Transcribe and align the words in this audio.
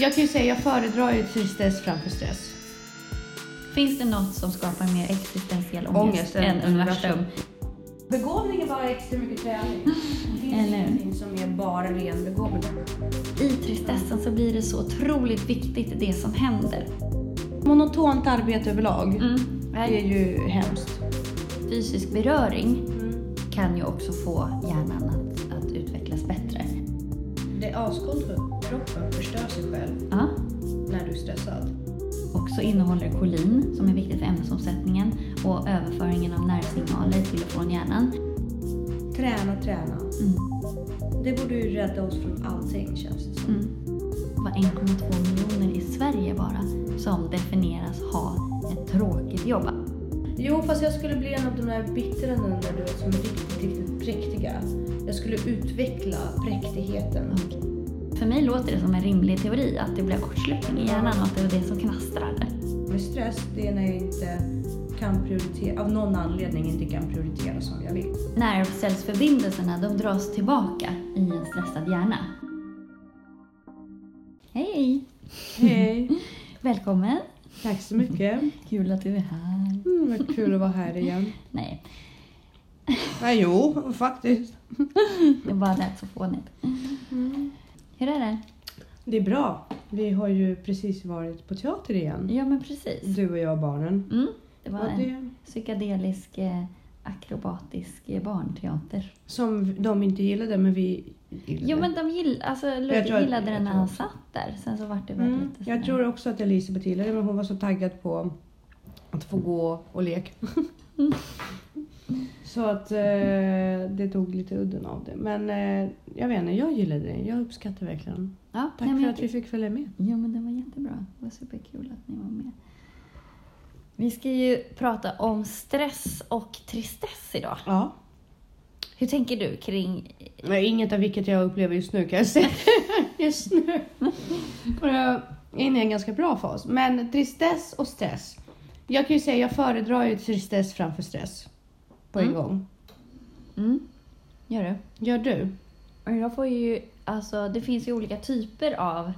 Jag 0.00 0.14
kan 0.14 0.22
ju 0.22 0.28
säga, 0.28 0.44
jag 0.44 0.58
föredrar 0.58 1.12
ju 1.12 1.22
tristess 1.22 1.80
framför 1.80 2.10
stress. 2.10 2.50
Finns 3.74 3.98
det 3.98 4.04
något 4.04 4.34
som 4.34 4.50
skapar 4.50 4.94
mer 4.94 5.04
existentiell 5.10 5.86
ångest, 5.86 5.96
Ångest 6.02 6.36
än 6.36 6.44
än 6.44 6.62
universum? 6.74 7.18
Begåvning 8.08 8.62
är 8.62 8.66
bara 8.66 8.88
extra 8.90 9.18
mycket 9.18 9.42
träning. 9.42 9.84
Det 10.34 10.40
finns 10.40 10.54
hur? 10.54 10.76
ingenting 10.76 11.14
som 11.14 11.28
är 11.34 11.46
bara 11.56 11.92
ren 11.92 12.24
begåvning. 12.24 12.62
I 13.40 13.48
tristessen 13.48 14.22
så 14.24 14.30
blir 14.30 14.52
det 14.52 14.62
så 14.62 14.80
otroligt 14.86 15.50
viktigt 15.50 16.00
det 16.00 16.12
som 16.12 16.34
händer. 16.34 16.86
Monotont 17.64 18.26
arbete 18.26 18.70
överlag 18.70 19.14
Mm. 19.14 19.38
är 19.76 19.88
ju 19.88 20.48
hemskt. 20.48 21.00
Fysisk 21.70 22.10
beröring 22.10 22.86
kan 23.50 23.76
ju 23.76 23.84
också 23.84 24.12
få 24.12 24.60
hjärnan 24.68 25.02
att, 25.08 25.58
att 25.64 25.72
utvecklas 25.72 26.24
bättre. 26.24 26.64
Det 27.60 27.66
är 27.70 27.88
ascoolt 27.88 28.26
kroppen 28.68 29.12
förstör 29.12 29.48
sig 29.48 29.62
själv 29.72 29.94
Ja. 30.10 30.28
när 30.88 31.04
du 31.04 31.10
är 31.10 31.16
stressad. 31.16 31.76
Också 32.34 32.60
innehåller 32.60 33.10
kolin 33.10 33.74
som 33.76 33.88
är 33.88 33.94
viktigt 33.94 34.18
för 34.18 34.26
ämnesomsättningen 34.26 35.12
och 35.44 35.68
överföringen 35.68 36.32
av 36.32 36.46
nervsignaler 36.46 37.22
till 37.22 37.42
och 37.42 37.48
från 37.48 37.70
hjärnan. 37.70 38.12
Träna, 39.16 39.60
träna. 39.62 39.96
Mm. 40.20 40.34
Det 41.24 41.42
borde 41.42 41.54
ju 41.54 41.70
rädda 41.76 42.02
oss 42.02 42.14
från 42.14 42.46
allting 42.46 42.96
känns 42.96 43.26
det 43.26 43.40
som. 43.40 43.54
Mm. 43.54 43.68
Det 44.34 44.40
var 44.42 44.50
1,2 44.50 45.58
miljoner 45.60 45.76
i 45.76 45.80
Sverige 45.80 46.34
bara 46.34 46.62
som 46.98 47.30
definieras 47.30 48.00
ha 48.12 48.36
ett 48.72 48.86
tråkigt 48.92 49.46
jobb. 49.46 49.68
Jo, 50.36 50.62
fast 50.62 50.82
jag 50.82 50.92
skulle 50.92 51.16
bli 51.16 51.34
en 51.34 51.46
av 51.46 51.56
de 51.56 51.62
där 51.62 51.94
bittra 51.94 52.30
nunnorna 52.36 52.60
du 52.76 52.82
vet 52.82 52.98
som 52.98 53.08
är 53.08 53.12
riktigt, 53.12 53.62
riktigt 53.62 53.98
präktiga. 54.04 54.52
Jag 55.06 55.14
skulle 55.14 55.36
utveckla 55.46 56.18
präktigheten. 56.44 57.34
För 58.18 58.26
mig 58.26 58.42
låter 58.42 58.72
det 58.72 58.80
som 58.80 58.94
en 58.94 59.00
rimlig 59.00 59.42
teori 59.42 59.78
att 59.78 59.96
det 59.96 60.02
blir 60.02 60.18
kortslutning 60.18 60.78
i 60.78 60.86
hjärnan 60.86 61.18
och 61.18 61.24
att 61.24 61.36
det 61.36 61.42
är 61.42 61.60
det 61.60 61.66
som 61.66 61.78
knastrar. 61.78 62.34
Med 62.88 63.00
stress, 63.00 63.48
det 63.54 63.66
är 63.66 63.74
när 63.74 63.82
jag 63.82 63.96
inte 63.96 64.38
kan 64.98 65.24
prioritera, 65.26 65.82
av 65.82 65.92
någon 65.92 66.14
anledning 66.14 66.64
inte 66.64 66.84
kan 66.84 67.12
prioritera 67.12 67.60
som 67.60 67.84
jag 67.84 67.92
vill. 67.92 68.14
Nervcellsförbindelserna 68.36 69.78
de 69.78 69.96
dras 69.96 70.34
tillbaka 70.34 70.92
i 71.16 71.20
en 71.20 71.46
stressad 71.46 71.90
hjärna. 71.90 72.18
Hej! 74.52 75.04
Hej! 75.56 76.08
Välkommen! 76.60 77.18
Tack 77.62 77.80
så 77.80 77.94
mycket. 77.94 78.40
Kul 78.68 78.92
att 78.92 79.02
du 79.02 79.16
är 79.16 79.20
här. 79.20 79.80
Mm, 79.86 80.08
vad 80.18 80.36
kul 80.36 80.54
att 80.54 80.60
vara 80.60 80.70
här 80.70 80.96
igen. 80.96 81.32
Nej, 81.50 81.82
Nej, 83.22 83.40
jo, 83.40 83.92
faktiskt. 83.92 84.54
det 85.44 85.54
bara 85.54 85.76
lät 85.76 85.98
så 85.98 86.06
fånigt. 86.06 86.48
Hur 87.98 88.08
är 88.08 88.18
det? 88.18 88.38
Det 89.04 89.16
är 89.16 89.20
bra. 89.20 89.66
Vi 89.90 90.10
har 90.10 90.28
ju 90.28 90.56
precis 90.56 91.04
varit 91.04 91.48
på 91.48 91.54
teater 91.54 91.94
igen. 91.94 92.28
Ja, 92.32 92.44
men 92.44 92.62
precis. 92.62 93.02
Du 93.16 93.30
och 93.30 93.38
jag 93.38 93.52
och 93.52 93.58
barnen. 93.58 94.04
Mm, 94.10 94.26
det 94.62 94.70
var 94.70 94.80
en 94.80 94.98
det, 94.98 95.28
psykedelisk 95.50 96.38
eh, 96.38 96.64
akrobatisk 97.02 98.02
eh, 98.06 98.22
barnteater. 98.22 99.12
som 99.26 99.82
de 99.82 100.02
inte 100.02 100.22
gillade, 100.22 100.58
men 100.58 100.74
vi 100.74 101.04
gillade. 101.46 101.72
Jo, 101.72 101.78
men 101.80 101.94
de 101.94 102.08
gill, 102.10 102.42
alltså, 102.42 102.66
tror 102.70 103.16
att- 103.16 103.22
gillade 103.22 103.50
den 103.50 103.64
när 103.64 103.70
han 103.72 103.88
satt 103.88 104.08
där. 104.32 104.56
Sen 104.64 104.78
så 104.78 104.86
vart 104.86 105.08
det 105.08 105.14
väl 105.14 105.26
Mm, 105.26 105.40
lite 105.58 105.70
jag 105.70 105.84
tror 105.84 106.06
också 106.08 106.30
att 106.30 106.40
Elisabeth 106.40 106.88
gillade 106.88 107.08
det, 107.08 107.14
men 107.14 107.24
hon 107.24 107.36
var 107.36 107.44
så 107.44 107.56
taggad 107.56 108.02
på 108.02 108.30
att 109.10 109.24
få 109.24 109.36
gå 109.36 109.80
och 109.92 110.02
leka. 110.02 110.30
så 112.44 112.64
att 112.64 112.92
eh, 112.92 112.98
det 113.90 114.10
tog 114.12 114.34
lite 114.34 114.56
udden 114.56 114.86
av 114.86 115.04
det. 115.04 115.16
Men 115.16 115.50
eh, 115.50 115.90
jag 116.14 116.28
vet 116.28 116.40
inte, 116.40 116.52
jag 116.52 116.72
gillade 116.72 117.00
det. 117.00 117.18
Jag 117.26 117.40
uppskattar 117.40 117.86
verkligen. 117.86 118.36
Ja, 118.52 118.70
Tack 118.78 118.88
för 118.88 119.00
jag 119.00 119.10
att 119.10 119.20
vi 119.20 119.28
fick 119.28 119.46
följa 119.46 119.70
med. 119.70 119.90
Ja, 119.96 120.16
men 120.16 120.32
det 120.32 120.40
var 120.40 120.50
jättebra. 120.50 121.06
Det 121.18 121.24
var 121.24 121.30
superkul 121.30 121.92
att 121.92 122.08
ni 122.08 122.16
var 122.16 122.30
med. 122.30 122.50
Vi 123.96 124.10
ska 124.10 124.28
ju 124.30 124.56
prata 124.56 125.12
om 125.12 125.44
stress 125.44 126.22
och 126.28 126.52
tristess 126.66 127.34
idag. 127.34 127.58
Ja. 127.66 127.94
Hur 128.98 129.06
tänker 129.06 129.36
du 129.36 129.56
kring... 129.56 130.14
Nej, 130.44 130.66
inget 130.66 130.92
av 130.92 130.98
vilket 130.98 131.26
jag 131.26 131.44
upplever 131.44 131.74
just 131.74 131.92
nu 131.92 132.08
kan 132.08 132.18
jag 132.18 132.26
säga. 132.26 132.48
just 133.18 133.52
nu. 133.52 133.80
Och 134.80 134.88
jag 134.88 135.22
är 135.52 135.64
inne 135.64 135.78
i 135.78 135.82
en 135.82 135.90
ganska 135.90 136.12
bra 136.12 136.36
fas. 136.36 136.66
Men 136.66 137.12
tristess 137.12 137.72
och 137.72 137.88
stress. 137.88 138.36
Jag 138.86 139.06
kan 139.06 139.16
ju 139.16 139.20
säga, 139.20 139.36
jag 139.36 139.50
föredrar 139.50 140.04
ju 140.04 140.18
tristess 140.18 140.74
framför 140.74 141.02
stress. 141.02 141.48
På 142.12 142.18
en 142.20 142.24
Mm. 142.28 142.36
gång. 142.36 142.66
Mm, 143.56 143.80
gör 144.46 144.62
du? 144.98 145.04
Gör 145.06 145.18
du? 145.18 145.48
Jag 146.04 146.34
får 146.34 146.46
ju... 146.46 146.80
Alltså, 147.04 147.48
det 147.48 147.60
finns 147.60 147.88
ju 147.88 147.92
olika 147.92 148.16
typer 148.16 148.72
av 148.80 149.12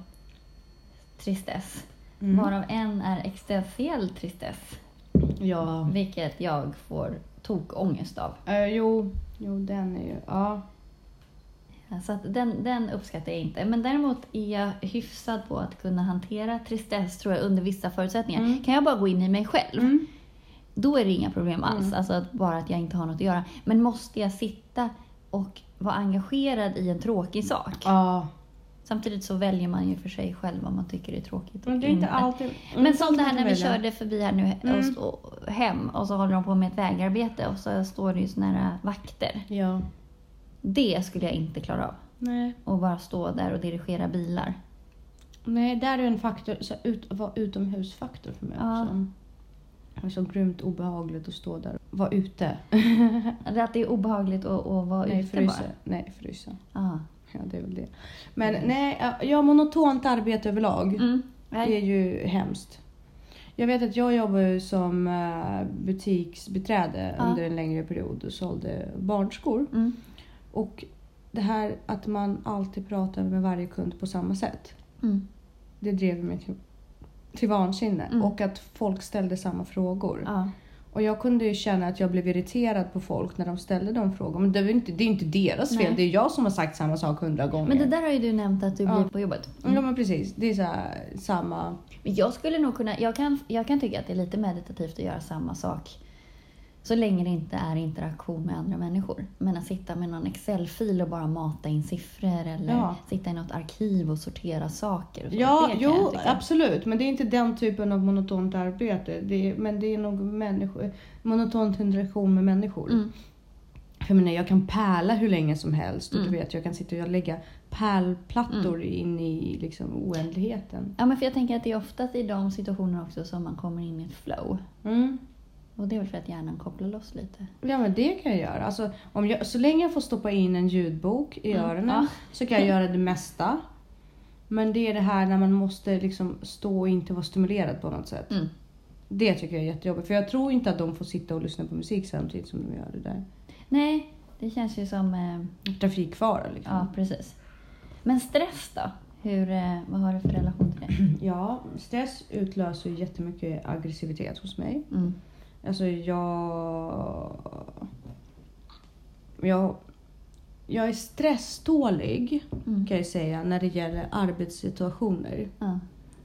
tristess. 1.19 1.85
Mm. 2.21 2.37
Varav 2.37 2.65
en 2.69 3.03
är 3.03 3.27
existentiell 3.27 4.09
tristess. 4.09 4.57
Ja. 5.41 5.89
Vilket 5.93 6.41
jag 6.41 6.75
får 6.77 7.19
tokångest 7.43 8.19
av. 8.19 8.33
Uh, 8.49 8.67
jo, 8.67 9.11
jo, 9.39 9.59
den 9.59 9.97
är 9.97 10.03
ju... 10.07 10.17
Ja. 10.27 10.63
Så 12.07 12.13
att 12.13 12.35
den, 12.35 12.65
den 12.65 12.91
uppskattar 12.91 13.33
jag 13.33 13.41
inte. 13.41 13.65
Men 13.65 13.83
däremot 13.83 14.19
är 14.33 14.47
jag 14.61 14.71
hyfsad 14.89 15.41
på 15.49 15.59
att 15.59 15.83
kunna 15.83 16.03
hantera 16.03 16.59
tristess 16.69 17.19
tror 17.19 17.35
jag 17.35 17.43
under 17.45 17.63
vissa 17.63 17.91
förutsättningar. 17.91 18.41
Mm. 18.41 18.65
Kan 18.65 18.75
jag 18.75 18.85
bara 18.85 18.97
gå 18.97 19.09
in 19.09 19.23
i 19.23 19.29
mig 19.29 19.45
själv, 19.47 19.81
Mm. 19.81 20.07
Då 20.81 20.99
är 20.99 21.05
det 21.05 21.11
inga 21.13 21.31
problem 21.31 21.65
alls. 21.65 21.87
Mm. 21.87 21.99
Alltså 21.99 22.13
att 22.13 22.33
bara 22.33 22.57
att 22.57 22.71
jag 22.71 22.81
inte 22.81 22.97
har 22.97 23.07
något 23.07 23.15
att 23.15 23.21
göra. 23.21 23.45
Men 23.65 23.83
måste 23.83 24.21
jag 24.21 24.33
sitta 24.33 24.89
och 25.31 25.61
vara 25.79 25.95
engagerad 25.95 26.77
i 26.77 26.89
en 26.91 26.99
tråkig 26.99 27.45
sak. 27.45 27.77
Ja. 27.85 28.29
Samtidigt 28.85 29.25
så 29.25 29.35
väljer 29.35 29.69
man 29.69 29.89
ju 29.89 29.97
för 29.97 30.09
sig 30.09 30.35
själv 30.35 30.63
vad 30.63 30.73
man 30.73 30.85
tycker 30.85 31.13
är 31.13 31.21
tråkigt 31.21 31.67
Men 31.67 31.81
det 31.81 31.87
är 31.87 31.91
inte 31.91 32.09
alltid... 32.09 32.51
Men 32.77 32.97
som 32.97 33.17
det 33.17 33.23
här 33.23 33.33
när 33.35 33.45
vi 33.45 33.51
välja. 33.51 33.67
körde 33.75 33.91
förbi 33.93 34.21
här 34.23 34.33
nu 34.33 34.53
Mm. 34.63 34.79
och, 34.79 34.85
stå- 34.85 35.19
hem 35.49 35.89
och 35.89 36.07
så 36.07 36.17
håller 36.17 36.33
de 36.33 36.45
på 36.45 36.55
med 36.55 36.69
ett 36.73 36.79
vägarbete 36.79 37.47
och 37.47 37.59
så 37.59 37.85
står 37.85 38.15
det 38.15 38.21
ju 38.21 38.29
såna 38.29 38.47
här 38.47 38.79
vakter. 38.83 39.43
Ja. 39.49 39.81
Det 40.61 41.07
skulle 41.07 41.25
jag 41.25 41.35
inte 41.35 41.61
klara 41.61 41.87
av. 41.89 41.95
Nej. 42.19 42.55
Och 42.65 42.79
bara 42.79 42.99
stå 42.99 43.31
där 43.31 43.53
och 43.53 43.61
dirigera 43.61 44.09
bilar. 44.09 44.55
Nej, 45.45 45.77
där 45.77 45.99
är 45.99 46.03
en 46.03 46.19
faktor, 46.19 46.57
så 46.61 46.75
ut, 46.85 47.13
vara 47.13 47.33
utomhusfaktor 47.35 48.33
för 48.33 48.47
mig 48.47 48.57
Ja. 48.61 48.83
också. 48.83 49.07
Det 50.01 50.07
är 50.07 50.11
så 50.11 50.23
grymt 50.23 50.61
obehagligt 50.61 51.29
att 51.29 51.35
stå 51.35 51.59
där 51.59 51.79
och 51.91 51.99
vara 51.99 52.09
ute. 52.11 52.57
Att 53.45 53.73
det 53.73 53.81
är 53.81 53.89
obehagligt 53.91 54.45
att, 54.45 54.67
att 54.67 54.89
vara 54.89 55.07
Nej, 55.07 55.21
ute 55.21 55.29
frysa. 55.29 55.59
bara. 55.63 55.71
Nej, 55.85 56.13
frysa. 56.19 56.51
Ja. 56.73 57.01
Ja, 57.33 57.41
det 57.51 57.57
är 57.57 57.63
väl 57.63 57.75
det. 57.75 57.87
Men 58.35 58.53
nej, 58.67 59.03
ja, 59.23 59.43
monotont 59.43 60.07
arbete 60.07 60.49
överlag. 60.49 60.95
Mm. 60.95 61.23
Det 61.51 61.57
är 61.77 61.81
ju 61.81 62.27
hemskt. 62.27 62.81
Jag 63.57 63.67
vet 63.67 63.83
att 63.83 63.97
jag 63.97 64.15
jobbade 64.17 64.61
som 64.61 65.07
eh, 65.07 65.85
butiksbiträde 65.85 67.15
Ja. 67.19 67.25
under 67.25 67.43
en 67.43 67.57
längre 67.57 67.83
period 67.83 68.25
och 68.25 68.33
sålde 68.33 68.89
barnskor. 68.99 69.67
Mm. 69.73 69.93
Och 70.53 70.85
det 71.31 71.41
här 71.41 71.77
att 71.87 72.07
man 72.07 72.39
alltid 72.45 72.89
pratar 72.89 73.23
med 73.25 73.43
varje 73.43 73.67
kund 73.67 74.01
på 74.01 74.07
samma 74.07 74.35
sätt. 74.35 74.75
Mm. 75.03 75.29
Det 75.81 75.93
drev 75.93 76.25
mig 76.25 76.39
till, 76.39 76.55
till 77.37 77.49
vansinne. 77.49 78.05
Mm. 78.05 78.23
Och 78.25 78.41
att 78.41 78.59
folk 78.59 79.03
ställde 79.03 79.37
samma 79.37 79.65
frågor. 79.65 80.23
Ja. 80.27 80.49
Och 80.93 81.03
jag 81.03 81.21
kunde 81.21 81.45
ju 81.45 81.55
känna 81.55 81.87
att 81.87 82.01
jag 82.01 82.11
blev 82.11 82.29
irriterad 82.29 82.93
på 82.93 83.01
folk 83.01 83.39
när 83.39 83.47
de 83.47 83.59
ställde 83.59 83.93
de 83.93 84.13
frågorna. 84.13 84.39
Men 84.41 84.53
det 84.53 84.59
är 84.59 84.69
inte, 84.69 84.93
det 84.93 85.05
är 85.05 85.09
inte 85.09 85.25
deras 85.25 85.69
fel. 85.69 85.79
Nej. 85.87 85.95
Det 85.97 86.03
är 86.03 86.09
jag 86.09 86.31
som 86.31 86.45
har 86.45 86.51
sagt 86.51 86.77
samma 86.77 86.97
sak 86.97 87.21
hundra 87.21 87.47
gånger. 87.47 87.69
Men 87.69 87.79
det 87.79 87.87
där 87.87 88.03
har 88.03 88.09
ju 88.09 88.19
du 88.19 88.33
nämnt 88.33 88.65
att 88.65 88.77
du 88.77 88.83
Ja. 88.85 88.95
blir 88.95 89.05
på 89.05 89.21
jobbet. 89.21 89.49
Ja 89.65 89.81
men 89.81 89.95
precis. 89.95 90.35
Det 90.35 90.51
är 90.51 90.55
så 90.55 90.63
här, 90.63 91.05
samma... 91.19 91.77
Men 92.03 92.15
jag 92.15 92.33
skulle 92.33 92.59
nog 92.59 92.75
kunna, 92.77 92.99
jag 93.01 93.17
kan, 93.17 93.39
jag 93.49 93.67
kan 93.67 93.81
tycka 93.81 94.01
att 94.01 94.07
det 94.07 94.13
är 94.13 94.17
lite 94.17 94.37
meditativt 94.37 94.93
att 94.93 95.05
göra 95.05 95.21
samma 95.21 95.55
sak. 95.55 95.91
Så 96.91 96.97
länge 96.97 97.25
det 97.25 97.31
inte 97.31 97.57
är 97.57 97.77
interaktion 97.77 98.43
med 98.43 98.59
andra 98.59 98.79
människor. 98.79 99.27
Men 99.39 99.57
att 99.57 99.65
sitta 99.65 99.97
med 99.97 100.09
någon 100.09 100.27
Excel-fil 100.27 101.03
och 101.03 101.09
bara 101.09 101.27
mata 101.27 101.69
in 101.69 101.83
siffror 101.83 102.47
eller 102.47 102.73
Ja. 102.73 102.97
sitta 103.09 103.31
i 103.31 103.33
något 103.33 103.51
arkiv 103.51 104.11
och 104.11 104.19
sortera 104.19 104.69
saker. 104.69 105.27
Och. 105.27 105.35
Ja, 105.35 105.71
jo 105.79 106.13
absolut. 106.27 106.87
Men 106.87 106.99
det 106.99 107.05
är 107.05 107.09
inte 107.09 107.25
den 107.25 107.57
typen 107.57 107.93
av 107.93 107.99
monotont 108.05 108.55
arbete. 108.55 109.21
Det 109.21 109.51
är, 109.51 109.57
men 109.57 109.81
det 109.81 109.87
är 109.95 109.99
nog 109.99 110.21
människor, 110.21 110.93
monotont 111.23 111.81
interaktion 111.81 112.35
med 112.35 112.45
människor. 112.45 112.91
Mm. 112.91 113.13
För 114.01 114.15
jag 114.15 114.17
menar, 114.17 114.33
jag 114.33 114.49
kan 114.49 114.67
pärla 114.67 115.15
hur 115.15 115.29
länge 115.29 115.57
som 115.57 115.75
helst. 115.75 116.13
Och 116.13 116.21
Mm. 116.21 116.33
du 116.33 116.39
vet, 116.39 116.55
jag 116.55 116.63
kan 116.63 116.75
sitta 116.75 116.97
och 117.03 117.11
lägga 117.11 117.37
pärlplattor 117.71 118.83
in 118.83 119.19
i 119.21 119.59
liksom, 119.61 119.87
oändligheten. 119.97 120.95
Ja, 120.99 121.07
men 121.07 121.17
för 121.17 121.25
jag 121.27 121.35
tänker 121.35 121.57
att 121.57 121.65
det 121.65 121.73
är 121.73 121.77
oftast 121.77 122.15
i 122.15 122.23
de 122.23 122.51
situationerna 122.51 123.03
också 123.03 123.25
som 123.25 123.45
man 123.45 123.57
kommer 123.57 123.83
in 123.83 124.01
i 124.01 124.05
ett 124.05 124.13
flow. 124.15 124.59
Mm. 124.85 125.19
Och 125.77 125.89
det 125.89 125.97
är 125.97 126.01
väl 126.01 126.09
för 126.09 126.19
att 126.19 126.29
hjärnan 126.29 126.57
kopplar 126.57 126.89
loss 126.89 127.15
lite. 127.15 127.47
Ja 127.61 127.79
men 127.79 127.95
det 127.95 128.09
kan 128.15 128.33
jag 128.33 128.41
göra. 128.41 128.65
Alltså, 128.65 128.91
om 129.13 129.27
jag, 129.27 129.47
så 129.47 129.59
länge 129.59 129.85
jag 129.85 129.95
får 129.95 130.01
stoppa 130.01 130.31
in 130.31 130.57
en 130.57 130.69
ljudbok 130.69 131.39
i 131.43 131.53
Mm, 131.53 131.65
öronen 131.65 132.07
så 132.33 132.47
kan 132.47 132.59
jag 132.59 132.67
göra 132.69 132.89
det 132.89 132.99
mesta. 132.99 133.61
Men 134.49 134.73
det 134.73 134.89
är 134.89 134.95
det 134.95 135.01
här 135.01 135.27
när 135.27 135.39
man 135.39 135.53
måste 135.53 136.01
liksom 136.01 136.39
stå 136.43 136.81
och 136.81 136.89
inte 136.89 137.13
vara 137.13 137.23
stimulerad 137.23 137.81
på 137.81 137.91
något 137.91 138.09
sätt. 138.09 138.31
Mm. 138.31 138.47
Det 139.09 139.35
tycker 139.35 139.57
jag 139.57 139.65
är 139.65 139.69
jättejobbigt. 139.69 140.07
För 140.07 140.15
jag 140.15 140.29
tror 140.29 140.53
inte 140.53 140.71
att 140.71 140.79
de 140.79 140.97
får 140.97 141.05
sitta 141.05 141.35
och 141.35 141.43
lyssna 141.43 141.65
på 141.65 141.75
musik 141.75 142.07
samtidigt 142.07 142.49
som 142.49 142.63
de 142.63 142.77
gör 142.77 142.89
det 142.93 142.99
där. 142.99 143.25
Nej, 143.69 144.15
det 144.39 144.51
känns 144.51 144.79
ju 144.79 144.87
som... 144.87 145.15
Eh, 145.15 145.73
Trafikfara 145.81 146.47
liksom. 146.55 146.75
ja, 146.77 146.87
precis. 146.95 147.35
Men 148.03 148.21
stress 148.21 148.71
då? 148.75 148.91
Hur, 149.23 149.51
eh, 149.51 149.79
vad 149.89 150.01
har 150.01 150.13
du 150.13 150.21
för 150.21 150.29
relation 150.29 150.73
till 150.73 150.81
det? 150.81 151.27
Ja, 151.27 151.63
stress 151.79 152.25
utlöser 152.31 152.91
jättemycket 152.91 153.67
aggressivitet 153.67 154.39
hos 154.39 154.59
mig. 154.59 154.83
Mm. 154.91 155.15
Alltså 155.67 155.85
jag... 155.87 157.33
Jag, 159.43 159.77
jag 160.67 160.89
är 160.89 160.93
stresstålig 160.93 162.45
Mm. 162.67 162.87
kan 162.87 162.97
jag 162.97 163.07
säga 163.07 163.43
när 163.43 163.61
det 163.61 163.67
gäller 163.67 164.07
arbetssituationer. 164.11 165.49
Ja. 165.59 165.79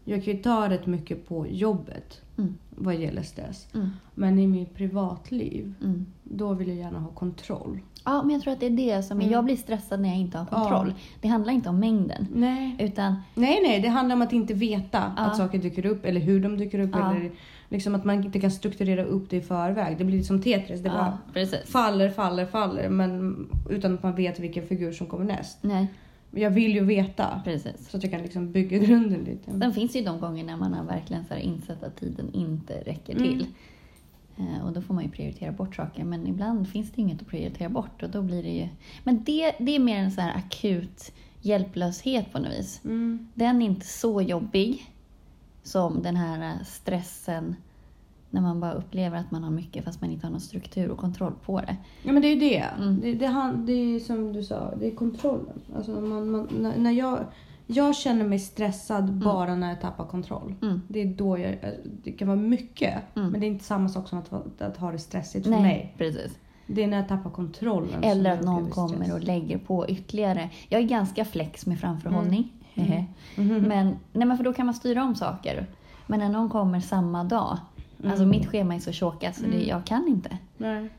Jag 0.04 0.24
kan 0.26 0.34
ju 0.34 0.44
ta 0.44 0.70
rätt 0.70 0.86
mycket 0.86 1.28
på 1.28 1.48
jobbet 1.48 2.22
Mm. 2.38 2.58
vad 2.70 2.96
gäller 2.96 3.24
stress. 3.24 3.68
Mm. 3.74 3.90
Men 4.16 4.40
i 4.40 4.48
mitt 4.48 4.76
privatliv, 4.76 5.74
Mm. 5.84 6.06
då 6.24 6.54
vill 6.54 6.68
jag 6.68 6.78
gärna 6.78 7.00
ha 7.00 7.08
kontroll. 7.10 7.80
Ja, 8.06 8.22
men 8.24 8.34
jag 8.34 8.42
tror 8.42 8.54
att 8.54 8.60
det 8.60 8.66
är 8.66 8.70
det 8.70 9.04
som 9.04 9.18
är... 9.18 9.22
Mm. 9.24 9.34
Jag 9.34 9.46
blir 9.46 9.56
stressad 9.56 10.00
när 10.00 10.10
jag 10.10 10.18
inte 10.18 10.38
har 10.38 10.46
kontroll. 10.46 10.88
Ja. 10.98 11.04
Det 11.22 11.28
handlar 11.28 11.54
inte 11.54 11.70
om 11.70 11.80
mängden. 11.80 12.28
Nej. 12.34 12.76
Utan, 12.80 13.16
nej, 13.36 13.60
nej, 13.64 13.80
det 13.82 13.88
handlar 13.90 14.16
om 14.16 14.22
att 14.22 14.34
inte 14.34 14.54
veta 14.54 15.14
Ja. 15.18 15.24
att 15.24 15.38
saker 15.38 15.58
dyker 15.60 15.86
upp 15.86 16.06
eller 16.06 16.22
hur 16.22 16.40
de 16.40 16.58
dyker 16.58 16.80
upp. 16.80 16.92
Ja. 16.94 17.16
Eller 17.16 17.32
liksom 17.76 17.96
att 17.96 18.06
man 18.06 18.24
inte 18.24 18.40
kan 18.40 18.52
strukturera 18.52 19.04
upp 19.04 19.30
det 19.30 19.38
i 19.38 19.42
förväg. 19.42 19.98
Det 19.98 20.04
blir 20.04 20.24
som 20.24 20.42
Tetris. 20.42 20.82
Det 20.82 20.90
bara 20.90 21.18
precis. 21.34 21.60
faller, 21.72 22.10
faller, 22.10 22.46
faller. 22.46 22.90
Men 22.90 23.36
utan 23.70 23.94
att 23.94 24.04
man 24.04 24.16
vet 24.16 24.40
vilken 24.40 24.68
figur 24.68 24.92
som 24.92 25.08
kommer 25.08 25.26
näst. 25.26 25.58
Nej, 25.62 25.88
Jag 26.32 26.50
vill 26.52 26.72
ju 26.76 26.84
veta. 26.86 27.42
precis. 27.44 27.90
Så 27.90 27.98
att 27.98 28.04
jag 28.04 28.12
kan 28.12 28.22
liksom 28.22 28.52
bygga 28.52 28.78
grunden 28.88 29.24
lite. 29.24 29.60
Sen 29.60 29.74
finns 29.74 29.96
ju 29.96 30.02
de 30.02 30.20
gånger 30.20 30.44
när 30.44 30.58
man 30.58 30.74
har 30.74 30.84
verkligen 30.86 31.26
så 31.26 31.34
här 31.34 31.42
insett 31.42 31.84
att 31.84 31.96
tiden 31.98 32.34
inte 32.34 32.74
räcker 32.74 33.16
till. 33.20 33.46
Eh, 34.38 34.66
Och 34.66 34.74
då 34.74 34.82
får 34.82 34.94
man 34.94 35.04
ju 35.04 35.10
prioritera 35.10 35.52
bort 35.52 35.76
saker. 35.76 36.04
Men 36.04 36.28
ibland 36.28 36.70
finns 36.70 36.92
det 36.92 37.02
inget 37.02 37.22
att 37.22 37.28
prioritera 37.28 37.70
bort. 37.70 38.04
Och 38.04 38.10
då 38.10 38.22
blir 38.22 38.44
det 38.44 38.50
ju... 38.50 38.68
Men 39.04 39.24
det, 39.24 39.52
det 39.60 39.76
är 39.76 39.80
mer 39.80 39.98
en 39.98 40.12
så 40.12 40.22
här 40.22 40.36
akut 40.38 41.12
hjälplöshet 41.42 42.32
på 42.32 42.40
något 42.40 42.52
vis. 42.52 42.82
Mm. 42.86 43.28
Den 43.34 43.62
är 43.62 43.66
inte 43.66 43.86
så 43.88 44.22
jobbig 44.22 44.92
som 45.64 46.02
den 46.04 46.16
här 46.16 46.64
stressen 46.66 47.56
när 48.36 48.42
man 48.42 48.60
bara 48.60 48.72
upplever 48.74 49.18
att 49.18 49.32
man 49.32 49.44
har 49.44 49.52
mycket 49.52 49.86
fast 49.86 50.02
man 50.02 50.12
inte 50.12 50.26
har 50.28 50.32
någon 50.32 50.42
struktur 50.42 50.90
och 50.92 50.98
kontroll 50.98 51.34
på 51.46 51.60
det. 51.62 51.76
Ja 52.04 52.12
men 52.14 52.22
det 52.22 52.28
är 52.28 52.34
ju 52.34 52.40
det. 52.40 52.58
Mm. 52.78 53.00
Det, 53.02 53.14
det, 53.14 53.26
han- 53.28 53.66
det 53.66 53.74
är 53.74 54.00
som 54.00 54.34
du 54.34 54.44
sa, 54.44 54.76
det 54.76 54.88
är 54.92 54.96
kontrollen. 54.96 55.62
Alltså 55.76 55.92
man, 55.92 56.32
man, 56.32 56.48
när, 56.60 56.78
när 56.78 56.92
jag, 56.92 57.20
jag 57.68 57.96
känner 57.96 58.26
mig 58.26 58.40
stressad 58.40 59.14
bara 59.14 59.56
när 59.56 59.70
jag 59.70 59.82
tappar 59.82 60.06
kontroll. 60.06 60.56
Mm. 60.62 60.82
Det 60.88 61.02
är 61.02 61.06
då 61.06 61.38
jag, 61.40 61.56
det 62.04 62.12
kan 62.12 62.28
vara 62.28 62.38
mycket. 62.38 62.94
Mm. 63.16 63.30
Men 63.30 63.42
det 63.42 63.46
är 63.46 63.50
inte 63.50 63.66
samma 63.66 63.90
sak 63.90 64.08
som 64.10 64.20
att, 64.20 64.62
att 64.62 64.78
ha 64.78 64.92
det 64.92 65.00
stressigt 65.00 65.44
för 65.46 65.52
Nej, 65.52 65.62
mig. 65.62 65.94
precis. 65.98 66.38
Det 66.68 66.84
är 66.84 66.88
när 66.88 66.98
jag 66.98 67.08
tappar 67.08 67.30
kontrollen. 67.30 68.04
Eller 68.04 68.32
att 68.34 68.44
någon 68.44 68.70
kommer 68.70 68.96
stress. 68.96 69.14
och 69.14 69.24
lägger 69.24 69.58
på 69.58 69.90
ytterligare. 69.90 70.50
Jag 70.70 70.82
är 70.82 70.86
ganska 70.88 71.26
flex 71.26 71.66
med 71.66 71.80
framförhållning. 71.80 72.52
Hehe. 72.74 73.06
Mhm. 73.36 73.64
Men, 73.68 73.88
nej 74.14 74.28
men 74.28 74.38
för 74.38 74.44
då 74.44 74.54
kan 74.54 74.66
man 74.66 74.76
styra 74.76 75.04
om 75.04 75.16
saker. 75.16 75.66
Men 76.08 76.20
när 76.20 76.30
någon 76.30 76.50
kommer 76.50 76.80
samma 76.80 77.24
dag. 77.24 77.58
Alltså 78.04 78.24
Mm. 78.24 78.30
mitt 78.30 78.48
schema 78.50 78.76
är 78.76 78.80
så 78.80 78.92
tjockat 78.92 79.36
så 79.36 79.42
det, 79.42 79.48
Mm. 79.56 79.68
jag 79.68 79.86
kan 79.86 80.08
inte. 80.08 80.38
Nej. 80.58 80.90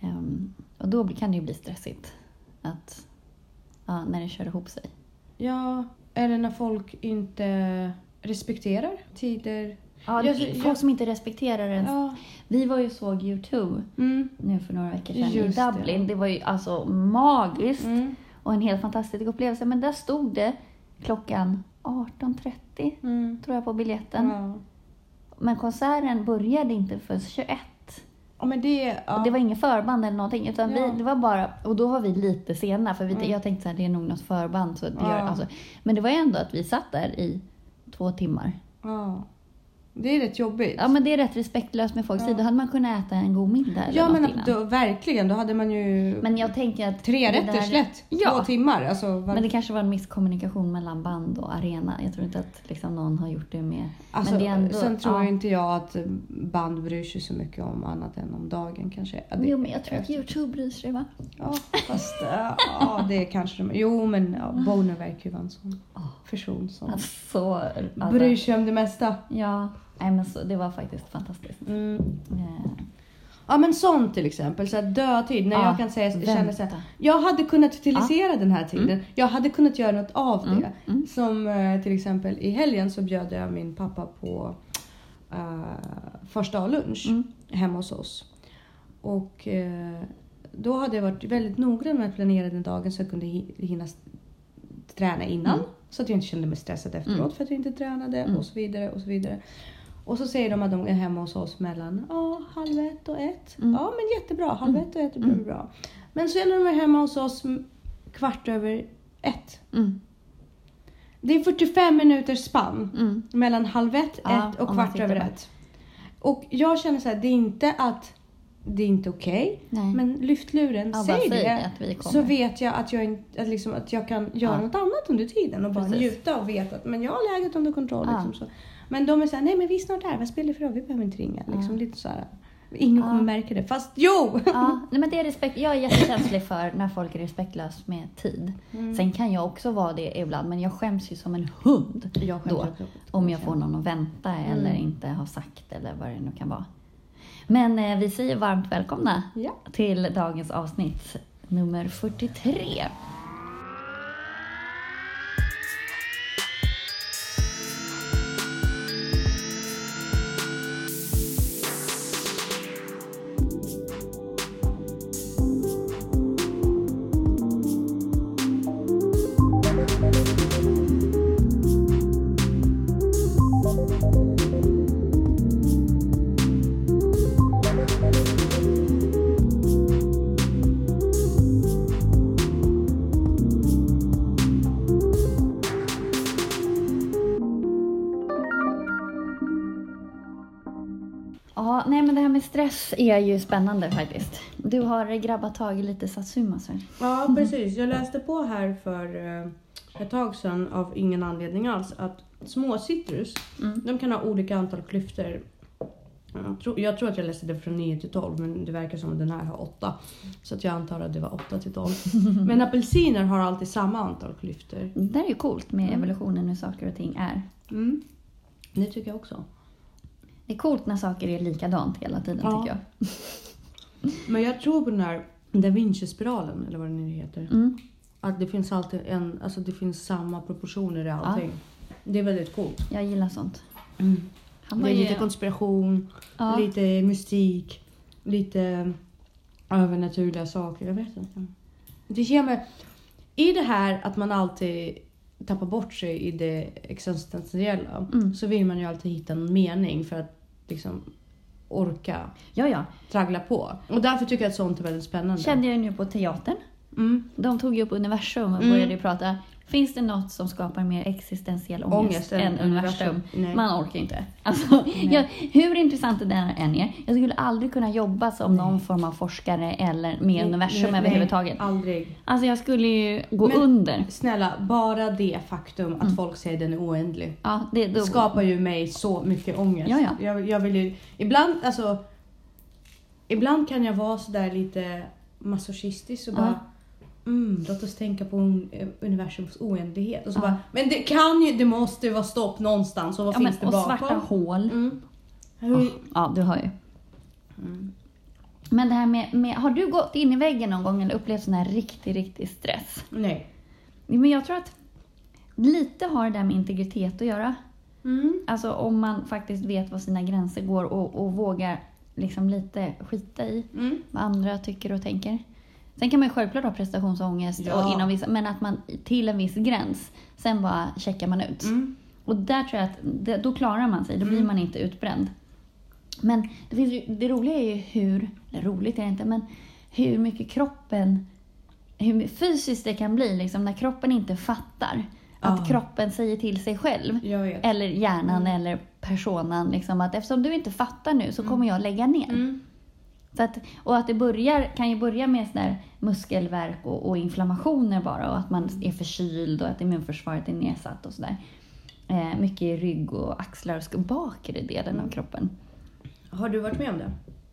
Ehm, 0.00 0.54
och 0.78 0.88
då 0.88 1.08
kan 1.08 1.30
det 1.30 1.36
ju 1.36 1.42
bli 1.42 1.54
stressigt. 1.54 2.12
Att, 2.62 3.06
ja, 3.86 4.04
när 4.04 4.20
det 4.20 4.28
kör 4.28 4.44
ihop 4.44 4.68
sig. 4.70 4.82
Ja, 5.36 5.84
eller 6.14 6.38
när 6.38 6.50
folk 6.50 6.94
inte 7.00 7.90
respekterar 8.22 8.92
tider. 9.14 9.76
Ja, 10.06 10.22
Jag- 10.24 10.36
det- 10.36 10.48
jag- 10.48 10.62
folk 10.62 10.78
som 10.78 10.88
inte 10.88 11.06
respekterar 11.06 11.68
ens. 11.68 11.88
Ja. 11.88 12.14
Vi 12.48 12.64
var 12.66 12.78
ju 12.78 12.90
såg 12.90 13.22
YouTube 13.22 13.82
Mm. 13.98 14.28
nu 14.36 14.58
för 14.60 14.74
några 14.74 14.90
veckor 14.90 15.14
sedan 15.14 15.30
Just 15.30 15.58
i 15.58 15.60
det. 15.60 15.72
Dublin. 15.72 16.06
Det. 16.06 16.14
var 16.14 16.26
ju 16.26 16.40
alltså 16.40 16.84
magiskt 16.84 17.84
Mm. 17.84 18.14
och 18.42 18.54
en 18.54 18.60
helt 18.60 18.80
fantastisk 18.80 19.24
upplevelse. 19.24 19.64
Men 19.64 19.80
där 19.80 19.92
stod 19.92 20.34
det 20.34 20.52
klockan 21.02 21.64
18.30 21.82 22.96
Mm. 23.02 23.38
tror 23.44 23.54
jag 23.54 23.64
på 23.64 23.72
biljetten. 23.72 24.28
Ja. 24.28 24.54
Men 25.42 25.56
konserten 25.56 26.24
började 26.24 26.74
inte 26.74 26.98
förrän 26.98 27.20
21. 27.20 27.58
ja 28.38 28.46
men 28.46 28.60
det... 28.60 29.02
Ja. 29.06 29.16
Och 29.16 29.22
det 29.24 29.30
var 29.30 29.38
inget 29.38 29.60
förband 29.60 30.04
eller 30.04 30.16
någonting. 30.16 30.48
Utan 30.48 30.70
Ja. 30.76 30.86
vi, 30.92 30.98
det 30.98 31.04
var 31.04 31.14
bara, 31.16 31.50
och 31.64 31.76
då 31.76 31.88
var 31.88 32.00
vi 32.00 32.08
lite 32.14 32.54
sena. 32.54 32.94
För 32.94 33.04
vi, 33.04 33.14
Mm. 33.14 33.30
jag 33.30 33.42
tänkte 33.42 33.70
att 33.70 33.76
det 33.76 33.84
är 33.84 33.88
nog 33.88 34.02
något 34.02 34.20
förband. 34.20 34.78
Så 34.78 34.88
det 34.88 35.00
gör, 35.02 35.18
alltså. 35.18 35.46
Men 35.82 35.94
det 35.94 36.00
var 36.00 36.10
ändå 36.10 36.38
att 36.38 36.54
vi 36.54 36.64
satt 36.64 36.92
där 36.92 37.20
i 37.20 37.40
två 37.96 38.10
timmar. 38.12 38.52
Det 39.94 40.16
är 40.16 40.20
rätt 40.20 40.38
jobbigt. 40.38 40.74
Ja 40.78 40.88
men 40.88 41.04
det 41.04 41.12
är 41.12 41.16
rätt 41.16 41.36
respektlöst 41.36 41.94
med 41.94 42.06
folks 42.06 42.22
Ja. 42.22 42.28
tid. 42.28 42.36
Då 42.36 42.42
hade 42.42 42.56
man 42.56 42.68
kunnat 42.68 43.06
äta 43.06 43.14
en 43.16 43.34
god 43.34 43.48
middag 43.52 43.84
eller 43.84 43.98
Ja 43.98 44.08
något 44.08 44.20
men 44.20 44.30
innan. 44.30 44.44
då, 44.46 44.64
verkligen, 44.64 45.28
då 45.28 45.34
hade 45.34 45.54
man 45.54 45.70
ju 45.70 46.18
Men 46.22 46.36
jag 46.38 46.54
tänker 46.54 46.88
att... 46.88 47.04
tre 47.04 47.28
rätter 47.32 47.52
där- 47.52 47.72
lätt. 47.72 48.04
Ja. 48.08 48.30
Två 48.38 48.44
timmar. 48.44 48.84
Alltså, 48.84 49.06
var... 49.20 49.34
Men 49.34 49.42
det 49.42 49.48
kanske 49.48 49.72
var 49.72 49.80
en 49.80 49.88
misskommunikation 49.88 50.72
mellan 50.72 51.02
band 51.02 51.38
och 51.38 51.54
arena. 51.54 51.94
Jag 52.04 52.12
tror 52.12 52.24
inte 52.24 52.38
att 52.38 52.60
liksom, 52.68 52.94
någon 52.96 53.18
har 53.18 53.28
gjort 53.28 53.52
det 53.52 53.62
med... 53.62 53.88
alltså, 54.10 54.34
men 54.34 54.42
det 54.42 54.48
ändå, 54.48 54.74
sen 54.74 54.96
tror 54.98 55.14
ja. 55.14 55.20
jag 55.22 55.28
inte 55.32 55.48
jag 55.48 55.74
att 55.76 55.96
band 56.28 56.82
bryr 56.82 57.04
sig 57.04 57.20
så 57.20 57.34
mycket 57.34 57.64
om 57.64 57.84
annat 57.84 58.16
än 58.16 58.34
om 58.34 58.48
dagen 58.48 58.90
kanske. 58.94 59.16
Det, 59.16 59.46
Jo 59.48 59.58
men 59.58 59.70
jag 59.70 59.84
tror 59.84 59.98
att 59.98 60.10
Youtube 60.10 60.52
bryr 60.52 60.70
sig 60.70 60.92
va? 60.92 61.04
Ja, 61.38 61.54
fast 61.88 62.14
ja, 62.80 63.04
det 63.08 63.24
kanske 63.24 63.62
de... 63.62 63.70
Jo, 63.74 64.06
men 64.06 64.36
ja, 64.38 64.52
Boner 64.66 64.94
verkar 64.94 65.20
ju 65.22 65.30
vara 65.30 65.42
en 65.42 65.50
sån 65.50 65.80
person 66.30 66.68
som 66.68 66.90
Alltså, 66.90 67.54
alltså, 67.54 68.10
bryr 68.18 68.36
sig 68.36 68.54
om 68.54 68.66
det 68.66 68.72
mesta. 68.72 69.14
Ja, 69.28 69.68
nej, 70.00 70.10
men 70.10 70.24
så, 70.24 70.42
det 70.42 70.56
var 70.56 70.70
faktiskt 70.70 71.08
fantastiskt. 71.08 71.60
Mm. 71.68 71.96
Eh, 72.32 72.70
Ja 73.46 73.58
men 73.58 73.74
sånt 73.74 74.14
till 74.14 74.26
exempel, 74.26 74.68
så 74.68 74.76
här 74.76 74.82
dödtid. 74.82 75.46
När 75.46 75.56
Ja, 75.56 75.64
jag 75.64 75.78
kan 75.78 75.90
säga, 75.90 76.10
känner 76.10 76.52
så 76.52 76.62
här, 76.62 76.72
jag 76.98 77.20
hade 77.22 77.44
kunnat 77.44 77.74
utilisera 77.74 78.36
den 78.36 78.50
här 78.50 78.64
tiden. 78.64 79.00
Jag 79.14 79.26
hade 79.26 79.50
kunnat 79.50 79.78
göra 79.78 79.92
något 80.02 80.10
av 80.12 80.44
det. 80.46 80.50
Mm, 80.52 80.72
mm. 80.86 81.06
Som 81.06 81.46
eh, 81.48 81.82
till 81.82 81.92
exempel 81.92 82.38
i 82.38 82.50
helgen 82.50 82.90
så 82.90 83.02
bjöd 83.02 83.32
jag 83.32 83.52
min 83.52 83.74
pappa 83.74 84.06
på 84.20 84.54
uh, 85.32 85.64
första 86.28 86.66
lunch 86.66 87.06
Mm. 87.08 87.22
hemma 87.50 87.76
hos 87.76 87.92
oss. 87.92 88.24
Och 89.00 89.48
eh, 89.48 90.00
då 90.52 90.76
hade 90.78 90.96
jag 90.96 91.02
varit 91.02 91.24
väldigt 91.24 91.58
noggrann 91.58 91.96
med 91.96 92.08
att 92.08 92.14
planera 92.14 92.48
den 92.48 92.62
dagen 92.62 92.92
så 92.92 93.02
jag 93.02 93.10
kunde 93.10 93.26
hi- 93.26 93.54
hinna 93.66 93.86
träna 94.96 95.24
innan. 95.24 95.54
Mm. 95.54 95.66
Så 95.90 96.02
att 96.02 96.08
jag 96.08 96.16
inte 96.16 96.26
kände 96.26 96.46
mig 96.46 96.56
stressad 96.56 96.94
efteråt 96.94 97.18
Mm. 97.18 97.30
för 97.30 97.44
att 97.44 97.50
jag 97.50 97.56
inte 97.58 97.72
tränade 97.72 98.18
Mm. 98.22 98.36
och 98.36 98.46
så 98.46 98.54
vidare 98.54 98.90
och 98.90 99.00
så 99.00 99.08
vidare. 99.08 99.38
Och 100.04 100.18
så 100.18 100.26
säger 100.26 100.50
de 100.50 100.62
att 100.62 100.70
de 100.70 100.86
är 100.86 100.92
hemma 100.92 101.20
hos 101.20 101.36
oss 101.36 101.58
mellan 101.58 102.06
ja, 102.08 102.40
halv 102.54 102.78
ett 102.78 103.08
och 103.08 103.18
ett. 103.20 103.58
Mm. 103.58 103.72
Ja 103.74 103.92
men 103.96 104.20
jättebra, 104.20 104.52
halv 104.54 104.76
Mm. 104.76 104.88
ett 104.88 104.96
och 104.96 105.02
ett 105.02 105.16
är 105.16 105.20
bra, 105.20 105.30
Mm. 105.32 105.44
bra. 105.44 105.70
Men 106.12 106.28
så 106.28 106.38
är 106.38 106.64
de 106.64 106.74
hemma 106.80 106.98
hos 107.00 107.16
oss 107.16 107.42
kvart 108.12 108.48
över 108.48 108.86
ett. 109.22 109.60
Mm, 109.72 110.00
Det 111.20 111.34
är 111.34 111.44
45 111.44 111.96
minuters 111.96 112.38
spann 112.44 112.90
mm, 112.98 113.22
mellan 113.32 113.64
halv 113.66 113.94
ett, 113.94 114.20
Ja, 114.24 114.50
ett 114.54 114.60
och 114.60 114.72
kvart 114.72 115.00
över 115.00 115.16
ett. 115.16 115.48
Och 116.20 116.44
jag 116.50 116.78
känner 116.80 117.00
så 117.00 117.08
här, 117.08 117.16
det 117.16 117.28
är 117.28 117.32
inte 117.32 117.74
att 117.78 118.14
det 118.64 118.82
är 118.82 118.86
inte 118.86 119.10
okej. 119.10 119.60
nej. 119.70 119.94
Men 119.94 120.12
lyft 120.12 120.52
luren, 120.54 120.90
Ja, 120.94 121.04
säg 121.04 121.28
det. 121.28 121.70
Så 122.00 122.22
vet 122.22 122.60
jag 122.60 122.74
att 122.74 122.92
jag, 122.92 123.22
att 123.38 123.48
liksom, 123.48 123.72
att 123.74 123.92
jag 123.92 124.08
kan 124.08 124.30
göra 124.34 124.54
Ja. 124.54 124.60
något 124.66 124.74
annat 124.74 125.04
under 125.08 125.24
tiden 125.24 125.64
och 125.64 125.72
bara 125.72 125.84
Precis. 125.84 126.00
njuta 126.00 126.40
och 126.40 126.48
veta 126.48 126.76
att 126.76 126.84
men 126.84 127.02
jag 127.02 127.12
har 127.12 127.38
läget 127.40 127.56
under 127.56 127.72
kontroll. 127.72 128.06
Ja. 128.10 128.24
Liksom, 128.26 128.34
så. 128.34 128.52
Men 128.90 129.06
de 129.06 129.22
är 129.22 129.26
såhär, 129.26 129.42
nej 129.42 129.56
men 129.56 129.68
vi 129.68 129.74
är 129.74 129.78
snart 129.78 130.02
här, 130.02 130.18
vad 130.18 130.28
spelar 130.28 130.48
det 130.48 130.54
för 130.54 130.64
roll? 130.64 130.72
Vi 130.74 130.82
behöver 130.82 131.04
inte 131.04 131.16
ringa. 131.16 131.42
Liksom, 131.56 131.76
lite 131.76 131.98
så 131.98 132.08
här. 132.08 132.24
Ingen 132.74 133.02
kommer 133.02 133.22
märka 133.22 133.54
det. 133.54 133.64
Fast 133.64 133.90
jo! 133.94 134.40
Ja, 134.46 134.80
nej, 134.90 135.00
men 135.00 135.10
det 135.10 135.20
är 135.20 135.24
respekt. 135.24 135.56
Jag 135.58 135.72
är 135.76 135.80
jättekänslig 135.80 136.42
för 136.44 136.72
när 136.76 136.88
folk 136.88 137.14
är 137.14 137.18
respektlösa 137.18 137.82
med 137.86 138.16
tid. 138.16 138.52
Mm. 138.72 138.94
Sen 138.94 139.12
kan 139.12 139.32
jag 139.32 139.44
också 139.44 139.70
vara 139.70 139.92
det 139.92 140.18
ibland, 140.18 140.48
men 140.48 140.60
jag 140.60 140.72
skäms 140.72 141.12
ju 141.12 141.16
som 141.16 141.34
en 141.34 141.48
hund 141.62 142.10
Jag 142.22 142.40
då. 142.44 142.66
Om 143.10 143.28
jag 143.30 143.40
får 143.40 143.54
någon 143.54 143.74
att 143.74 143.84
vänta 143.86 144.34
eller 144.36 144.70
Mm. 144.70 144.82
inte 144.82 145.08
har 145.08 145.26
sagt 145.26 145.72
eller 145.72 145.94
vad 146.00 146.08
det 146.08 146.20
nu 146.20 146.30
kan 146.38 146.48
vara. 146.48 146.64
Men 147.46 147.78
eh, 147.78 147.98
vi 147.98 148.10
säger 148.10 148.36
varmt 148.36 148.72
välkomna 148.72 149.22
Ja. 149.34 149.56
till 149.72 150.08
dagens 150.14 150.50
avsnitt 150.50 151.16
nummer 151.48 151.88
43. 151.88 152.86
Är 193.00 193.18
ju 193.18 193.40
spännande 193.40 193.90
faktiskt. 193.90 194.40
Du 194.56 194.80
har 194.80 195.14
grabbat 195.14 195.54
tag 195.54 195.80
i 195.80 195.82
lite 195.82 196.08
satsuma 196.08 196.58
så. 196.58 196.72
Ja, 197.00 197.34
precis. 197.36 197.76
Jag 197.76 197.88
läste 197.88 198.18
på 198.20 198.42
här 198.42 198.76
för 198.84 199.16
eh, 199.26 199.48
ett 200.02 200.10
tag 200.10 200.36
sedan 200.36 200.68
av 200.72 200.92
ingen 200.96 201.22
anledning 201.22 201.66
alls 201.66 201.92
att 201.96 202.18
små 202.44 202.78
citrus, 202.78 203.34
Mm. 203.62 203.80
de 203.84 203.98
kan 203.98 204.12
ha 204.12 204.22
olika 204.22 204.56
antal 204.56 204.82
klyftor. 204.82 205.40
Jag 206.34 206.60
tror, 206.60 206.80
jag 206.80 206.98
tror 206.98 207.08
att 207.08 207.16
jag 207.16 207.26
läste 207.26 207.46
det 207.46 207.60
från 207.60 207.76
9 207.76 208.00
till 208.00 208.10
12 208.10 208.40
men 208.40 208.64
det 208.64 208.72
verkar 208.72 208.98
som 208.98 209.12
att 209.12 209.18
den 209.18 209.30
här 209.30 209.44
har 209.44 209.60
8. 209.62 209.94
Så 210.42 210.54
att 210.54 210.64
jag 210.64 210.74
antar 210.74 211.00
att 211.00 211.12
det 211.12 211.20
var 211.20 211.34
8 211.34 211.58
till 211.58 211.72
12. 211.72 211.90
Men 212.46 212.60
apelsiner 212.60 213.24
har 213.24 213.38
alltid 213.38 213.68
samma 213.68 213.98
antal 214.00 214.34
klyftor. 214.40 214.90
Det 214.94 215.00
där 215.00 215.24
är 215.24 215.28
ju 215.28 215.34
coolt 215.34 215.72
med 215.72 215.84
Mm. 215.88 215.98
evolutionen 215.98 216.48
hur 216.48 216.54
saker 216.54 216.88
och 216.88 216.96
ting 216.96 217.16
är. 217.18 217.42
Mm. 217.70 218.02
Det 218.72 218.84
tycker 218.86 219.08
jag 219.10 219.16
också. 219.16 219.44
Det 220.50 220.54
är 220.54 220.58
coolt 220.58 220.86
när 220.86 220.96
saker 220.96 221.28
är 221.28 221.40
likadant 221.40 221.96
hela 221.98 222.20
tiden 222.20 222.40
Ja. 222.42 222.62
tycker 222.62 222.76
jag. 222.98 223.08
Men 224.28 224.42
jag 224.42 224.60
tror 224.60 224.82
på 224.84 224.90
den 224.90 225.00
här 225.00 225.24
Da 225.52 225.68
Vinci-spiralen 225.70 226.66
eller 226.66 226.78
vad 226.78 226.86
den 226.86 226.96
nu 226.96 227.08
heter. 227.12 227.40
Mm. 227.40 227.78
Att 228.20 228.40
det 228.40 228.46
finns 228.46 228.72
alltid 228.72 229.00
en, 229.06 229.40
alltså 229.42 229.60
det 229.60 229.72
finns 229.72 230.04
samma 230.06 230.40
proportioner 230.40 231.04
i 231.04 231.10
allting. 231.10 231.50
Det 232.04 232.18
är 232.18 232.22
väldigt 232.22 232.54
coolt. 232.54 232.80
Jag 232.92 233.04
gillar 233.04 233.28
sånt. 233.28 233.62
Han 233.96 234.82
Det 234.82 234.90
är 234.90 234.94
ju... 234.94 235.02
lite 235.02 235.14
konspiration, 235.14 236.08
ja. 236.38 236.56
lite 236.58 237.02
mystik, 237.02 237.84
lite 238.24 238.92
övernaturliga 239.68 240.46
saker. 240.46 240.86
Jag 240.86 240.94
vet 240.94 241.16
inte. 241.16 241.46
Det 242.08 242.22
ger 242.22 242.42
mig... 242.42 242.66
I 243.36 243.52
det 243.52 243.62
här 243.62 244.00
att 244.04 244.16
man 244.16 244.32
alltid 244.32 244.98
tappar 245.46 245.66
bort 245.66 245.94
sig 245.94 246.18
i 246.20 246.30
det 246.30 246.68
existentiella 246.82 248.06
Mm. 248.12 248.34
så 248.34 248.46
vill 248.46 248.66
man 248.66 248.78
ju 248.78 248.84
alltid 248.84 249.12
hitta 249.12 249.32
en 249.32 249.52
mening 249.52 250.04
för 250.04 250.20
att 250.20 250.36
liksom 250.70 251.12
orka 251.68 252.30
ja, 252.52 252.68
ja. 252.68 252.84
traggla 253.10 253.40
på. 253.40 253.78
Och 253.88 254.02
därför 254.02 254.26
tycker 254.26 254.44
jag 254.44 254.50
att 254.50 254.56
sånt 254.56 254.80
är 254.80 254.84
väldigt 254.84 255.04
spännande. 255.04 255.42
Kände 255.42 255.66
jag 255.66 255.78
nu 255.78 255.92
på 255.92 256.04
teatern. 256.04 256.56
Mm. 256.96 257.24
De 257.36 257.58
tog 257.58 257.74
ju 257.76 257.82
upp 257.82 257.92
universum 257.92 258.52
och 258.54 258.58
Mm. 258.62 258.70
började 258.70 258.92
ju 258.92 258.98
prata. 258.98 259.36
Finns 259.66 259.94
det 259.94 260.02
något 260.02 260.32
som 260.32 260.48
skapar 260.48 260.84
mer 260.84 261.08
existentiell 261.08 261.84
ångest, 261.84 262.32
Ångest 262.32 262.32
än 262.32 262.58
universum? 262.58 263.08
universum. 263.08 263.22
Nej. 263.34 263.54
Man 263.54 263.82
orkar 263.84 264.00
inte. 264.00 264.24
Alltså, 264.42 264.84
jag, 265.02 265.22
hur 265.52 265.74
intressant 265.76 266.18
det 266.18 266.24
där 266.24 266.54
än 266.58 266.74
är, 266.74 266.92
jag 267.06 267.16
skulle 267.16 267.34
aldrig 267.34 267.72
kunna 267.72 267.90
jobba 267.90 268.30
som 268.30 268.56
någon 268.56 268.80
form 268.80 269.04
av 269.04 269.12
forskare 269.12 269.72
eller 269.72 270.18
med 270.20 270.46
universum 270.46 270.90
Nej, 270.90 271.00
överhuvudtaget. 271.00 271.56
Aldrig. 271.60 272.18
Alltså 272.24 272.46
jag 272.46 272.58
skulle 272.58 272.86
ju 272.88 273.22
gå 273.30 273.48
Men- 273.48 273.56
under. 273.56 274.04
Snälla, 274.08 274.52
bara 274.60 275.10
det 275.10 275.38
faktum 275.48 275.96
att 276.00 276.16
folk 276.16 276.36
säger 276.36 276.58
den 276.58 276.72
är 276.72 276.78
oändlig. 276.78 277.36
Ja, 277.42 277.60
det, 277.72 277.86
då, 277.86 278.00
skapar 278.00 278.42
ju 278.42 278.60
mig 278.60 278.88
så 278.88 279.22
mycket 279.22 279.58
ångest. 279.58 279.90
Ja, 279.90 280.00
ja. 280.00 280.24
Jag, 280.26 280.48
jag 280.48 280.60
vill 280.60 280.76
ju, 280.76 280.94
ibland, 281.18 281.54
alltså, 281.64 281.98
ibland 283.28 283.68
kan 283.68 283.84
jag 283.84 283.92
vara 283.94 284.18
sådär 284.18 284.50
lite 284.52 285.02
masochistisk 285.38 286.28
och 286.28 286.34
Ja. 286.38 286.54
Mm, 287.26 287.64
låt 287.68 287.82
oss 287.82 287.94
tänka 287.94 288.24
på 288.24 288.36
un- 288.36 288.92
universums 289.00 289.56
oändlighet. 289.60 290.26
Och 290.26 290.32
så 290.32 290.38
Ja. 290.38 290.42
bara, 290.42 290.56
men 290.72 290.88
det 290.88 290.94
kan 290.94 291.42
ju, 291.42 291.52
det 291.52 291.64
måste 291.64 292.06
ju 292.06 292.12
vara 292.12 292.24
stopp 292.24 292.58
någonstans 292.58 293.18
och 293.18 293.24
vad 293.26 293.34
ja, 293.34 293.38
finns 293.38 293.50
men, 293.62 293.70
det 293.70 293.76
och 293.76 293.82
bakom? 293.82 293.98
svarta 293.98 294.14
hål. 294.14 294.62
Mm. 294.70 295.02
Hur, 295.58 295.90
Ja, 296.14 296.32
du 296.34 296.42
har 296.42 296.56
ju. 296.56 296.70
mm. 297.64 297.92
Men 298.70 298.88
det 298.88 298.94
här 298.94 299.06
med, 299.06 299.34
med, 299.34 299.54
har 299.56 299.70
du 299.70 299.90
gått 299.90 300.14
in 300.16 300.32
i 300.32 300.36
väggen 300.36 300.70
någon 300.70 300.82
gång 300.82 301.02
eller 301.02 301.14
upplevt 301.14 301.42
sån 301.42 301.54
här 301.54 301.64
riktig, 301.64 302.16
riktig 302.16 302.48
stress? 302.48 303.04
Nej. 303.10 303.46
Men 304.06 304.30
jag 304.30 304.44
tror 304.44 304.56
att 304.56 304.72
lite 305.56 306.06
har 306.06 306.24
det 306.30 306.38
där 306.38 306.44
med 306.44 306.56
integritet 306.56 307.14
att 307.22 307.26
göra. 307.26 307.54
Mm. 308.04 308.40
Alltså 308.46 308.72
om 308.72 309.00
man 309.00 309.26
faktiskt 309.26 309.64
vet 309.64 309.90
var 309.90 309.98
sina 309.98 310.22
gränser 310.22 310.62
går 310.62 310.84
och, 310.84 311.14
och 311.24 311.32
vågar 311.32 311.80
liksom 312.14 312.48
lite 312.50 312.92
skita 313.00 313.44
i 313.46 313.64
Mm. 313.74 314.02
vad 314.10 314.22
andra 314.22 314.58
tycker 314.58 314.92
och 314.92 315.02
tänker. 315.02 315.38
Sen 315.96 316.10
kan 316.10 316.20
man 316.20 316.28
ju 316.28 316.34
självklart 316.34 316.64
ha 316.64 316.70
prestationsångest 316.70 317.60
Ja. 317.60 317.84
och 317.86 317.92
inom 317.94 318.08
vissa, 318.08 318.26
men 318.26 318.46
att 318.46 318.60
man 318.60 318.76
till 319.04 319.28
en 319.28 319.38
viss 319.38 319.54
gräns, 319.54 320.10
sen 320.36 320.62
bara 320.62 320.88
checkar 320.96 321.26
man 321.26 321.40
ut. 321.40 321.62
Mm. 321.62 321.96
Och 322.24 322.36
där 322.36 322.64
tror 322.64 322.80
jag 322.82 322.90
att 322.90 322.98
det, 323.02 323.36
då 323.36 323.52
klarar 323.54 323.88
man 323.88 324.04
sig, 324.04 324.18
då 324.18 324.24
blir 324.24 324.36
Mm. 324.36 324.46
man 324.46 324.58
inte 324.58 324.78
utbränd. 324.78 325.30
Men 326.20 326.48
det, 326.70 326.76
finns 326.76 326.92
ju, 326.92 327.02
det 327.14 327.28
roliga 327.28 327.54
är 327.54 327.74
ju 327.74 327.74
hur, 327.74 328.30
eller 328.52 328.62
roligt 328.62 328.98
är 328.98 329.02
det 329.02 329.08
inte, 329.08 329.24
men 329.24 329.42
hur 329.90 330.18
mycket 330.18 330.50
kroppen, 330.50 331.26
hur 331.98 332.26
fysiskt 332.28 332.84
det 332.84 332.94
kan 332.94 333.16
bli 333.16 333.36
liksom 333.36 333.64
när 333.64 333.72
kroppen 333.72 334.12
inte 334.12 334.36
fattar. 334.36 335.04
Att 335.40 335.58
Ja. 335.58 335.64
kroppen 335.66 336.10
säger 336.12 336.36
till 336.36 336.64
sig 336.64 336.78
själv, 336.78 337.18
eller 337.62 337.86
hjärnan 337.86 338.42
Mm. 338.46 338.60
eller 338.60 338.78
personan, 339.00 339.70
liksom, 339.70 340.00
att 340.00 340.14
eftersom 340.14 340.42
du 340.42 340.54
inte 340.54 340.70
fattar 340.70 341.14
nu 341.14 341.32
så 341.32 341.42
kommer 341.42 341.66
jag 341.66 341.80
lägga 341.80 342.06
ner. 342.06 342.58
Mm. 343.32 343.36
Så 343.36 343.42
att, 343.42 343.64
och 343.84 343.96
att 343.96 344.06
det 344.06 344.14
börjar, 344.14 344.72
kan 344.76 344.90
ju 344.90 344.96
börja 344.96 345.26
med 345.26 345.48
sån 345.52 345.74
muskelvärk 345.98 346.78
och, 346.82 347.08
och 347.08 347.16
inflammationer 347.16 348.02
bara 348.02 348.30
och 348.30 348.38
att 348.38 348.50
man 348.50 348.68
är 348.82 348.92
förkyld 348.92 349.62
och 349.62 349.68
att 349.68 349.80
immunförsvaret 349.80 350.48
är 350.48 350.52
nedsatt 350.52 351.06
och 351.06 351.12
sådär. 351.12 351.36
Eh, 352.08 352.38
mycket 352.40 352.62
i 352.62 352.76
rygg 352.76 353.12
och 353.12 353.40
axlar 353.40 353.82
och 353.94 354.00
bakre 354.00 354.60
delen 354.60 354.94
Mm. 354.94 355.06
av 355.06 355.10
kroppen. 355.10 355.50
Har 356.30 356.48
du 356.48 356.60
varit 356.60 356.78
med 356.78 356.90
om 356.90 356.98
det? 356.98 357.12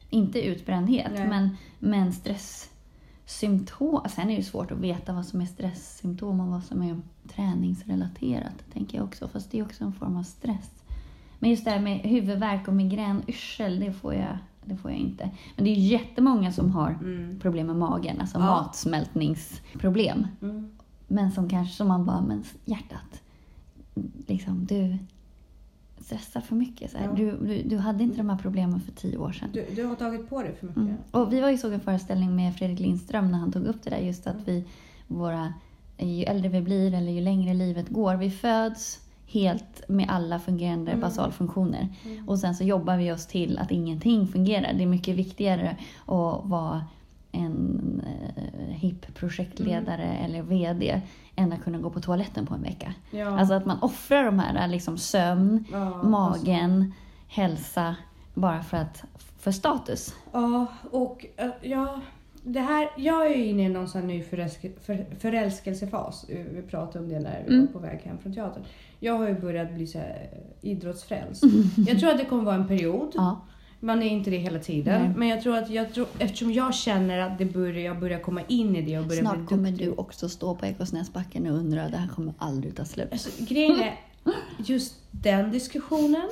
Inte 0.10 0.42
utbrändhet, 0.42 1.12
Nej. 1.14 1.28
men, 1.28 1.58
men 1.80 2.14
stresssymptom. 2.14 4.02
Sen 4.10 4.24
är 4.24 4.28
det 4.28 4.34
ju 4.38 4.44
svårt 4.44 4.72
att 4.72 4.78
veta 4.78 5.14
vad 5.14 5.26
som 5.26 5.42
är 5.42 5.46
stresssymptom 5.46 6.40
och 6.40 6.48
vad 6.48 6.64
som 6.64 6.82
är 6.82 7.02
träningsrelaterat, 7.28 8.64
tänker 8.74 8.98
jag 8.98 9.06
också. 9.06 9.28
Fast 9.28 9.52
det 9.52 9.60
är 9.60 9.64
också 9.64 9.84
en 9.84 9.94
form 9.94 10.18
av 10.18 10.24
stress. 10.24 10.72
Men 11.40 11.50
just 11.50 11.66
det 11.66 11.72
här 11.72 11.80
med 11.80 12.00
huvudvärk 12.00 12.68
och 12.68 12.74
migrän, 12.74 13.24
yrsel, 13.28 13.80
det 13.80 13.94
får 13.94 14.14
jag, 14.14 14.38
det 14.68 14.78
får 14.78 14.92
jag 14.92 15.00
inte. 15.00 15.30
Men 15.56 15.66
det 15.66 15.72
är 15.72 15.76
jättemånga 15.76 16.52
som 16.52 16.72
har 16.72 16.90
Mm. 17.02 17.40
problem 17.40 17.68
med 17.68 17.76
magen, 17.76 18.22
alltså 18.22 18.38
Ja. 18.38 18.46
matsmältningsproblem. 18.46 20.28
Mm. 20.42 20.70
Men 21.08 21.32
som 21.32 21.50
kanske 21.50 21.76
som 21.76 21.88
man 21.88 22.06
bara, 22.06 22.22
men 22.22 22.44
hjärtat, 22.66 23.22
liksom 24.28 24.66
du 24.66 24.98
stressar 26.00 26.42
för 26.42 26.56
mycket. 26.56 26.92
Så. 26.92 26.98
Ja. 27.04 27.12
Du, 27.12 27.32
du, 27.32 27.64
du 27.64 27.78
hade 27.78 28.04
inte 28.04 28.18
de 28.18 28.30
här 28.30 28.38
problemen 28.38 28.80
för 28.82 28.92
tio 28.92 29.18
år 29.18 29.32
sedan. 29.32 29.50
Du, 29.54 29.66
du 29.76 29.86
har 29.86 29.96
tagit 29.96 30.30
på 30.30 30.42
dig 30.44 30.56
för 30.60 30.66
mycket. 30.68 30.82
Mm. 30.82 30.98
Och 31.12 31.34
vi 31.34 31.40
var 31.42 31.50
ju 31.50 31.58
såg 31.58 31.74
en 31.74 31.80
föreställning 31.80 32.36
med 32.36 32.56
Fredrik 32.56 32.80
Lindström 32.80 33.32
när 33.32 33.38
han 33.40 33.52
tog 33.52 33.64
upp 33.66 33.84
det 33.84 33.90
där 33.90 33.98
just 33.98 34.28
att 34.28 34.48
vi, 34.48 34.66
våra, 35.08 35.54
ju 35.98 36.24
äldre 36.24 36.50
vi 36.50 36.62
blir 36.62 36.94
eller 36.94 37.12
ju 37.12 37.22
längre 37.22 37.54
livet 37.54 37.90
går, 37.90 38.16
vi 38.16 38.32
föds 38.32 39.00
helt 39.28 39.82
med 39.90 40.06
alla 40.10 40.40
fungerande 40.40 40.92
Mm. 40.92 41.02
basalfunktioner. 41.02 41.88
Och 42.28 42.40
sen 42.40 42.56
så 42.56 42.64
jobbar 42.64 42.98
vi 42.98 43.12
oss 43.12 43.28
till 43.28 43.58
att 43.58 43.72
ingenting 43.72 44.28
fungerar. 44.28 44.74
Det 44.74 44.84
är 44.84 44.88
mycket 44.88 45.16
viktigare 45.16 45.78
att 46.06 46.42
vara 46.46 46.86
en 47.32 48.02
eh, 48.06 48.74
hipp 48.76 49.16
projektledare 49.16 50.04
eller 50.26 50.42
VD 50.42 51.02
än 51.36 51.54
att 51.54 51.64
kunna 51.64 51.78
gå 51.78 51.90
på 51.90 52.00
toaletten 52.02 52.46
på 52.46 52.54
en 52.56 52.62
vecka. 52.64 52.94
Ja. 53.12 53.40
Alltså 53.40 53.54
att 53.54 53.66
man 53.66 53.80
offrar 53.82 54.26
de 54.26 54.40
här 54.40 54.68
liksom 54.68 54.98
sömn, 54.98 55.66
Ja, 55.72 56.04
magen, 56.04 56.94
hälsa 57.28 57.96
bara 58.34 58.64
för, 58.64 58.78
att, 58.78 59.04
för 59.40 59.52
status. 59.52 60.16
Ja, 60.32 60.66
och 60.92 61.26
eh, 61.38 61.50
ja, 61.62 62.02
det 62.44 62.60
här, 62.60 62.90
jag 62.98 63.26
är 63.32 63.36
ju 63.36 63.46
inne 63.46 63.64
i 63.64 63.70
någon 63.70 63.88
sån 63.88 64.08
ny 64.08 64.24
förälske, 64.24 64.72
för, 64.86 65.06
förälskelsefas. 65.20 66.24
Eh, 66.30 66.46
Vi 66.52 66.62
pratade 66.62 67.00
om 67.00 67.10
det 67.10 67.20
när 67.20 67.44
vi 67.48 67.54
Mm. 67.54 67.66
var 67.66 67.74
på 67.74 67.80
väg 67.80 68.00
hem 68.00 68.18
från 68.18 68.34
teatern. 68.34 68.64
Jag 69.00 69.18
har 69.18 69.28
ju 69.28 69.40
börjat 69.40 69.74
bli 69.74 69.88
så 69.88 69.98
här, 69.98 70.30
eh, 70.32 70.70
idrottsfrälst. 70.70 71.44
Jag 71.88 72.00
tror 72.00 72.10
att 72.10 72.18
det 72.18 72.26
kommer 72.26 72.44
vara 72.44 72.56
en 72.56 72.68
period. 72.68 73.12
Ja. 73.16 73.42
Man 73.80 74.04
är 74.04 74.08
inte 74.08 74.30
det 74.30 74.38
hela 74.38 74.60
tiden. 74.60 75.02
Nej. 75.02 75.14
Men 75.18 75.28
jag 75.28 75.42
tror 75.42 75.58
att 75.58 75.70
jag 75.70 75.94
tror, 75.94 76.08
eftersom 76.20 76.54
jag 76.54 76.76
känner 76.76 77.20
att 77.20 77.38
det 77.38 77.46
börjar, 77.46 77.86
jag 77.86 78.00
börjar 78.00 78.20
komma 78.20 78.42
in 78.48 78.76
i 78.76 78.82
det 78.82 79.00
och 79.00 79.06
börjar 79.06 79.22
Snart 79.22 79.50
kommer 79.50 79.72
du 79.72 79.92
också 79.92 80.30
stå 80.30 80.56
på 80.56 80.66
Ekosnäsbacken 80.66 81.48
och 81.48 81.58
undra, 81.58 81.90
det 81.90 81.98
här 81.98 82.08
kommer 82.08 82.34
aldrig 82.38 82.76
ta 82.76 82.86
slut. 82.86 83.08
Alltså, 83.12 83.30
grejen 83.44 83.80
är, 83.80 83.96
just 84.58 84.96
den 85.12 85.52
diskussionen 85.52 86.30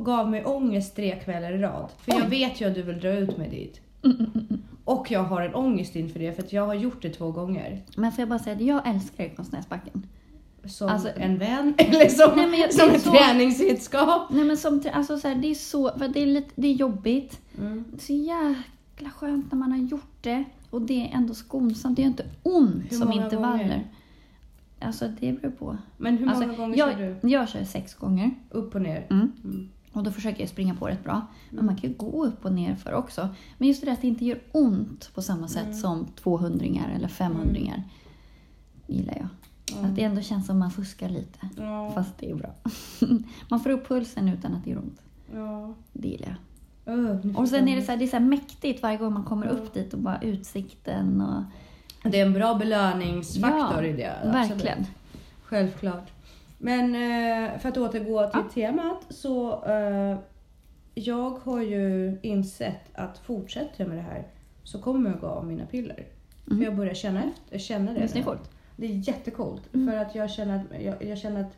gav 0.00 0.30
mig 0.30 0.44
ångest 0.44 0.96
tre 0.96 1.20
kvällar 1.24 1.52
i 1.52 1.58
rad. 1.58 1.88
För 1.98 2.12
jag 2.12 2.28
vet 2.28 2.60
ju 2.60 2.68
att 2.68 2.74
du 2.74 2.82
vill 2.82 3.00
dra 3.00 3.12
ut 3.12 3.36
mig 3.36 3.50
dit. 3.50 3.80
Och 4.84 5.10
jag 5.10 5.24
har 5.24 5.42
en 5.42 5.54
ångest 5.54 5.96
inför 5.96 6.20
det 6.20 6.32
för 6.32 6.42
att 6.42 6.52
jag 6.52 6.66
har 6.66 6.74
gjort 6.74 7.02
det 7.02 7.10
två 7.10 7.30
gånger. 7.30 7.82
Men 7.96 8.12
får 8.12 8.22
jag 8.22 8.28
bara 8.28 8.38
säga 8.38 8.56
att 8.56 8.62
jag 8.62 8.88
älskar 8.88 9.24
Ekosnäsbacken. 9.24 10.06
Som 10.66 10.88
Alltså- 10.88 11.08
en 11.16 11.38
vän 11.38 11.74
eller 11.78 12.08
som, 12.08 12.36
Nej, 12.50 12.60
jag- 12.60 12.72
som 12.74 12.90
ett 12.90 13.02
så- 13.02 13.10
träningsredskap. 13.12 14.30
Nej 14.30 14.44
men 14.44 14.56
som, 14.56 14.82
alltså 14.92 15.18
så 15.18 15.28
här, 15.28 15.34
det 15.34 15.50
är 15.50 15.54
så, 15.54 15.98
för 15.98 16.08
det 16.08 16.22
är 16.22 16.26
lite, 16.26 16.50
det 16.54 16.68
är 16.68 16.72
jobbigt. 16.72 17.40
Mm. 17.58 17.84
Så 17.98 18.12
jäkla 18.12 19.10
skönt 19.10 19.52
när 19.52 19.58
man 19.58 19.72
har 19.72 19.78
gjort 19.78 20.16
det. 20.20 20.44
Och 20.70 20.82
det 20.82 21.06
är 21.10 21.14
ändå 21.16 21.34
skonsamt, 21.34 21.96
det 21.96 22.02
gör 22.02 22.08
inte 22.08 22.26
ont 22.42 22.84
Hur 22.90 22.96
som 22.98 23.12
intervaller. 23.12 23.58
gånger? 23.58 23.86
Alltså 24.80 25.08
det 25.20 25.32
beror 25.32 25.50
på. 25.52 25.76
Men 25.96 26.18
hur 26.18 26.26
många 26.26 26.38
Alltså, 26.46 26.56
gånger 26.62 26.78
jag, 26.78 26.92
kör 26.92 27.18
du? 27.22 27.28
Jag 27.28 27.48
kör 27.48 27.64
sex 27.64 27.94
gånger. 27.94 28.30
Upp 28.50 28.74
och 28.74 28.82
ner? 28.82 29.06
Mm. 29.10 29.32
Mm. 29.44 29.68
Och 29.92 30.02
då 30.02 30.10
försöker 30.10 30.40
jag 30.40 30.48
springa 30.48 30.74
på 30.74 30.86
rätt 30.86 31.04
bra. 31.04 31.26
Men 31.50 31.66
man 31.66 31.76
kan 31.76 31.90
ju 31.90 31.96
gå 31.96 32.24
upp 32.24 32.44
och 32.44 32.52
ner 32.52 32.74
för 32.74 32.92
också. 32.92 33.28
Men 33.58 33.68
just 33.68 33.80
det 33.80 33.86
där 33.86 33.92
att 33.92 34.00
det 34.02 34.08
inte 34.08 34.24
gör 34.24 34.38
ont 34.52 35.10
på 35.14 35.22
samma 35.22 35.48
sätt 35.48 35.64
Mm. 35.64 35.76
som 35.76 36.06
200 36.22 36.66
eller 36.96 37.08
500 37.08 37.60
gillar 38.86 39.14
jag. 39.16 39.28
Att 39.82 39.96
det 39.96 40.02
ändå 40.02 40.20
känns 40.20 40.46
som 40.46 40.58
man 40.58 40.70
fuskar 40.70 41.08
lite. 41.08 41.38
Ja. 41.58 41.90
Fast 41.94 42.18
det 42.18 42.30
är 42.30 42.34
bra. 42.34 42.50
man 43.48 43.60
får 43.60 43.70
upp 43.70 43.88
pulsen 43.88 44.28
utan 44.28 44.54
att 44.54 44.64
det 44.64 44.70
gör 44.70 44.78
ont. 44.78 45.00
Ja. 45.34 45.74
Det 45.92 46.08
gillar 46.08 46.28
jag. 46.28 46.36
Nu 46.98 47.34
Och 47.36 47.48
sen 47.48 47.68
är 47.68 47.76
det 47.76 47.82
så, 47.82 47.90
här, 47.92 47.98
det 47.98 48.04
är 48.04 48.08
så 48.08 48.20
mäktigt 48.20 48.82
varje 48.82 48.96
gång 48.96 49.12
man 49.12 49.24
kommer 49.24 49.46
Ja. 49.46 49.52
upp 49.52 49.74
dit 49.74 49.92
och 49.94 49.98
bara 50.00 50.20
utsikten 50.22 51.20
och... 51.20 51.42
Det 52.10 52.20
är 52.20 52.26
en 52.26 52.32
bra 52.32 52.54
belöningsfaktor 52.54 53.84
Ja, 53.84 53.88
i 53.88 53.92
det. 53.92 54.12
absolut. 54.22 54.34
Verkligen. 54.50 54.86
Självklart. 55.44 56.10
Men 56.58 56.94
eh, 56.94 57.58
för 57.58 57.68
att 57.68 57.76
återgå 57.78 58.30
till 58.30 58.40
Ja. 58.40 58.48
temat 58.54 59.06
så 59.10 59.64
eh, 59.64 60.18
jag 60.94 61.38
har 61.44 61.62
ju 61.62 62.18
insett 62.22 62.88
att 62.94 63.18
fortsätter 63.18 63.74
jag 63.76 63.88
med 63.88 63.98
det 63.98 64.02
här 64.02 64.26
så 64.64 64.78
kommer 64.78 65.10
jag 65.10 65.20
gå 65.20 65.26
av 65.26 65.46
mina 65.46 65.66
piller. 65.66 66.06
Mm. 66.46 66.58
För 66.58 66.64
jag 66.64 66.76
börjar 66.76 66.94
känna, 66.94 67.22
efter, 67.24 67.58
känna 67.58 67.92
det. 67.92 67.98
Är 68.00 68.08
det? 68.14 68.38
Det 68.76 68.86
är 68.86 69.08
jättecoolt. 69.08 69.74
Mm. 69.74 69.88
För 69.88 69.96
att 69.98 70.14
jag 70.14 70.30
känner 70.30 70.56
att, 70.56 70.82
jag, 70.82 71.04
jag 71.04 71.18
känner 71.18 71.40
att 71.40 71.52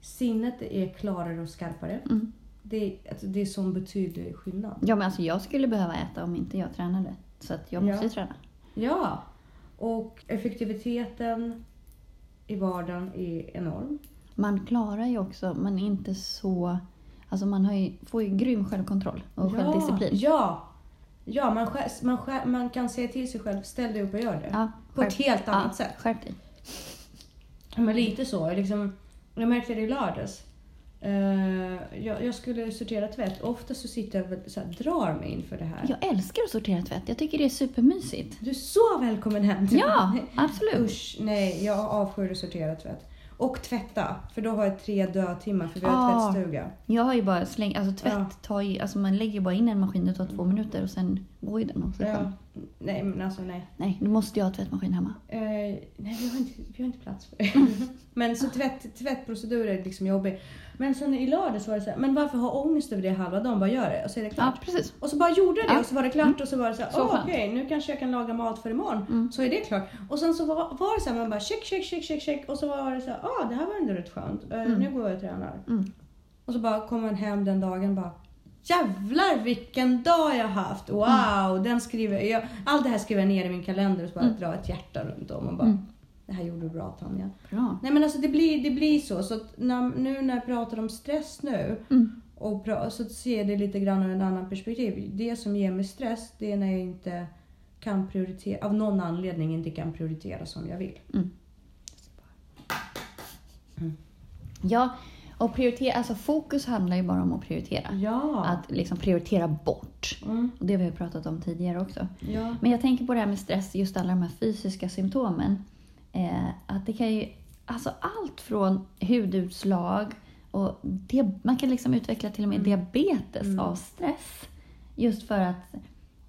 sinnet 0.00 0.62
är 0.62 0.88
klarare 0.88 1.40
och 1.40 1.48
skarpare. 1.48 2.00
Mm. 2.10 2.32
Det, 2.62 2.98
alltså, 3.10 3.26
det 3.26 3.40
är 3.40 3.46
sån 3.46 3.72
betydlig 3.72 4.36
skillnad. 4.36 4.76
Ja, 4.80 4.96
men 4.96 5.04
alltså 5.06 5.22
jag 5.22 5.40
skulle 5.42 5.68
behöva 5.68 5.94
äta 5.94 6.24
om 6.24 6.36
inte 6.36 6.58
jag 6.58 6.74
tränade. 6.74 7.14
Så 7.40 7.54
att 7.54 7.72
jag 7.72 7.82
måste 7.82 8.04
Ja. 8.04 8.10
träna. 8.10 8.34
Ja. 8.74 9.22
Och 9.78 10.24
effektiviteten 10.28 11.64
i 12.46 12.56
vardagen 12.56 13.10
är 13.14 13.56
enorm. 13.56 13.98
Man 14.34 14.66
klarar 14.66 15.06
ju 15.06 15.18
också, 15.18 15.54
man 15.54 15.78
är 15.78 15.86
inte 15.86 16.14
så... 16.14 16.78
Alltså 17.28 17.46
man 17.46 17.78
ju, 17.78 17.92
får 18.06 18.22
ju 18.22 18.36
grym 18.36 18.64
självkontroll 18.64 19.24
och 19.34 19.52
självdisciplin. 19.52 20.10
Ja, 20.12 20.68
ja 21.24 21.54
man, 21.54 21.68
man, 22.02 22.18
man 22.52 22.70
kan 22.70 22.88
säga 22.88 23.08
till 23.08 23.30
sig 23.30 23.40
själv, 23.40 23.62
ställ 23.62 23.92
dig 23.92 24.02
upp 24.02 24.14
och 24.14 24.20
gör 24.20 24.34
det. 24.34 24.48
Ja, 24.52 24.72
På 24.94 25.02
ett 25.02 25.14
helt 25.14 25.48
annat 25.48 25.66
ja, 25.78 25.84
sätt. 25.84 25.94
Skärp 25.98 26.22
dig. 26.22 26.34
Men 27.76 27.96
lite 27.96 28.24
så. 28.24 28.50
Liksom, 28.54 28.92
jag 29.34 29.48
märkte 29.48 29.74
det 29.74 29.80
i 29.80 29.88
lördags. 29.88 30.42
Eh, 31.00 32.02
jag, 32.04 32.24
jag 32.24 32.34
skulle 32.34 32.70
sortera 32.72 33.08
tvätt. 33.08 33.42
Ofta 33.42 33.74
så 33.74 33.88
sitter 33.88 34.18
jag 34.18 34.32
och 34.32 34.50
så 34.50 34.60
här, 34.60 34.66
drar 34.78 35.14
mig 35.20 35.30
inför 35.32 35.56
det 35.58 35.64
här. 35.64 35.84
Jag 35.88 36.10
älskar 36.10 36.42
att 36.42 36.50
sortera 36.50 36.82
tvätt. 36.82 37.02
Jag 37.06 37.18
tycker 37.18 37.38
det 37.38 37.44
är 37.44 37.48
supermysigt. 37.48 38.36
Du 38.40 38.50
är 38.50 38.54
så 38.54 38.98
välkommen 39.00 39.44
hem 39.44 39.68
till 39.68 39.78
Ja, 39.78 40.10
mig. 40.10 40.24
absolut. 40.34 40.90
Usch, 40.90 41.16
nej. 41.20 41.64
Jag 41.64 41.78
avskyr 41.80 42.30
att 42.30 42.36
sortera 42.38 42.74
tvätt. 42.76 43.10
Och 43.36 43.62
tvätta. 43.62 44.16
För 44.34 44.42
då 44.42 44.50
har 44.50 44.64
jag 44.64 44.82
tre 44.84 45.06
dödtimmar 45.06 45.66
för 45.66 45.80
vi 45.80 45.86
har 45.86 46.18
Ah. 46.20 46.32
tvättstuga. 46.32 46.70
Jag 46.86 47.02
har 47.02 47.14
ju 47.14 47.22
bara 47.22 47.46
slängt, 47.46 47.76
alltså 47.78 47.92
tvätt 48.02 48.12
Ja. 48.16 48.26
tar 48.42 48.60
ju, 48.60 48.78
alltså 48.80 48.98
man 48.98 49.16
lägger 49.16 49.40
bara 49.40 49.54
in 49.54 49.68
en 49.68 49.80
maskin, 49.80 50.04
det 50.06 50.14
tar 50.14 50.26
två 50.26 50.44
minuter 50.44 50.82
och 50.82 50.90
sen 50.90 51.26
går 51.46 51.60
ju 51.60 51.66
den 51.66 51.82
av 51.82 51.92
sig 51.92 52.06
själv. 52.06 52.32
Ja. 52.52 52.60
Nej, 52.78 53.02
men 53.02 53.22
alltså 53.22 53.42
nej. 53.42 53.66
Nej, 53.76 53.98
du 54.00 54.08
måste 54.08 54.38
ju 54.38 54.44
ha 54.44 54.52
tvättmaskin 54.52 54.92
hemma. 54.92 55.14
Eh, 55.28 55.40
nej, 55.40 55.82
vi 55.96 56.28
har, 56.28 56.38
inte, 56.38 56.52
vi 56.76 56.82
har 56.82 56.86
inte 56.86 56.98
plats 56.98 57.26
för 57.26 57.36
det. 57.36 57.52
men 58.14 58.36
så 58.36 58.48
tvätt, 58.50 58.96
tvättprocedur 58.98 59.66
är 59.66 59.84
liksom 59.84 60.06
jobbig. 60.06 60.40
Men 60.78 60.94
sen 60.94 61.14
i 61.14 61.26
lördags 61.26 61.68
var 61.68 61.74
det 61.74 61.80
så 61.80 61.90
här, 61.90 61.96
men 61.96 62.14
varför 62.14 62.38
ha 62.38 62.50
ångest 62.50 62.92
över 62.92 63.02
det 63.02 63.08
halva 63.10 63.40
dagen? 63.40 63.60
Bara 63.60 63.70
gör 63.70 63.90
det 63.90 64.04
och 64.04 64.10
så 64.10 64.20
är 64.20 64.24
det 64.24 64.28
Ja, 64.28 64.34
klart. 64.34 64.60
precis. 64.64 64.92
Och 65.00 65.08
så 65.10 65.16
bara 65.16 65.30
gjorde 65.30 65.60
jag 65.60 65.68
det 65.68 65.74
Ja. 65.74 65.80
och 65.80 65.86
så 65.86 65.94
var 65.94 66.02
det 66.02 66.10
klart 66.10 66.40
och 66.40 66.48
så 66.48 66.56
var 66.58 66.68
det 66.68 66.74
så 66.74 66.82
här, 66.82 66.90
skönt. 66.90 67.10
okej 67.24 67.52
nu 67.54 67.66
kanske 67.68 67.92
jag 67.92 67.98
kan 67.98 68.10
laga 68.10 68.34
mat 68.34 68.58
för 68.58 68.70
imorgon. 68.70 69.06
Mm. 69.10 69.32
Så 69.32 69.42
är 69.42 69.50
det 69.50 69.60
klart. 69.60 69.82
Och 70.08 70.18
sen 70.18 70.34
så 70.34 70.44
var, 70.44 70.56
var 70.56 70.98
det 70.98 71.00
så 71.04 71.10
här, 71.10 71.16
man 71.18 71.30
bara 71.30 71.40
check, 71.40 71.64
check, 71.64 71.84
check, 71.84 72.02
check, 72.04 72.22
check. 72.22 72.48
Och 72.48 72.58
så 72.58 72.68
var 72.68 72.90
det 72.94 73.00
så 73.00 73.10
här, 73.10 73.18
ah 73.22 73.48
det 73.48 73.54
här 73.54 73.66
var 73.66 73.74
ändå 73.80 73.92
rätt 73.92 74.10
skönt. 74.10 74.52
Eh, 74.52 74.60
Mm. 74.62 74.78
Nu 74.78 74.90
går 74.90 75.02
jag 75.08 75.14
och 75.14 75.20
tränar. 75.20 75.52
Mm. 75.68 75.84
Och 76.44 76.52
så 76.52 76.58
bara 76.58 76.88
kom 76.88 77.02
man 77.02 77.14
hem 77.14 77.44
den 77.44 77.60
dagen 77.60 77.94
bara 77.94 78.10
Jävlar 78.64 79.42
vilken 79.44 80.02
dag 80.02 80.36
jag 80.36 80.48
haft! 80.48 80.90
Wow! 80.90 81.62
Den 81.64 81.80
skriver 81.80 82.20
jag, 82.20 82.42
allt 82.66 82.82
det 82.84 82.88
här 82.90 82.98
skriver 82.98 83.22
jag 83.22 83.28
ner 83.28 83.44
i 83.44 83.48
min 83.48 83.62
kalender 83.62 84.04
och 84.04 84.08
så 84.10 84.14
bara 84.14 84.24
Mm. 84.24 84.38
dra 84.40 84.54
ett 84.54 84.68
hjärta 84.68 85.04
runt 85.04 85.30
om 85.30 85.46
och 85.48 85.56
bara 85.56 85.66
Mm. 85.68 85.78
Det 86.26 86.32
här 86.32 86.44
gjorde 86.44 86.60
du 86.60 86.68
bra 86.68 86.96
Tanja. 87.00 87.30
Bra. 87.50 87.78
Nej 87.82 87.92
men 87.92 88.02
alltså 88.04 88.18
det 88.18 88.28
blir, 88.28 88.62
det 88.62 88.70
blir 88.70 88.98
så. 89.00 89.22
Så 89.22 89.34
att 89.34 89.54
när, 89.58 89.82
nu 89.98 90.22
när 90.22 90.34
jag 90.34 90.46
pratar 90.46 90.78
om 90.78 90.88
stress 90.88 91.42
nu 91.42 91.76
Mm. 91.90 92.22
och 92.38 92.64
pra, 92.64 92.90
så 92.90 93.04
ser 93.04 93.38
jag 93.38 93.46
det 93.46 93.56
lite 93.56 93.80
grann 93.80 94.02
ur 94.02 94.10
en 94.10 94.22
annan 94.22 94.48
perspektiv. 94.48 95.10
Det 95.14 95.36
som 95.36 95.56
ger 95.56 95.70
mig 95.72 95.84
stress 95.84 96.32
det 96.38 96.52
är 96.52 96.56
när 96.56 96.70
jag 96.72 96.80
inte 96.80 97.26
kan 97.80 98.08
prioritera, 98.08 98.66
av 98.66 98.74
någon 98.74 99.00
anledning 99.00 99.54
inte 99.54 99.70
kan 99.70 99.92
prioritera 99.92 100.46
som 100.46 100.68
jag 100.68 100.78
vill. 100.78 100.98
Ja, 104.62 104.88
och 105.44 105.54
prioritera, 105.54 105.94
alltså 105.94 106.14
fokus 106.14 106.66
handlar 106.66 106.96
ju 106.96 107.02
bara 107.02 107.22
om 107.22 107.32
att 107.32 107.40
prioritera. 107.40 107.92
Ja. 107.94 108.44
Att 108.44 108.70
liksom 108.70 108.96
prioritera 108.96 109.48
bort. 109.48 110.18
Mm. 110.24 110.50
Och 110.58 110.66
det 110.66 110.74
har 110.74 110.82
vi 110.84 110.90
pratat 110.90 111.26
om 111.26 111.40
tidigare 111.40 111.80
också. 111.80 112.06
ja. 112.20 112.56
Men 112.60 112.70
jag 112.70 112.80
tänker 112.80 113.06
på 113.06 113.14
det 113.14 113.20
här 113.20 113.26
med 113.26 113.38
stress, 113.38 113.74
just 113.74 113.96
alla 113.96 114.08
de 114.08 114.22
här 114.22 114.30
fysiska 114.40 114.88
symptomen. 114.88 115.64
Eh, 116.12 116.48
att 116.66 116.86
det 116.86 116.92
kan 116.92 117.14
ju, 117.14 117.28
alltså 117.66 117.90
allt 118.00 118.40
från 118.40 118.86
hudutslag 119.00 120.12
och 120.50 120.78
det, 120.82 121.30
man 121.42 121.56
kan 121.56 121.70
liksom 121.70 121.94
utveckla 121.94 122.30
till 122.30 122.44
och 122.44 122.48
med 122.50 122.60
diabetes 122.60 123.42
Mm. 123.46 123.58
av 123.58 123.74
stress. 123.74 124.48
Just 124.96 125.28
för 125.28 125.38
att 125.40 125.74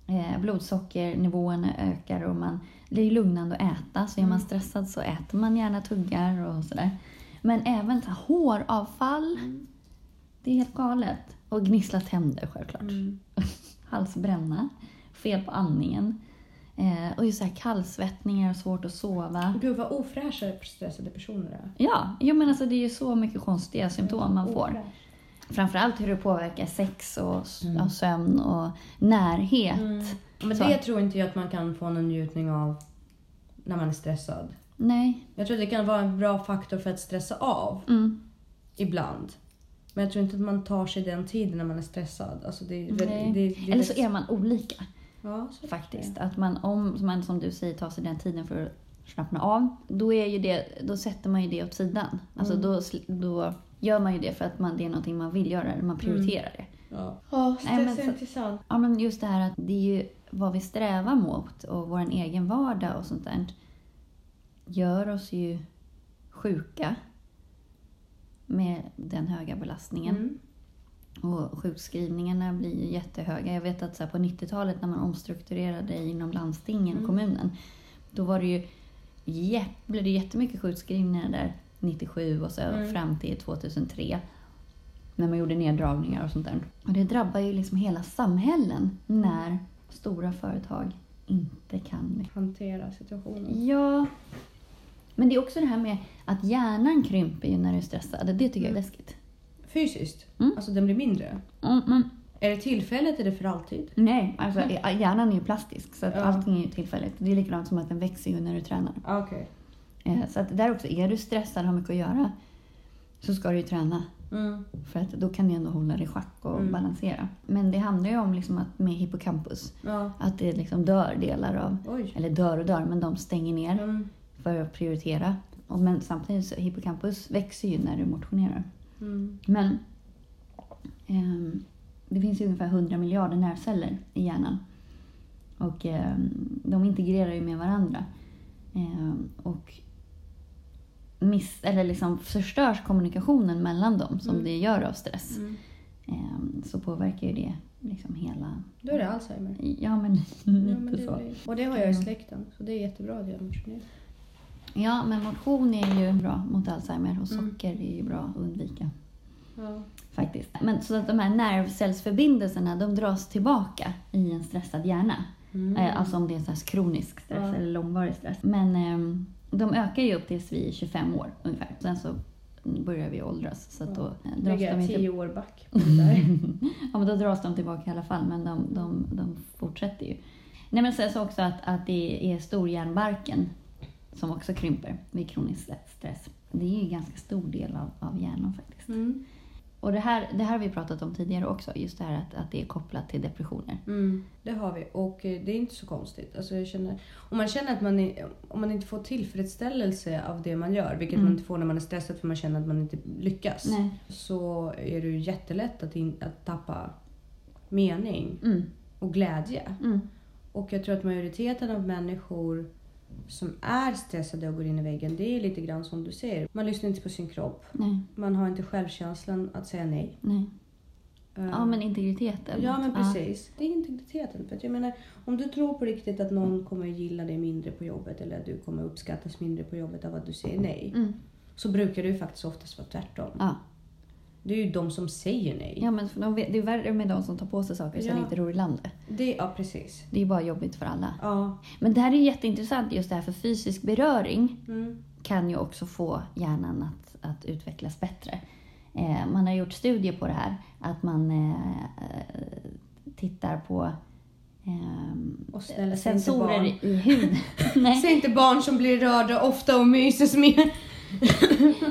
eh, 0.08 0.40
blodsockernivåerna 0.42 1.68
ökar 1.78 2.22
och 2.22 2.36
man, 2.36 2.60
det 2.90 3.02
är 3.02 3.12
lugnande 3.12 3.56
att 3.56 3.62
äta. 3.62 4.08
Så 4.08 4.20
är 4.20 4.24
man 4.24 4.32
Mm. 4.32 4.46
stressad 4.46 4.90
så 4.90 5.02
äter 5.02 5.38
man 5.38 5.58
gärna 5.58 5.82
tuggar 5.82 6.46
och 6.48 6.64
sådär. 6.66 6.90
Men 7.46 7.62
även 7.66 8.02
så 8.02 8.08
här, 8.08 8.18
håravfall, 8.28 9.38
Mm. 9.40 9.68
det 10.44 10.52
är 10.52 10.56
helt 10.56 10.74
galet. 10.74 11.38
Och 11.50 11.66
gnissla 11.66 12.02
tänder 12.02 12.48
självklart 12.54 12.82
Mm. 12.82 13.20
halsbränna, 13.90 14.70
fel 15.14 15.42
på 15.42 15.52
andningen 15.52 16.22
eh, 16.78 17.18
och 17.18 17.26
just 17.26 17.38
så 17.38 17.44
här 17.44 17.56
kallsvettningar 17.56 18.50
och 18.50 18.56
svårt 18.56 18.86
att 18.86 18.94
sova. 18.94 19.54
Gud 19.62 19.78
vad 19.78 19.92
ofräscha 19.92 20.46
stressade 20.64 21.10
personer 21.10 21.52
är. 21.52 21.72
Ja, 21.78 22.16
jo, 22.20 22.36
men 22.36 22.50
alltså 22.50 22.66
det 22.66 22.76
är 22.76 22.80
ju 22.80 22.90
så 22.90 23.16
mycket 23.16 23.42
konstiga 23.42 23.90
symptom 23.90 24.36
man 24.36 24.48
får. 24.54 24.70
Ofräsch. 24.70 24.86
Framförallt 25.50 26.00
hur 26.02 26.08
det 26.08 26.16
påverkar 26.16 26.66
sex 26.66 27.18
och, 27.18 27.46
Mm. 27.64 27.82
och 27.82 27.92
sömn 27.92 28.40
och 28.40 28.70
närhet. 29.00 29.80
Mm. 29.80 30.06
Men 30.44 30.58
Så. 30.58 30.64
det 30.64 30.78
tror 30.78 31.00
inte 31.00 31.18
jag 31.18 31.28
att 31.30 31.36
man 31.36 31.50
kan 31.50 31.76
få 31.76 31.90
någon 31.90 32.08
njutning 32.08 32.52
av 32.52 32.76
när 33.64 33.76
man 33.78 33.88
är 33.90 33.94
stressad. 33.94 34.48
Nej. 34.78 35.28
Jag 35.36 35.48
tror 35.48 35.58
det 35.58 35.66
kan 35.66 35.86
vara 35.86 36.00
en 36.02 36.18
bra 36.18 36.40
faktor 36.44 36.78
för 36.78 36.90
att 36.90 37.00
stressa 37.00 37.36
av 37.36 37.82
Mm. 37.88 38.22
ibland. 38.76 39.34
Men 39.94 40.04
jag 40.04 40.14
tror 40.14 40.24
inte 40.24 40.36
att 40.36 40.42
man 40.42 40.64
tar 40.64 40.86
sig 40.86 41.04
den 41.04 41.26
tiden 41.26 41.58
när 41.58 41.66
man 41.66 41.78
är 41.78 41.82
stressad. 41.82 42.44
Alltså 42.46 42.66
det, 42.66 42.86
det, 42.92 43.06
det, 43.34 43.72
Eller 43.72 43.84
så 43.84 43.94
är 43.94 44.10
man 44.10 44.24
olika 44.30 44.84
ja, 45.22 45.48
så 45.62 45.68
faktiskt. 45.68 46.18
Att 46.18 46.38
man, 46.38 46.58
om 46.58 46.98
man 47.06 47.24
som 47.24 47.40
du 47.40 47.52
säger 47.52 47.74
tar 47.78 47.90
sig 47.90 48.04
den 48.04 48.18
tiden 48.20 48.48
för 48.48 48.66
att 48.66 49.10
slappna 49.10 49.42
av, 49.42 49.76
då, 49.88 50.14
är 50.14 50.26
ju 50.26 50.40
det, 50.40 50.66
då 50.84 50.98
sätter 50.98 51.30
man 51.30 51.44
ju 51.44 51.50
det 51.50 51.64
åt 51.64 51.74
sidan. 51.74 52.20
Alltså 52.36 52.54
Mm. 52.54 52.64
då, 52.66 52.82
då 53.08 53.54
gör 53.80 54.00
man 54.00 54.14
ju 54.14 54.20
det 54.20 54.38
för 54.38 54.46
att 54.46 54.60
man, 54.60 54.78
det 54.78 54.86
är 54.86 54.90
någonting 54.90 55.18
man 55.18 55.32
vill 55.32 55.52
göra, 55.52 55.74
man 55.82 55.98
prioriterar 55.98 56.54
det. 56.58 56.66
Ja, 56.90 57.18
men 57.32 57.58
stress 57.58 58.00
är 58.00 58.04
så- 58.04 58.10
intressant. 58.12 58.62
Ja, 58.68 58.78
men 58.78 59.00
just 59.00 59.22
det 59.22 59.28
här 59.28 59.48
att 59.48 59.54
det 59.58 59.74
är 59.74 59.96
ju 59.96 60.08
vad 60.30 60.54
vi 60.54 60.60
strävar 60.62 61.16
mot 61.16 61.64
och 61.64 61.88
vår 61.90 62.00
egen 62.12 62.48
vardag 62.48 62.98
och 62.98 63.06
sånt 63.06 63.24
där 63.24 63.46
gör 64.66 65.10
oss 65.10 65.32
ju 65.34 65.58
sjuka 66.30 66.96
med 68.46 68.82
den 68.96 69.28
höga 69.28 69.56
belastningen. 69.56 70.16
Mm. 70.16 70.40
Och 71.34 71.60
sjukskrivningarna 71.60 72.54
blir 72.54 72.76
ju 72.86 72.94
jättehöga. 72.94 73.54
Jag 73.54 73.62
vet 73.62 73.82
att 73.84 73.96
så 73.96 74.08
på 74.08 74.18
90-talet 74.18 74.82
när 74.82 74.88
man 74.90 75.00
omstrukturerade 75.00 75.98
inom 76.04 76.32
landstingen 76.32 76.98
och 76.98 77.04
Mm. 77.04 77.06
kommunen, 77.06 77.52
då 78.12 78.24
var 78.24 78.40
det 78.40 78.46
ju 78.48 78.68
jä- 79.26 79.66
blev 79.86 80.04
det 80.04 80.10
jättemycket 80.10 80.62
sjukskrivningar 80.62 81.30
där 81.30 81.54
97 81.80 82.42
och 82.42 82.52
så 82.52 82.62
Mm. 82.62 82.92
fram 82.94 83.20
till 83.20 83.38
2003. 83.38 84.20
När 85.16 85.28
man 85.28 85.38
gjorde 85.38 85.56
neddragningar 85.56 86.24
och 86.26 86.32
sånt 86.32 86.46
där. 86.46 86.60
Och 86.86 86.94
det 86.94 87.04
drabbar 87.04 87.40
ju 87.40 87.54
liksom 87.54 87.78
hela 87.78 88.04
samhällen 88.04 88.98
när 89.06 89.58
stora 89.90 90.32
företag 90.34 90.92
inte 91.26 91.80
kan 91.80 92.28
Hantera 92.34 92.92
situationen. 92.92 93.66
Ja. 93.66 94.06
Men 95.16 95.30
det 95.30 95.36
är 95.36 95.40
också 95.40 95.60
det 95.60 95.66
här 95.66 95.78
med 95.78 95.98
att 96.26 96.44
hjärnan 96.44 97.04
krymper 97.04 97.48
ju 97.48 97.58
när 97.58 97.72
du 97.72 97.78
är 97.78 97.82
stressad. 97.82 98.28
Det 98.28 98.34
tycker 98.50 98.60
jag 98.60 98.66
är 98.66 98.70
Mm. 98.70 98.82
läskigt. 98.84 99.16
Fysiskt. 99.68 100.26
Mm. 100.40 100.52
Alltså 100.56 100.72
den 100.72 100.86
blir 100.86 100.96
mindre. 100.96 101.42
Mm, 101.62 101.82
men, 101.88 102.10
Är 102.40 102.50
det 102.50 102.58
tillfälligt 102.58 103.20
eller 103.20 103.32
för 103.32 103.46
alltid? 103.46 103.92
nej, 103.96 104.36
alltså 104.38 104.62
hjärnan 105.00 105.30
är 105.30 105.34
ju 105.34 105.40
plastisk 105.44 105.96
så 105.96 106.06
att 106.06 106.16
Ja. 106.16 106.22
allting 106.22 106.58
är 106.58 106.64
ju 106.64 106.70
tillfälligt. 106.70 107.14
Det 107.18 107.32
är 107.32 107.36
likadant 107.36 107.68
som 107.68 107.78
att 107.78 107.90
den 107.90 108.00
växer 108.00 108.32
ju 108.32 108.40
när 108.40 108.54
du 108.54 108.62
tränar. 108.62 108.94
Ah, 109.06 109.20
Okej. 109.20 109.48
Eh, 110.04 110.18
Så 110.30 110.40
att 110.40 110.58
där 110.58 110.72
också, 110.72 110.88
är 110.88 111.08
du 111.10 111.18
stressad 111.18 111.64
och 111.64 111.68
har 111.70 111.76
mycket 111.76 111.90
att 111.90 111.96
göra 111.96 112.32
så 113.20 113.34
ska 113.34 113.50
du 113.52 113.58
ju 113.58 113.64
träna. 113.64 114.04
Mm. 114.32 114.66
För 114.92 115.00
att 115.00 115.12
då 115.12 115.30
kan 115.30 115.48
du 115.48 115.56
ändå 115.56 115.70
hålla 115.72 115.94
dig 115.94 116.04
i 116.04 116.08
schack 116.08 116.36
och 116.42 116.60
Mm. 116.60 116.72
balansera. 116.72 117.28
Men 117.46 117.72
det 117.72 117.78
handlar 117.78 118.10
ju 118.10 118.18
om 118.18 118.34
liksom 118.34 118.58
att 118.58 118.80
med 118.80 118.94
hippocampus, 118.94 119.74
Ja. 119.82 120.12
att 120.20 120.38
det 120.40 120.54
liksom 120.54 120.86
dör 120.86 121.16
delar 121.22 121.56
av, 121.56 121.78
Oj. 121.88 122.14
eller 122.16 122.30
dör 122.30 122.58
och 122.58 122.66
dör, 122.66 122.86
men 122.86 123.00
de 123.00 123.16
stänger 123.18 123.54
ner. 123.54 123.84
Mm. 123.84 124.10
För 124.46 124.62
att 124.62 124.74
prioritera. 124.74 125.36
Och 125.68 125.80
men 125.80 126.02
samtidigt 126.02 126.46
så 126.46 126.56
hippocampus 126.56 127.32
växer 127.32 127.68
ju 127.68 127.78
när 127.78 127.98
du 127.98 128.06
motionerar. 128.06 128.64
Mm. 129.02 129.40
Men 129.48 129.78
ehm, 131.08 131.64
det 132.10 132.22
finns 132.22 132.42
ju 132.42 132.46
ungefär 132.46 132.66
100 132.68 132.98
miljarder 132.98 133.38
nervceller 133.38 133.98
i 134.14 134.24
hjärnan. 134.24 134.58
Och 135.58 135.86
ehm, 135.86 136.60
de 136.64 136.84
integrerar 136.86 137.34
ju 137.34 137.42
med 137.42 137.58
varandra. 137.58 138.06
Ehm, 138.76 139.30
och 139.44 139.74
miss, 141.20 141.60
eller 141.64 141.84
liksom 141.84 142.18
förstörs 142.18 142.82
kommunikationen 142.84 143.64
mellan 143.64 143.98
dem 143.98 144.20
som 144.20 144.32
Mm. 144.34 144.44
det 144.46 144.58
gör 144.58 144.82
av 144.82 144.94
stress. 144.94 145.38
Mm. 145.38 145.56
ehm, 146.06 146.64
så 146.66 146.80
påverkar 146.80 147.28
ju 147.28 147.34
det 147.34 147.54
liksom 147.80 148.16
hela... 148.16 148.64
Då 148.82 148.92
är 148.92 148.98
det 148.98 149.10
Alzheimer. 149.10 149.56
Ja, 149.80 150.02
men 150.02 150.16
Ja, 150.16 150.22
men 150.52 150.86
det 150.92 151.04
så. 151.06 151.22
och 151.50 151.56
det 151.56 151.64
har 151.64 151.78
jag 151.78 151.90
i 151.90 151.94
släkten, 151.94 152.46
så 152.58 152.64
det 152.64 152.72
är 152.72 152.82
jättebra 152.82 153.20
att 153.20 153.28
jag 153.30 153.42
motionerar. 153.42 153.82
Ja, 154.78 155.04
men 155.06 155.24
motion 155.24 155.74
är 155.74 156.02
ju 156.06 156.14
bra 156.14 156.44
mot 156.52 156.68
Alzheimer 156.68 157.18
och 157.22 157.32
Mm. 157.32 157.52
socker 157.52 157.70
är 157.72 157.96
ju 157.96 158.04
bra 158.04 158.18
att 158.20 158.38
undvika. 158.42 158.90
Ja. 159.58 159.82
Faktiskt. 160.12 160.50
Men 160.62 160.82
så 160.82 160.96
att 160.96 161.08
de 161.08 161.20
här 161.20 161.30
nervcellsförbindelserna 161.36 162.76
de 162.76 162.96
dras 162.96 163.28
tillbaka 163.28 163.94
i 164.12 164.32
en 164.32 164.44
stressad 164.44 164.86
hjärna. 164.86 165.16
Mm. 165.54 165.78
Eh, 165.78 166.00
Alltså 166.00 166.18
om 166.18 166.28
det 166.28 166.36
är 166.36 166.56
så 166.56 166.66
kronisk 166.66 167.20
stress 167.20 167.40
Ja. 167.42 167.56
eller 167.56 167.72
långvarig 167.72 168.16
stress. 168.16 168.38
Men 168.42 168.76
ehm, 168.76 169.26
de 169.52 169.74
ökar 169.74 170.04
ju 170.04 170.16
upp 170.16 170.28
tills 170.28 170.52
vi 170.52 170.68
är 170.68 170.72
25 170.72 171.16
år 171.16 171.28
ungefär. 171.44 171.76
Sen 171.80 171.98
så 171.98 172.14
börjar 172.64 173.10
vi 173.10 173.22
åldras. 173.22 173.72
Så 173.78 173.84
att 173.84 173.90
Ja. 173.90 173.96
då 173.96 174.06
eh, 174.30 174.38
dras 174.38 174.60
Ligger 174.60 174.74
de 174.76 174.82
inte... 174.82 174.94
tio 174.96 175.10
år 175.10 175.28
back 175.28 175.68
där. 175.72 176.16
Ja 176.94 177.00
men 177.00 177.08
då 177.08 177.16
dras 177.16 177.42
de 177.42 177.56
tillbaka 177.56 177.82
i 177.86 177.90
alla 177.94 178.04
fall. 178.04 178.26
Men 178.28 178.44
de, 178.44 178.74
de, 178.74 179.06
de 179.12 179.36
fortsätter 179.58 180.06
ju. 180.06 180.16
Nej 180.70 180.84
men 180.84 180.94
sen 180.94 181.12
så 181.12 181.22
också 181.24 181.42
att, 181.42 181.54
att 181.64 181.86
det 181.86 182.34
är 182.34 182.40
storhjärnbarken 182.40 183.50
som 184.16 184.32
också 184.32 184.54
krymper 184.54 184.98
vid 185.12 185.30
kronisk 185.30 185.70
stress. 185.98 186.30
Det 186.52 186.66
är 186.66 186.70
ju 186.70 186.80
en 186.80 186.90
ganska 186.90 187.18
stor 187.18 187.48
del 187.48 187.76
av, 187.76 187.92
av 188.10 188.22
hjärnan 188.22 188.54
faktiskt. 188.54 188.90
Mm. 188.90 189.26
Och 189.80 189.92
det 189.92 190.00
här, 190.00 190.30
det 190.38 190.44
här 190.44 190.52
har 190.52 190.60
vi 190.60 190.70
pratat 190.70 191.02
om 191.02 191.16
tidigare 191.16 191.46
också, 191.46 191.72
just 191.76 191.98
det 191.98 192.04
här 192.04 192.18
att, 192.18 192.34
att 192.36 192.52
det 192.52 192.62
är 192.62 192.66
kopplat 192.66 193.10
till 193.10 193.22
depressioner. 193.22 193.78
Mm, 193.88 194.24
det 194.44 194.52
har 194.52 194.74
vi 194.74 194.88
och 194.92 195.26
eh, 195.26 195.42
det 195.46 195.52
är 195.52 195.56
inte 195.56 195.76
så 195.76 195.86
konstigt. 195.86 196.38
Alltså 196.38 196.56
jag 196.56 196.68
känner, 196.68 197.00
om 197.30 197.38
man 197.38 197.48
känner 197.48 197.74
att 197.74 197.82
man, 197.82 198.00
är, 198.00 198.28
om 198.48 198.62
man 198.62 198.72
inte 198.72 198.88
får 198.88 199.00
tillfredsställelse 199.04 200.24
av 200.24 200.42
det 200.42 200.56
man 200.56 200.74
gör, 200.74 200.96
vilket 200.96 201.14
Mm. 201.14 201.26
man 201.26 201.34
inte 201.34 201.44
får 201.46 201.58
när 201.58 201.66
man 201.66 201.76
är 201.78 201.82
stressad 201.82 202.18
för 202.18 202.28
man 202.28 202.36
känner 202.36 202.60
att 202.62 202.68
man 202.68 202.82
inte 202.82 202.98
lyckas, 203.20 203.66
Nej. 203.66 203.90
så 204.08 204.68
är 204.78 205.02
det 205.02 205.08
ju 205.08 205.20
jättelätt 205.20 205.84
att, 205.84 205.96
in, 205.96 206.16
att 206.22 206.46
tappa 206.46 206.90
mening 207.70 208.38
Mm, 208.44 208.64
och 209.00 209.14
glädje. 209.14 209.62
mm, 209.84 210.02
Och 210.52 210.74
jag 210.74 210.84
tror 210.84 210.96
att 210.98 211.04
majoriteten 211.04 211.72
av 211.72 211.88
människor 211.88 212.66
som 213.28 213.54
är 213.62 213.94
stressade 213.94 214.48
och 214.50 214.56
går 214.56 214.66
in 214.66 214.80
i 214.80 214.84
väggen, 214.84 215.16
det 215.16 215.36
är 215.38 215.42
lite 215.42 215.62
grann 215.62 215.84
som 215.86 216.04
du 216.04 216.12
säger. 216.12 216.48
Man 216.52 216.66
lyssnar 216.66 216.90
inte 216.90 217.02
på 217.02 217.10
sin 217.10 217.28
kropp. 217.30 217.66
nej, 217.72 217.98
Man 218.16 218.36
har 218.36 218.48
inte 218.48 218.64
självkänslan 218.64 219.50
att 219.54 219.68
säga 219.68 219.86
nej. 219.86 220.18
nej. 220.22 220.46
Eh, 221.36 221.46
Ja 221.46 221.66
men 221.66 221.82
integriteten. 221.82 222.62
Ja 222.62 222.78
men 222.78 222.94
precis. 222.94 223.52
Det 223.58 223.66
är 223.66 223.72
integriteten. 223.72 224.48
För 224.48 224.56
att 224.56 224.64
jag 224.64 224.72
menar, 224.72 224.92
om 225.26 225.38
du 225.38 225.44
tror 225.44 225.74
på 225.74 225.86
riktigt 225.86 226.20
att 226.20 226.32
någon 226.32 226.66
kommer 226.66 226.86
gilla 226.88 227.24
dig 227.24 227.38
mindre 227.38 227.72
på 227.72 227.86
jobbet 227.86 228.22
eller 228.22 228.40
att 228.40 228.46
du 228.46 228.58
kommer 228.58 228.84
uppskattas 228.84 229.40
mindre 229.40 229.64
på 229.64 229.76
jobbet 229.76 230.06
av 230.06 230.16
att 230.16 230.26
du 230.26 230.34
säger 230.34 230.60
nej. 230.60 230.92
Mm, 230.96 231.14
Så 231.56 231.72
brukar 231.72 232.04
det 232.04 232.10
ju 232.10 232.18
faktiskt 232.18 232.46
oftast 232.46 232.78
vara 232.78 232.88
tvärtom. 232.88 233.32
ja. 233.40 233.56
Det 234.48 234.54
är 234.54 234.66
ju 234.66 234.72
de 234.72 234.92
som 234.92 235.10
säger 235.10 235.58
nej. 235.58 235.80
ja 235.82 235.92
men 235.92 236.10
de 236.16 236.36
det 236.36 236.58
är 236.58 236.62
värre 236.62 236.94
med 236.94 237.08
de 237.08 237.24
som 237.24 237.38
tar 237.38 237.46
på 237.46 237.64
sig 237.64 237.76
saker 237.76 238.02
som 238.02 238.10
Ja. 238.10 238.18
inte 238.18 238.36
ror 238.36 238.50
i 238.52 238.54
landet. 238.54 238.92
Det, 239.08 239.36
ja 239.38 239.54
precis. 239.58 240.04
Det 240.12 240.22
är 240.22 240.26
bara 240.26 240.42
jobbigt 240.42 240.76
för 240.76 240.86
alla. 240.86 241.14
Ja. 241.22 241.58
Men 241.80 241.94
det 241.94 242.02
här 242.02 242.12
är 242.14 242.18
jätteintressant 242.18 242.94
just 242.94 243.10
det 243.10 243.16
här 243.16 243.22
för 243.22 243.32
fysisk 243.32 243.82
beröring 243.82 244.58
Mm. 244.68 245.04
kan 245.24 245.50
ju 245.50 245.56
också 245.58 245.86
få 245.86 246.22
hjärnan 246.36 246.84
att, 246.84 247.16
att 247.32 247.46
utvecklas 247.46 248.00
bättre. 248.00 248.40
Eh, 248.94 249.28
man 249.34 249.48
har 249.48 249.54
gjort 249.54 249.74
studier 249.74 250.14
på 250.14 250.28
det 250.28 250.34
här, 250.34 250.56
att 250.80 251.04
man 251.04 251.32
eh, 251.32 251.52
eh, 252.06 252.72
tittar 253.16 253.58
på 253.58 253.92
barn. 255.48 255.98
sensorer 255.98 256.66
i 256.86 256.96
huden. 256.96 257.36
Säg 258.02 258.14
inte 258.14 258.30
barn 258.30 258.62
som 258.62 258.78
blir 258.78 259.00
rörda 259.00 259.42
ofta 259.42 259.78
och 259.80 259.88
myses 259.88 260.36
med. 260.38 260.70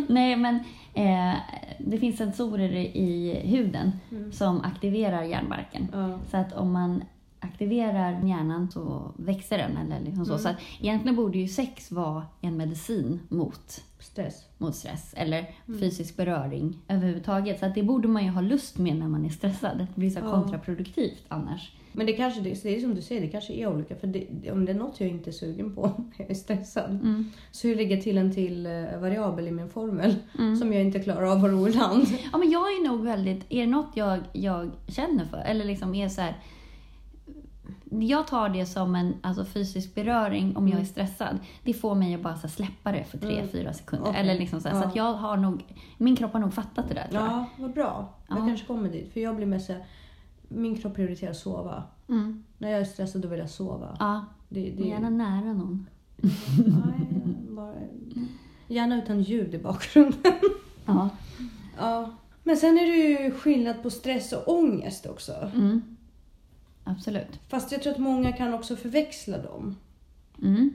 Nej, 0.09 0.37
men 0.37 0.59
eh, 0.95 1.35
det 1.79 1.99
finns 1.99 2.17
sensorer 2.19 2.73
i 2.77 3.41
huden 3.45 3.93
Mm. 4.13 4.33
som 4.33 4.61
aktiverar 4.61 5.23
hjärnbarken. 5.23 5.89
Ja. 5.93 6.19
Så 6.31 6.37
att 6.37 6.53
om 6.53 6.73
man 6.73 7.05
aktiverar 7.41 8.23
hjärnan 8.27 8.71
så 8.71 9.13
växer 9.17 9.59
den. 9.59 9.77
Eller 9.77 10.01
liksom 10.05 10.25
så. 10.25 10.33
Mm. 10.33 10.43
så 10.43 10.49
att 10.49 10.57
egentligen 10.81 11.17
borde 11.17 11.39
ju 11.39 11.49
sex 11.49 11.93
vara 11.93 12.23
en 12.41 12.57
medicin 12.57 13.21
mot, 13.29 13.83
Stress. 13.99 14.45
mot 14.59 14.75
stress 14.75 15.15
eller 15.17 15.39
Mm. 15.69 15.81
fysisk 15.81 16.17
beröring 16.17 16.79
överhuvudtaget. 16.89 17.59
Så 17.61 17.67
att 17.67 17.75
det 17.75 17.83
borde 17.83 18.09
man 18.09 18.25
ju 18.25 18.31
ha 18.31 18.41
lust 18.41 18.79
med 18.79 18.97
när 18.97 19.09
man 19.09 19.25
är 19.25 19.29
stressad. 19.31 19.79
Det 19.79 19.87
blir 19.95 20.11
så 20.11 20.21
kontraproduktivt 20.21 21.25
annars. 21.29 21.73
Men 21.97 22.07
det 22.07 22.13
kanske 22.13 22.41
det, 22.41 22.51
är 22.65 22.81
som 22.81 22.95
du 22.95 23.03
säger, 23.03 23.21
det 23.21 23.29
kanske 23.29 23.53
är 23.53 23.67
olika. 23.67 23.97
För 23.97 24.07
det, 24.07 24.51
om 24.53 24.65
det 24.65 24.73
är 24.73 24.77
något 24.77 25.01
jag 25.01 25.09
inte 25.11 25.31
är 25.31 25.33
sugen 25.33 25.75
på 25.75 25.83
när 25.87 26.05
jag 26.19 26.31
är 26.31 26.35
stressad 26.35 26.91
Mm. 26.91 27.31
så 27.51 27.71
att 27.71 27.77
lägga 27.77 27.97
till 28.03 28.19
en 28.19 28.35
till 28.35 28.67
eh, 28.67 28.73
variabel 29.01 29.49
i 29.49 29.51
min 29.51 29.69
formel 29.69 30.15
Mm. 30.39 30.57
som 30.57 30.73
jag 30.73 30.83
inte 30.83 30.99
klarar 31.01 31.23
av 31.23 31.45
att 31.45 31.51
ro 31.51 31.69
i 31.69 31.73
land. 31.73 32.07
Ja, 32.33 32.39
men 32.39 32.51
jag 32.51 32.63
är 32.63 32.89
nog 32.89 33.05
väldigt, 33.05 33.47
är 33.49 33.61
det 33.61 33.67
något 33.67 33.91
jag, 33.95 34.21
jag 34.33 34.71
känner 34.89 35.25
för, 35.25 35.39
eller 35.39 35.65
liksom 35.65 35.95
är 35.95 36.09
så 36.09 36.21
här, 36.21 36.35
jag 37.91 38.27
tar 38.27 38.49
det 38.49 38.67
som 38.67 38.95
en 38.95 39.15
alltså 39.23 39.45
fysisk 39.45 39.95
beröring 39.95 40.57
om 40.57 40.69
jag 40.69 40.75
är 40.75 40.79
Mm. 40.79 40.87
stressad. 40.87 41.39
Det 41.65 41.73
får 41.73 41.95
mig 41.95 42.15
att 42.15 42.21
bara 42.21 42.35
här 42.35 42.49
släppa 42.49 42.93
det 42.93 43.05
för 43.05 43.19
tre, 43.19 43.39
Mm. 43.39 43.49
fyra 43.49 43.73
sekunder. 43.73 44.09
Okej. 44.11 44.21
Eller 44.21 44.35
liksom 44.39 44.61
så, 44.61 44.69
här, 44.69 44.75
så 44.77 44.83
Ja. 44.85 44.89
att 44.89 44.97
jag 44.97 45.13
har 45.15 45.37
nog, 45.37 45.65
min 45.99 46.17
kropp 46.17 46.33
har 46.33 46.41
nog 46.41 46.55
fattat 46.55 46.89
det 46.89 46.95
där 46.95 47.09
tror 47.09 47.23
jag. 47.23 47.31
Ja, 47.33 47.45
vad 47.59 47.73
bra. 47.73 48.15
Jag 48.29 48.39
Ja. 48.39 48.47
kanske 48.47 48.67
kommer 48.67 48.89
dit. 48.89 49.13
För 49.13 49.21
jag 49.21 49.37
blir 49.37 49.47
mest 49.47 49.67
så 49.67 49.73
här, 49.73 49.85
min 50.55 50.77
kropp 50.79 50.95
prioriterar 50.95 51.31
att 51.31 51.37
sova. 51.37 51.83
Mm. 52.09 52.45
När 52.59 52.71
jag 52.71 52.81
är 52.81 52.85
stressad 52.85 53.23
då 53.23 53.29
vill 53.29 53.39
jag 53.41 53.51
sova. 53.51 53.97
Ja, 53.99 54.25
Det, 54.49 54.71
det, 54.71 54.85
gärna 54.85 55.11
nära 55.11 55.53
någon. 55.53 55.87
Nej, 56.67 57.09
bara, 57.51 57.75
gärna 58.69 59.03
utan 59.03 59.23
ljud 59.23 59.55
i 59.55 59.59
bakgrunden. 59.59 60.33
Ja. 60.87 61.09
Ja. 61.79 62.15
Men 62.43 62.57
sen 62.57 62.79
är 62.79 62.87
det 62.87 62.97
ju 62.97 63.31
skillnad 63.31 63.83
på 63.83 63.91
stress 63.91 64.33
och 64.33 64.49
ångest 64.59 65.07
också. 65.07 65.33
Mm. 65.55 65.83
Absolut. 66.85 67.41
Fast 67.49 67.73
jag 67.73 67.83
tror 67.83 67.93
att 67.93 67.99
många 67.99 68.33
kan 68.33 68.55
också 68.55 68.77
förväxla 68.77 69.39
dem. 69.39 69.77
Mm. 70.43 70.75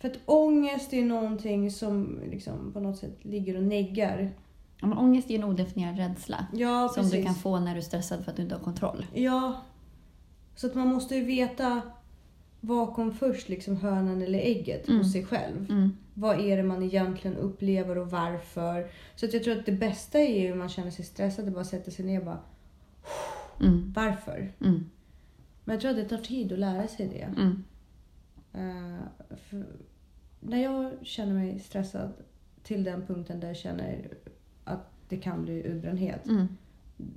För 0.00 0.08
att 0.08 0.18
ångest 0.26 0.92
är 0.92 1.04
någonting 1.04 1.70
som 1.70 2.20
liksom 2.30 2.72
på 2.72 2.80
något 2.80 2.98
sätt 2.98 3.18
ligger 3.22 3.56
och 3.56 3.62
neggar. 3.62 4.30
Ja, 4.80 4.86
men 4.86 4.98
ångest 4.98 5.26
är 5.30 5.34
ju 5.34 5.38
en 5.38 5.44
odefinierad 5.44 5.96
rädsla. 5.98 6.46
Ja, 6.52 6.88
som 6.88 7.02
precis. 7.04 7.18
du 7.18 7.24
kan 7.24 7.34
få 7.34 7.58
när 7.58 7.72
du 7.72 7.78
är 7.78 7.82
stressad 7.82 8.24
för 8.24 8.30
att 8.30 8.36
du 8.36 8.42
inte 8.42 8.54
har 8.54 8.62
kontroll. 8.62 9.06
Ja. 9.14 9.60
Så 10.56 10.66
att 10.66 10.74
man 10.74 10.88
måste 10.88 11.14
ju 11.16 11.24
veta 11.24 11.82
vad 12.60 12.94
kom 12.94 13.14
först, 13.14 13.48
liksom 13.48 13.76
hönan 13.76 14.22
eller 14.22 14.38
ägget 14.38 14.88
Mm. 14.88 14.98
hos 15.00 15.12
sig 15.12 15.24
själv. 15.24 15.70
Mm. 15.70 15.96
Vad 16.14 16.40
är 16.40 16.56
det 16.56 16.62
man 16.62 16.82
egentligen 16.82 17.36
upplever 17.36 17.98
och 17.98 18.10
varför? 18.10 18.90
Så 19.16 19.26
att 19.26 19.32
jag 19.34 19.44
tror 19.44 19.58
att 19.58 19.66
det 19.66 19.72
bästa 19.72 20.18
är 20.18 20.40
ju 20.42 20.52
om 20.52 20.58
man 20.58 20.68
känner 20.68 20.90
sig 20.90 21.04
stressad, 21.04 21.48
att 21.48 21.54
bara 21.54 21.64
sätta 21.64 21.90
sig 21.90 22.04
ner 22.04 22.18
och 22.18 22.24
bara 22.24 22.40
Mm. 23.60 23.92
varför? 23.96 24.52
Mm. 24.60 24.90
Men 25.64 25.74
jag 25.74 25.80
tror 25.80 25.90
att 25.90 25.96
det 25.96 26.08
tar 26.08 26.18
tid 26.24 26.52
att 26.52 26.58
lära 26.58 26.88
sig 26.88 27.08
det. 27.08 27.28
För 29.48 29.66
när 30.40 30.62
jag 30.62 30.92
känner 31.02 31.32
mig 31.34 31.58
stressad 31.60 32.12
till 32.62 32.84
den 32.84 33.06
punkten 33.06 33.40
där 33.40 33.48
jag 33.48 33.56
känner 33.56 34.08
att 34.64 34.90
det 35.08 35.16
kan 35.16 35.42
bli 35.42 35.62
utbrändhet, 35.66 36.26
Mm. 36.26 36.48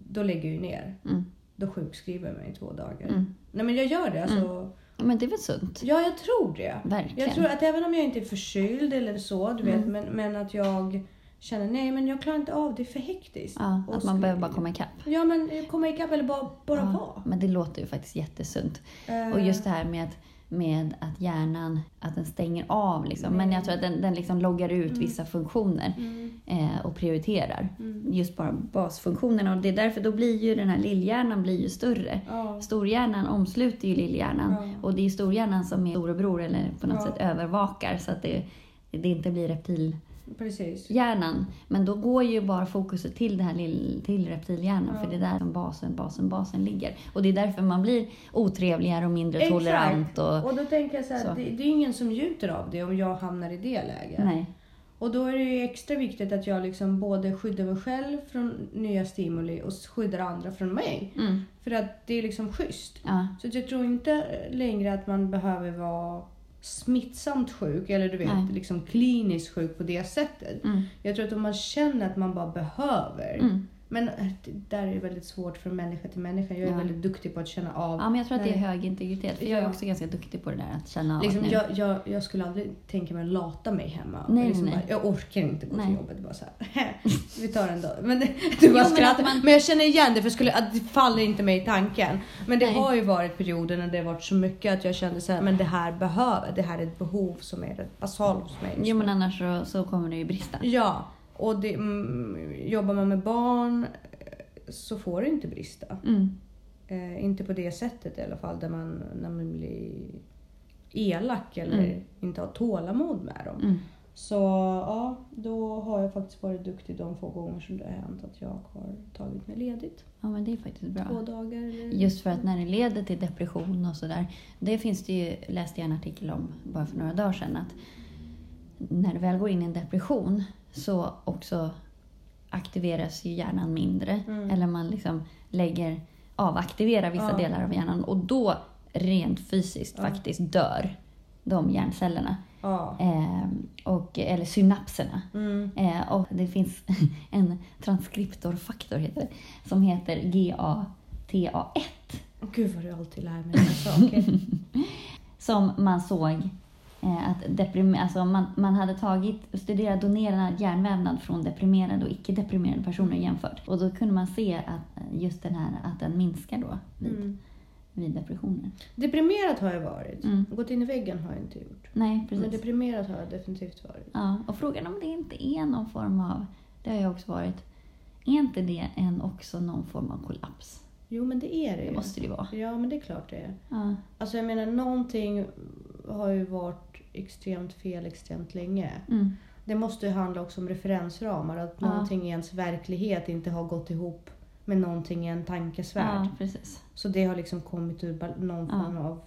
då 0.10 0.24
lägger 0.24 0.44
jag 0.50 0.54
ju 0.56 0.62
ner. 0.62 0.96
Mm. 1.06 1.26
Då 1.56 1.68
sjukskriver 1.68 2.28
jag 2.28 2.38
mig 2.38 2.52
i 2.52 2.56
två 2.56 2.72
dagar. 2.74 3.08
Mm. 3.08 3.36
Nej 3.52 3.66
men 3.66 3.76
jag 3.76 3.86
gör 3.86 4.10
det. 4.10 4.24
Alltså, 4.24 4.72
Men 4.98 5.18
det 5.18 5.26
är 5.26 5.30
väl 5.30 5.40
sunt? 5.40 5.84
Ja, 5.84 6.02
jag 6.02 6.18
tror 6.18 6.54
det. 6.58 6.76
Verkligen. 6.84 7.28
Jag 7.28 7.36
tror 7.36 7.46
att 7.46 7.64
även 7.64 7.84
om 7.84 7.94
jag 7.94 8.04
inte 8.04 8.20
är 8.20 8.26
förkyld 8.26 8.94
eller 8.94 9.18
så, 9.18 9.54
du 9.54 9.64
vet, 9.64 9.76
Mm. 9.76 9.90
men, 9.92 10.06
men 10.06 10.36
att 10.36 10.54
jag 10.54 11.02
känner 11.40 11.68
nej 11.72 11.92
men 11.92 12.08
jag 12.08 12.22
klarar 12.22 12.38
inte 12.38 12.54
av 12.54 12.76
det, 12.76 12.84
är 12.84 12.86
för 12.86 13.00
hektiskt. 13.00 13.58
Ja, 13.60 13.84
att 13.92 14.04
man 14.04 14.22
behöver 14.22 14.42
bara 14.42 14.52
komma 14.52 14.70
ikapp. 14.70 14.88
Ja 15.06 15.24
men 15.24 15.66
komma 15.66 15.90
ikapp 15.90 16.12
eller 16.12 16.24
bara, 16.24 16.50
bara 16.66 16.80
Ja, 16.80 16.86
vara. 16.86 17.24
Men 17.26 17.40
det 17.40 17.48
låter 17.48 17.82
ju 17.82 17.88
faktiskt 17.88 18.16
jättesunt. 18.16 18.82
Eh, 19.08 19.30
Och 19.34 19.40
just 19.42 19.64
det 19.64 19.70
här 19.70 19.86
med 19.86 20.04
att, 20.04 20.18
med 20.54 20.94
att 21.00 21.22
hjärnan 21.22 21.80
att 22.00 22.16
den 22.16 22.26
stänger 22.26 22.66
av. 22.68 23.06
Liksom. 23.06 23.34
Men 23.34 23.52
jag 23.52 23.64
tror 23.64 23.76
att 23.76 23.82
den, 23.82 24.02
den 24.02 24.14
liksom 24.14 24.40
loggar 24.40 24.70
ut 24.70 24.92
Mm. 24.92 25.00
vissa 25.00 25.26
funktioner 25.26 25.94
Mm, 25.98 26.32
eh, 26.46 26.86
och 26.86 26.96
prioriterar. 26.96 27.70
mm. 27.80 28.14
Just 28.14 28.38
bara 28.38 28.52
basfunktionerna. 28.52 29.56
Och 29.56 29.62
det 29.62 29.70
är 29.70 29.74
därför 29.76 30.02
då 30.02 30.12
blir 30.12 30.38
ju 30.38 30.56
den 30.56 30.70
här 30.70 30.78
lillhjärnan 30.78 31.44
blir 31.44 31.62
ju 31.62 31.70
större. 31.70 32.22
Ja. 32.30 32.62
Storhjärnan 32.62 33.28
omsluter 33.28 33.88
ju 33.88 33.96
lillhjärnan. 33.96 34.52
Ja. 34.52 34.88
Och 34.88 34.94
det 34.94 35.06
är 35.06 35.10
storhjärnan 35.10 35.64
som 35.66 35.88
är 35.88 35.92
storebror 35.92 36.42
eller 36.42 36.72
på 36.80 36.88
något 36.88 36.98
Ja. 37.00 37.06
sätt 37.06 37.22
övervakar. 37.22 37.98
Så 37.98 38.12
att 38.12 38.22
det, 38.22 38.44
det 38.92 39.08
inte 39.10 39.32
blir 39.32 39.48
reptil 39.48 39.98
Precis. 40.38 40.90
hjärnan. 40.90 41.46
Men 41.68 41.86
då 41.86 41.96
går 41.96 42.24
ju 42.24 42.42
bara 42.42 42.66
fokuset 42.66 43.16
till, 43.16 43.38
det 43.38 43.44
här 43.44 43.54
lill, 43.54 44.02
till 44.06 44.28
reptilhjärnan. 44.28 44.90
Ja. 44.96 45.02
För 45.02 45.10
det 45.10 45.16
är 45.16 45.32
där 45.32 45.40
som 45.40 45.54
basen, 45.54 45.96
basen, 45.96 46.30
basen 46.30 46.66
ligger. 46.66 46.96
Och 47.14 47.22
det 47.24 47.30
är 47.30 47.34
därför 47.34 47.62
man 47.62 47.82
blir 47.82 48.08
otrevligare 48.32 49.06
och 49.06 49.12
mindre 49.12 49.40
Exakt. 49.40 49.54
tolerant. 49.60 50.18
Och, 50.18 50.46
Och 50.46 50.56
då 50.56 50.66
tänker 50.66 50.96
jag 50.98 51.06
så 51.06 51.14
här, 51.14 51.22
Så. 51.22 51.28
Det, 51.36 51.44
det 51.44 51.64
är 51.64 51.68
ingen 51.68 51.94
som 51.94 52.08
njuter 52.10 52.50
av 52.50 52.70
det 52.72 52.84
om 52.84 52.98
jag 52.98 53.16
hamnar 53.16 53.52
i 53.52 53.58
det 53.58 53.84
läget. 53.84 54.20
nej. 54.26 54.46
Och 55.00 55.12
då 55.12 55.26
är 55.26 55.32
det 55.34 55.44
ju 55.44 55.64
extra 55.64 55.98
viktigt 55.98 56.32
att 56.34 56.48
jag 56.48 56.64
liksom 56.64 57.00
både 57.00 57.34
skyddar 57.36 57.64
mig 57.66 57.76
själv 57.76 58.18
från 58.32 58.54
nya 58.74 59.06
stimuli 59.06 59.62
och 59.62 59.74
skyddar 59.74 60.20
andra 60.20 60.52
från 60.52 60.70
mig. 60.74 61.14
Mm. 61.16 61.42
För 61.64 61.72
att 61.72 62.08
det 62.08 62.14
är 62.14 62.22
liksom 62.22 62.54
schysst. 62.54 63.00
Ja. 63.04 63.28
Så 63.42 63.48
jag 63.52 63.68
tror 63.68 63.86
inte 63.86 64.24
längre 64.52 64.94
att 64.94 65.08
man 65.08 65.32
behöver 65.32 65.72
vara 65.72 66.22
smittsamt 66.66 67.52
sjuk 67.52 67.90
eller 67.90 68.10
du 68.10 68.18
vet, 68.18 68.28
Nej. 68.28 68.48
liksom 68.54 68.82
kliniskt 68.82 69.54
sjuk 69.56 69.78
på 69.78 69.84
det 69.84 70.04
sättet. 70.04 70.64
Mm. 70.64 70.82
Jag 71.02 71.16
tror 71.16 71.26
att 71.28 71.34
om 71.34 71.42
man 71.42 71.54
känner 71.54 72.10
att 72.10 72.18
man 72.18 72.34
bara 72.34 72.48
behöver, 72.52 73.38
Mm. 73.40 73.68
Men 73.94 74.10
eh, 74.10 74.14
det 74.46 74.52
där 74.70 74.88
är 74.88 74.94
ju 74.94 75.00
väldigt 75.00 75.26
svårt 75.26 75.58
från 75.58 75.76
människa 75.76 76.08
till 76.08 76.20
människa. 76.20 76.54
Jag 76.54 76.64
är 76.68 76.72
Ja. 76.72 76.78
väldigt 76.78 77.02
duktig 77.02 77.34
på 77.34 77.40
att 77.40 77.48
känna 77.48 77.74
av. 77.74 78.00
Ja, 78.00 78.10
men 78.10 78.18
jag 78.20 78.28
tror 78.28 78.38
att 78.38 78.44
det 78.44 78.50
är 78.54 78.58
hög 78.58 78.86
integritet. 78.86 79.38
För 79.38 79.46
jag 79.46 79.60
är 79.60 79.68
också 79.68 79.86
ganska 79.86 80.08
duktig 80.08 80.44
på 80.44 80.50
det 80.50 80.56
där 80.56 80.78
att 80.84 80.90
känna 80.90 81.18
av 81.18 81.24
Liksom, 81.24 81.42
nu... 81.42 81.48
jag, 81.50 81.64
jag, 81.76 81.98
jag 82.06 82.24
skulle 82.24 82.46
aldrig 82.46 82.72
tänka 82.88 83.14
mig 83.14 83.24
att 83.24 83.30
lata 83.32 83.72
mig 83.72 83.88
hemma. 83.88 84.26
Nej, 84.30 84.48
liksom 84.48 84.66
nej. 84.66 84.74
Bara, 84.76 84.84
jag 84.90 85.06
orkar 85.06 85.42
inte 85.42 85.66
gå 85.66 85.76
Nej. 85.76 85.86
till 85.86 85.96
jobbet. 85.96 86.20
Bara 86.20 86.34
så 86.34 86.46
här, 86.72 87.02
vi 87.42 87.48
tar 87.48 87.68
en 87.68 87.82
dag. 87.82 87.92
Men 88.02 88.20
det, 88.20 88.28
du 88.60 88.74
bara 88.74 88.84
men 88.84 88.92
skrattar. 88.92 89.24
att 89.24 89.26
man- 89.34 89.42
Men 89.44 89.54
jag 89.54 89.64
känner 89.64 89.86
igen 89.86 90.14
det 90.14 90.22
för 90.22 90.30
skulle, 90.30 90.52
att 90.54 90.74
det 90.74 90.80
faller 90.80 91.24
inte 91.24 91.44
mig 91.44 91.58
i 91.62 91.66
tanken. 91.66 92.20
Men 92.48 92.60
det 92.60 92.66
Nej. 92.66 92.76
har 92.76 92.96
ju 92.96 93.02
varit 93.02 93.38
perioder 93.38 93.78
när 93.78 93.88
det 93.88 93.98
har 93.98 94.06
varit 94.06 94.24
så 94.24 94.36
mycket 94.36 94.74
att 94.74 94.86
jag 94.86 94.96
kände 94.96 95.22
så 95.22 95.34
här, 95.34 95.42
men 95.42 95.58
det 95.58 95.64
här 95.64 95.92
behöver, 95.92 96.52
det 96.56 96.62
här 96.62 96.80
är 96.80 96.84
ett 96.84 97.00
behov 97.00 97.36
som 97.40 97.64
är 97.64 97.88
basalt 98.00 98.44
hos 98.44 98.62
mig. 98.62 98.78
Jo, 98.84 98.98
men 98.98 99.10
annars 99.10 99.40
så, 99.40 99.62
så 99.66 99.84
kommer 99.84 100.10
det 100.10 100.16
ju 100.16 100.26
brista. 100.26 100.58
Ja, 100.62 101.06
och 101.44 101.60
det, 101.62 101.74
mm, 101.74 102.54
jobbar 102.68 102.94
man 102.94 103.08
med 103.08 103.20
barn 103.20 103.86
så 104.68 104.98
får 105.00 105.22
det 105.22 105.30
inte 105.30 105.48
brista. 105.48 105.98
Mm. 106.06 106.30
Eh, 106.88 107.24
inte 107.26 107.44
på 107.44 107.54
det 107.54 107.72
sättet 107.72 108.18
i 108.18 108.22
alla 108.22 108.38
fall, 108.38 108.60
där 108.60 108.70
man, 108.70 109.04
när 109.22 109.30
man 109.30 109.58
blir 109.58 109.92
elak 110.92 111.58
eller 111.58 111.84
Mm. 111.84 112.04
inte 112.22 112.42
har 112.42 112.48
tålamod 112.48 113.24
med 113.24 113.42
dem. 113.46 113.62
Mm. 113.62 113.76
Så 114.14 114.36
ja, 114.36 115.16
då 115.32 115.80
har 115.82 116.02
jag 116.02 116.14
faktiskt 116.14 116.44
varit 116.44 116.64
duktig 116.64 116.98
de 116.98 117.18
få 117.18 117.30
gånger 117.30 117.60
som 117.60 117.78
det 117.78 117.84
har 117.84 117.92
hänt 117.92 118.24
att 118.24 118.42
jag 118.42 118.60
har 118.74 118.96
tagit 119.14 119.48
mig 119.48 119.58
ledigt. 119.58 120.04
Ja, 120.22 120.28
men 120.30 120.44
det 120.44 120.54
är 120.54 120.58
faktiskt 120.58 120.92
bra. 120.92 121.04
Två 121.10 121.22
dagar. 121.22 121.62
Just 121.94 122.22
för 122.22 122.30
att 122.30 122.44
när 122.44 122.58
det 122.58 122.66
leder 122.66 123.04
till 123.04 123.20
depression 123.20 123.86
och 123.86 123.96
sådär. 123.96 124.26
Det 124.60 124.78
finns 124.78 125.04
det 125.06 125.14
ju, 125.14 125.54
läste 125.54 125.82
jag 125.82 125.86
en 125.90 125.96
artikel 125.98 126.30
om 126.30 126.48
bara 126.64 126.86
för 126.86 126.98
några 126.98 127.14
dagar 127.14 127.34
sedan. 127.34 127.58
Att 127.58 127.76
när 128.78 129.14
du 129.14 129.20
väl 129.20 129.38
går 129.38 129.50
in 129.50 129.62
i 129.62 129.66
en 129.66 129.74
depression 129.74 130.44
så 130.74 131.14
också 131.26 131.70
aktiveras 132.50 133.26
ju 133.26 133.32
hjärnan 133.34 133.74
mindre. 133.74 134.24
Mm. 134.28 134.50
Eller 134.50 134.68
man 134.68 134.88
liksom 134.88 135.22
lägger, 135.50 136.02
avaktiverar 136.36 137.10
vissa 137.12 137.32
Ja. 137.32 137.38
delar 137.38 137.64
av 137.64 137.74
hjärnan. 137.74 138.04
Och 138.04 138.18
då 138.18 138.58
rent 138.94 139.40
fysiskt 139.40 139.96
Ja. 139.98 140.04
faktiskt 140.04 140.40
dör 140.52 140.96
de 141.44 141.70
hjärncellerna. 141.72 142.38
Ja. 142.62 142.98
Eh, 143.00 143.48
och, 143.94 144.20
eller 144.20 144.46
synapserna. 144.46 145.22
Mm. 145.34 145.72
Eh, 145.76 146.12
och 146.12 146.28
det 146.30 146.48
finns 146.48 146.82
en 147.32 147.58
transkriptorfaktor 147.84 148.98
heter 148.98 149.28
som 149.66 149.82
heter 149.82 150.16
GATA1. 150.18 151.64
Gud 152.54 152.76
vad 152.76 152.84
du 152.84 152.92
alltid 152.92 153.24
lär 153.24 153.44
mig 153.44 153.66
saker. 153.66 154.24
Som 155.40 155.72
man 155.78 156.02
såg 156.02 156.50
att 157.08 157.50
deprim- 157.50 157.98
alltså 158.02 158.26
man, 158.26 158.46
man 158.58 158.76
hade 158.76 158.94
tagit 158.94 159.42
studerat 159.54 160.02
donerad 160.02 160.62
hjärnvävnad 160.62 161.22
från 161.22 161.44
deprimerade 161.44 162.06
och 162.06 162.12
icke-deprimerade 162.12 162.84
personer 162.84 163.18
jämfört. 163.18 163.68
Och 163.68 163.80
då 163.80 163.90
kunde 163.92 164.14
man 164.14 164.28
se 164.28 164.56
att 164.68 164.98
eh, 164.98 165.22
just 165.24 165.44
den 165.44 165.56
här, 165.56 165.70
att 165.84 166.00
den 166.00 166.18
minskar 166.18 166.58
då 166.58 166.78
vid, 167.00 167.12
Mm. 167.16 167.38
vid 167.94 168.12
depressioner. 168.12 168.72
Deprimerad 168.96 169.60
har 169.60 169.74
jag 169.74 169.82
varit. 169.82 170.24
Mm. 170.24 170.46
Gått 170.52 170.70
in 170.72 170.82
i 170.82 170.86
väggen 170.86 171.20
har 171.20 171.32
jag 171.34 171.42
inte 171.42 171.60
gjort. 171.60 171.88
Nej, 171.94 172.18
Men 172.18 172.28
precis. 172.28 172.52
deprimerad 172.52 173.06
har 173.06 173.18
jag 173.20 173.30
definitivt 173.30 173.84
varit. 173.84 174.10
Ja, 174.14 174.38
och 174.48 174.56
frågan 174.56 174.88
om 174.88 175.00
det 175.00 175.06
inte 175.06 175.48
är 175.48 175.66
någon 175.66 175.90
form 175.90 176.20
av, 176.20 176.46
det 176.84 176.90
har 176.90 176.98
jag 176.98 177.12
också 177.12 177.32
varit, 177.32 177.64
är 178.26 178.34
inte 178.34 178.62
det 178.62 178.88
en, 178.96 179.22
också 179.22 179.60
någon 179.60 179.86
form 179.86 180.12
av 180.12 180.26
kollaps? 180.28 180.80
Jo 181.10 181.26
men 181.26 181.40
det 181.40 181.56
är 181.56 181.78
det 181.78 181.84
Det 181.84 181.90
ju. 181.90 181.96
måste 181.96 182.20
det 182.20 182.24
ju 182.26 182.32
vara. 182.32 182.48
Ja 182.52 182.78
men 182.78 182.90
det 182.90 182.96
är 182.96 183.00
klart 183.02 183.30
det 183.30 183.36
är. 183.38 183.54
Ja. 183.70 183.96
Alltså 184.18 184.38
jag 184.38 184.46
menar 184.46 184.66
någonting 184.66 185.46
har 186.10 186.28
ju 186.30 186.44
varit 186.46 186.93
extremt 187.14 187.74
fel 187.74 188.06
extremt 188.06 188.54
länge. 188.56 188.92
Mm. 189.10 189.34
Det 189.66 189.76
måste 189.76 190.06
ju 190.06 190.12
handla 190.12 190.42
också 190.42 190.62
om 190.62 190.70
referensramar. 190.70 191.58
Att 191.58 191.76
Ja. 191.80 191.90
någonting 191.90 192.24
i 192.28 192.30
ens 192.30 192.54
verklighet 192.54 193.30
inte 193.30 193.50
har 193.50 193.64
gått 193.64 193.90
ihop 193.90 194.30
med 194.66 194.78
någonting 194.78 195.26
i 195.26 195.30
en 195.30 195.44
tankesvärld. 195.44 196.28
Ja. 196.40 196.48
Så 196.94 197.08
det 197.08 197.24
har 197.26 197.36
liksom 197.36 197.62
kommit 197.62 198.04
ur 198.04 198.34
någon 198.40 198.70
form 198.70 198.98
av 198.98 199.22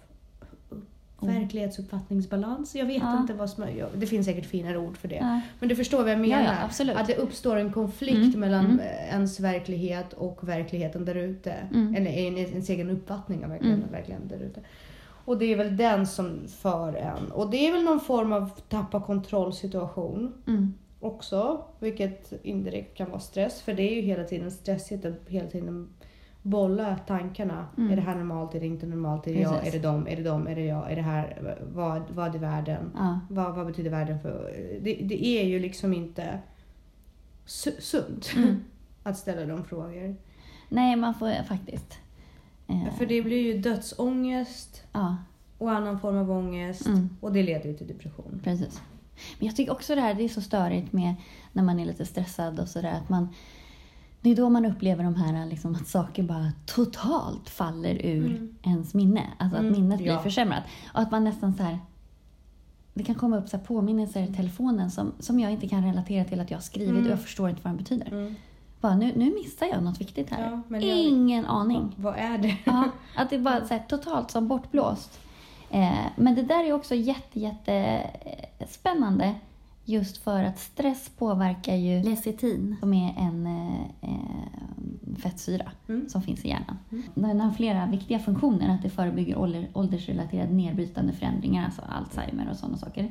Mm. 1.21 1.35
verklighetsuppfattningsbalans. 1.35 2.75
Jag 2.75 2.85
vet 2.85 3.01
Ja. 3.01 3.21
inte 3.21 3.33
vad 3.33 3.49
som 3.49 3.63
är... 3.63 3.89
Det 3.95 4.07
finns 4.07 4.25
säkert 4.25 4.45
finare 4.45 4.77
ord 4.77 4.97
för 4.97 5.07
det. 5.07 5.15
Ja. 5.15 5.41
Men 5.59 5.69
du 5.69 5.75
förstår 5.75 5.97
vad 5.97 6.09
jag 6.11 6.17
Ja, 6.27 6.37
menar? 6.37 6.69
ja. 6.79 6.93
Att 6.99 7.07
det 7.07 7.15
uppstår 7.15 7.55
en 7.55 7.71
konflikt 7.73 8.15
Mm, 8.35 8.39
mellan 8.39 8.65
mm. 8.65 8.79
ens 9.09 9.39
verklighet 9.39 10.13
och 10.13 10.47
verkligheten 10.47 11.05
där 11.05 11.15
ute. 11.15 11.51
Mm. 11.73 11.95
Eller 11.95 12.11
en- 12.11 12.37
ens 12.37 12.69
egen 12.69 12.89
uppfattning 12.89 13.43
av 13.43 13.49
verkligheten, 13.49 13.83
Mm. 13.83 13.91
verkligheten 13.91 14.27
där 14.27 14.39
ute. 14.45 14.61
Och 15.27 15.37
det 15.37 15.45
är 15.45 15.57
väl 15.57 15.77
den 15.77 16.07
som 16.07 16.47
för 16.47 16.93
en. 16.93 17.31
Och 17.31 17.49
det 17.49 17.67
är 17.67 17.71
väl 17.73 17.83
någon 17.83 17.99
form 17.99 18.33
av 18.33 18.49
tappa 18.69 19.01
kontrollsituation 19.01 20.33
Mm. 20.47 20.73
också. 20.99 21.63
Vilket 21.79 22.33
indirekt 22.43 22.97
kan 22.97 23.09
vara 23.09 23.19
stress. 23.19 23.61
För 23.61 23.73
det 23.73 23.91
är 23.91 23.95
ju 23.95 24.01
hela 24.01 24.23
tiden 24.23 24.51
stressigt 24.51 25.05
att 25.05 25.13
hela 25.27 25.47
tiden 25.49 25.89
bolla 26.41 26.97
tankarna. 27.07 27.65
Mm. 27.77 27.91
Är 27.91 27.95
det 27.95 28.01
här 28.01 28.15
normalt? 28.15 28.55
Är 28.55 28.59
det 28.59 28.65
inte 28.65 28.85
normalt? 28.85 29.27
Är 29.27 29.33
det 29.33 29.39
jag? 29.39 29.51
Precis. 29.59 29.73
Är 29.73 29.77
det 29.79 29.87
dem? 29.87 30.07
Är 30.07 30.15
det 30.15 30.23
dem? 30.23 30.47
Är 30.47 30.55
det 30.55 30.65
jag? 30.65 30.91
Är 30.91 30.95
det 30.95 31.01
här? 31.01 31.57
Vad, 31.73 32.01
vad 32.09 32.35
är 32.35 32.39
världen? 32.39 32.91
Ja. 32.95 33.19
Vad, 33.29 33.55
vad 33.55 33.65
betyder 33.67 33.89
världen 33.89 34.19
för... 34.19 34.51
Det, 34.81 34.93
det 35.03 35.25
är 35.25 35.43
ju 35.43 35.59
liksom 35.59 35.93
inte 35.93 36.39
su- 37.47 37.79
sunt 37.81 38.33
Mm. 38.37 38.55
att 39.03 39.17
ställa 39.17 39.45
de 39.45 39.63
frågor. 39.63 40.15
Nej, 40.69 40.95
man 40.95 41.13
får 41.13 41.43
faktiskt. 41.43 41.99
Eh, 42.67 42.93
För 42.97 43.05
det 43.05 43.21
blir 43.21 43.53
ju 43.53 43.57
dödsångest 43.61 44.83
Ja, 44.91 45.15
och 45.57 45.71
annan 45.71 45.99
form 45.99 46.17
av 46.17 46.31
ångest. 46.31 46.85
Mm. 46.87 47.09
Och 47.21 47.33
det 47.33 47.43
leder 47.43 47.65
ju 47.69 47.77
till 47.77 47.87
depression. 47.87 48.41
precis. 48.43 48.81
Men 49.39 49.45
jag 49.47 49.55
tycker 49.55 49.71
också 49.71 49.95
det 49.95 50.01
här, 50.01 50.13
det 50.13 50.23
är 50.23 50.29
så 50.29 50.41
störigt 50.41 50.93
med 50.93 51.15
när 51.51 51.63
man 51.63 51.79
är 51.79 51.85
lite 51.85 52.05
stressad 52.05 52.59
och 52.59 52.67
sådär 52.67 52.91
att 53.03 53.09
man 53.09 53.29
det 54.21 54.29
är 54.31 54.35
då 54.35 54.49
man 54.49 54.65
upplever 54.65 55.03
de 55.03 55.15
här 55.15 55.45
liksom, 55.45 55.75
att 55.75 55.87
saker 55.87 56.23
bara 56.23 56.51
totalt 56.65 57.49
faller 57.49 58.05
ur 58.05 58.25
Mm. 58.25 58.55
ens 58.63 58.93
minne. 58.93 59.23
Alltså 59.37 59.57
att 59.57 59.61
Mm, 59.63 59.73
minnet 59.73 59.97
blir 59.97 60.07
ja. 60.11 60.19
försämrat. 60.19 60.63
Och 60.93 60.99
att 60.99 61.11
man 61.11 61.23
nästan 61.23 61.53
så 61.53 61.63
här 61.63 61.79
det 62.93 63.03
kan 63.03 63.15
komma 63.15 63.37
upp 63.37 63.49
så 63.49 63.57
påminnelser 63.59 64.23
i 64.23 64.33
telefonen 64.33 64.91
som, 64.91 65.11
som 65.19 65.39
jag 65.39 65.51
inte 65.51 65.67
kan 65.67 65.83
relatera 65.85 66.25
till 66.25 66.39
att 66.39 66.51
jag 66.51 66.57
har 66.57 66.61
skrivit 66.63 66.89
Mm. 66.89 67.05
och 67.05 67.11
jag 67.11 67.21
förstår 67.21 67.49
inte 67.49 67.61
vad 67.63 67.73
de 67.73 67.77
betyder. 67.77 68.35
Bara, 68.81 68.95
nu, 68.95 69.13
nu 69.15 69.33
missar 69.33 69.65
jag 69.65 69.83
något 69.83 70.01
viktigt 70.01 70.29
här. 70.29 70.51
Ja, 70.51 70.61
men 70.67 70.87
jag- 70.87 70.97
Ingen 70.99 71.45
aning. 71.45 71.95
Vad, 71.97 72.15
är 72.17 72.37
det? 72.37 72.57
Ja, 72.65 72.89
att 73.15 73.29
det 73.29 73.39
bara 73.39 73.65
så 73.65 73.73
här, 73.73 73.83
totalt 73.89 74.31
som 74.31 74.47
bortblåst. 74.47 75.19
Eh, 75.69 76.05
men 76.15 76.35
det 76.35 76.41
där 76.43 76.63
är 76.63 76.73
också 76.73 76.95
jätte, 76.95 77.39
jätte 77.39 77.73
eh, 78.59 78.67
spännande 78.67 79.35
just 79.85 80.17
för 80.17 80.43
att 80.43 80.59
stress 80.59 81.09
påverkar 81.17 81.75
ju 81.75 82.03
lecitin 82.03 82.75
som 82.79 82.93
är 82.93 83.13
en 83.17 83.47
eh, 83.47 83.81
eh, 84.01 85.15
fettsyra 85.17 85.71
Mm. 85.89 86.09
som 86.09 86.21
finns 86.21 86.45
i 86.45 86.47
hjärnan. 86.47 86.77
Mm. 86.91 87.03
Den 87.15 87.41
har 87.41 87.51
flera 87.51 87.85
viktiga 87.85 88.19
funktioner, 88.19 88.75
att 88.75 88.81
det 88.81 88.89
förebygger 88.89 89.37
ålder, 89.37 89.67
åldersrelaterade 89.73 90.53
nedbrytande 90.53 91.13
förändringar, 91.13 91.65
alltså 91.65 91.81
Alzheimer 91.89 92.49
och 92.51 92.57
sådana 92.57 92.77
saker. 92.77 93.09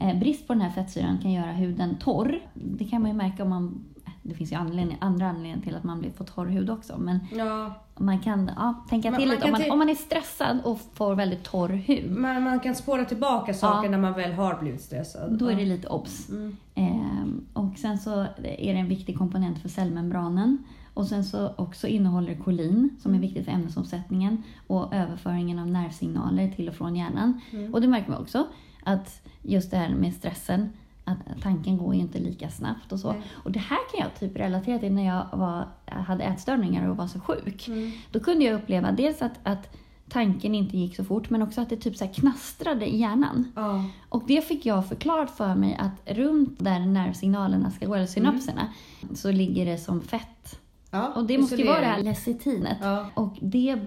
Eh, 0.00 0.18
brist 0.18 0.46
på 0.46 0.52
den 0.52 0.62
här 0.62 0.70
fettsyran 0.70 1.18
kan 1.22 1.32
göra 1.32 1.52
huden 1.52 1.96
torr. 2.00 2.40
Det 2.54 2.84
kan 2.84 3.02
man 3.02 3.10
ju 3.10 3.16
märka 3.16 3.42
om 3.42 3.50
man 3.50 3.84
det 4.28 4.34
finns 4.34 4.52
ju 4.52 4.56
anledning, 4.56 4.96
andra 5.00 5.26
anledningar 5.28 5.58
till 5.58 5.74
att 5.76 5.84
man 5.84 6.00
blir 6.00 6.10
får 6.10 6.24
torr 6.24 6.46
hud 6.46 6.70
också. 6.70 6.98
Men 6.98 7.18
Ja, 7.32 7.74
man 7.98 8.18
kan 8.18 8.50
ja, 8.56 8.84
tänka 8.88 9.10
Man- 9.10 9.20
till 9.20 9.28
man 9.28 9.36
lite. 9.36 9.46
Om 9.46 9.52
man, 9.52 9.70
om 9.70 9.78
man 9.78 9.88
är 9.88 9.94
stressad 9.94 10.58
och 10.64 10.80
får 10.94 11.14
väldigt 11.14 11.42
torr 11.44 11.68
hud, 11.68 12.10
man, 12.10 12.42
man 12.42 12.60
kan 12.60 12.74
spåra 12.74 13.04
tillbaka 13.04 13.54
saker 13.54 13.84
Ja. 13.84 13.90
när 13.90 13.98
man 13.98 14.12
väl 14.12 14.32
har 14.32 14.60
blivit 14.60 14.80
stressad. 14.80 15.38
då 15.38 15.46
är 15.50 15.56
det 15.56 15.64
lite 15.64 15.88
obs. 15.88 16.28
Mm. 16.28 16.56
Ehm, 16.74 17.44
och 17.52 17.78
sen 17.78 17.98
så 17.98 18.20
är 18.42 18.74
det 18.74 18.80
en 18.80 18.88
viktig 18.88 19.18
komponent 19.18 19.58
för 19.58 19.68
cellmembranen. 19.68 20.58
Och 20.94 21.06
sen 21.06 21.24
så 21.24 21.50
också 21.56 21.86
innehåller 21.86 22.28
det 22.28 22.36
kolin 22.36 22.96
som 23.02 23.14
är 23.14 23.18
viktigt 23.18 23.44
för 23.44 23.52
ämnesomsättningen 23.52 24.42
och 24.66 24.94
överföringen 24.94 25.58
av 25.58 25.66
nervsignaler 25.66 26.50
till 26.50 26.68
och 26.68 26.74
från 26.74 26.96
hjärnan. 26.96 27.40
Mm. 27.52 27.74
Och 27.74 27.80
det 27.80 27.88
märker 27.88 28.10
man 28.10 28.20
också 28.22 28.46
att 28.88 29.22
just 29.42 29.70
det 29.70 29.76
här 29.76 29.88
med 29.88 30.14
stressen, 30.14 30.72
att 31.04 31.18
tanken 31.42 31.78
går 31.78 31.94
ju 31.94 32.00
inte 32.00 32.18
lika 32.18 32.50
snabbt 32.50 32.92
och 32.92 33.00
så. 33.00 33.12
Nej. 33.12 33.22
Och 33.32 33.52
det 33.52 33.58
här 33.58 33.78
kan 33.92 34.00
jag 34.00 34.20
typ 34.20 34.36
relatera 34.36 34.78
till 34.78 34.92
när 34.92 35.06
jag 35.06 35.26
var, 35.32 35.68
hade 35.86 36.24
ätstörningar 36.24 36.88
och 36.88 36.96
var 36.96 37.06
så 37.06 37.20
sjuk. 37.20 37.68
Mm. 37.68 37.92
Då 38.10 38.20
kunde 38.20 38.44
jag 38.44 38.54
uppleva 38.54 38.92
dels 38.92 39.22
att, 39.22 39.38
att 39.42 39.76
tanken 40.08 40.54
inte 40.54 40.78
gick 40.78 40.96
så 40.96 41.04
fort 41.04 41.30
men 41.30 41.42
också 41.42 41.60
att 41.60 41.68
det 41.68 41.76
typ 41.76 41.96
så 41.96 42.08
knastrade 42.08 42.86
i 42.86 42.96
hjärnan. 42.96 43.52
Ja. 43.56 43.84
Och 44.08 44.22
det 44.26 44.48
fick 44.48 44.66
jag 44.66 44.88
förklarat 44.88 45.30
för 45.30 45.54
mig 45.54 45.76
att 45.80 46.16
runt 46.16 46.58
där 46.58 46.80
nervsignalerna 46.80 47.70
ska 47.70 47.86
gå, 47.86 47.94
eller 47.94 48.06
synapserna, 48.06 48.68
så 49.14 49.30
ligger 49.30 49.66
det 49.66 49.78
som 49.78 50.00
fett. 50.00 50.60
Ja, 50.90 51.12
Och 51.16 51.26
det 51.26 51.38
måste 51.38 51.56
ju 51.56 51.66
vara 51.66 51.80
det 51.80 51.86
här 51.86 52.02
lecitinet. 52.02 52.78
Ja. 52.80 53.06
Och 53.14 53.36
det 53.40 53.78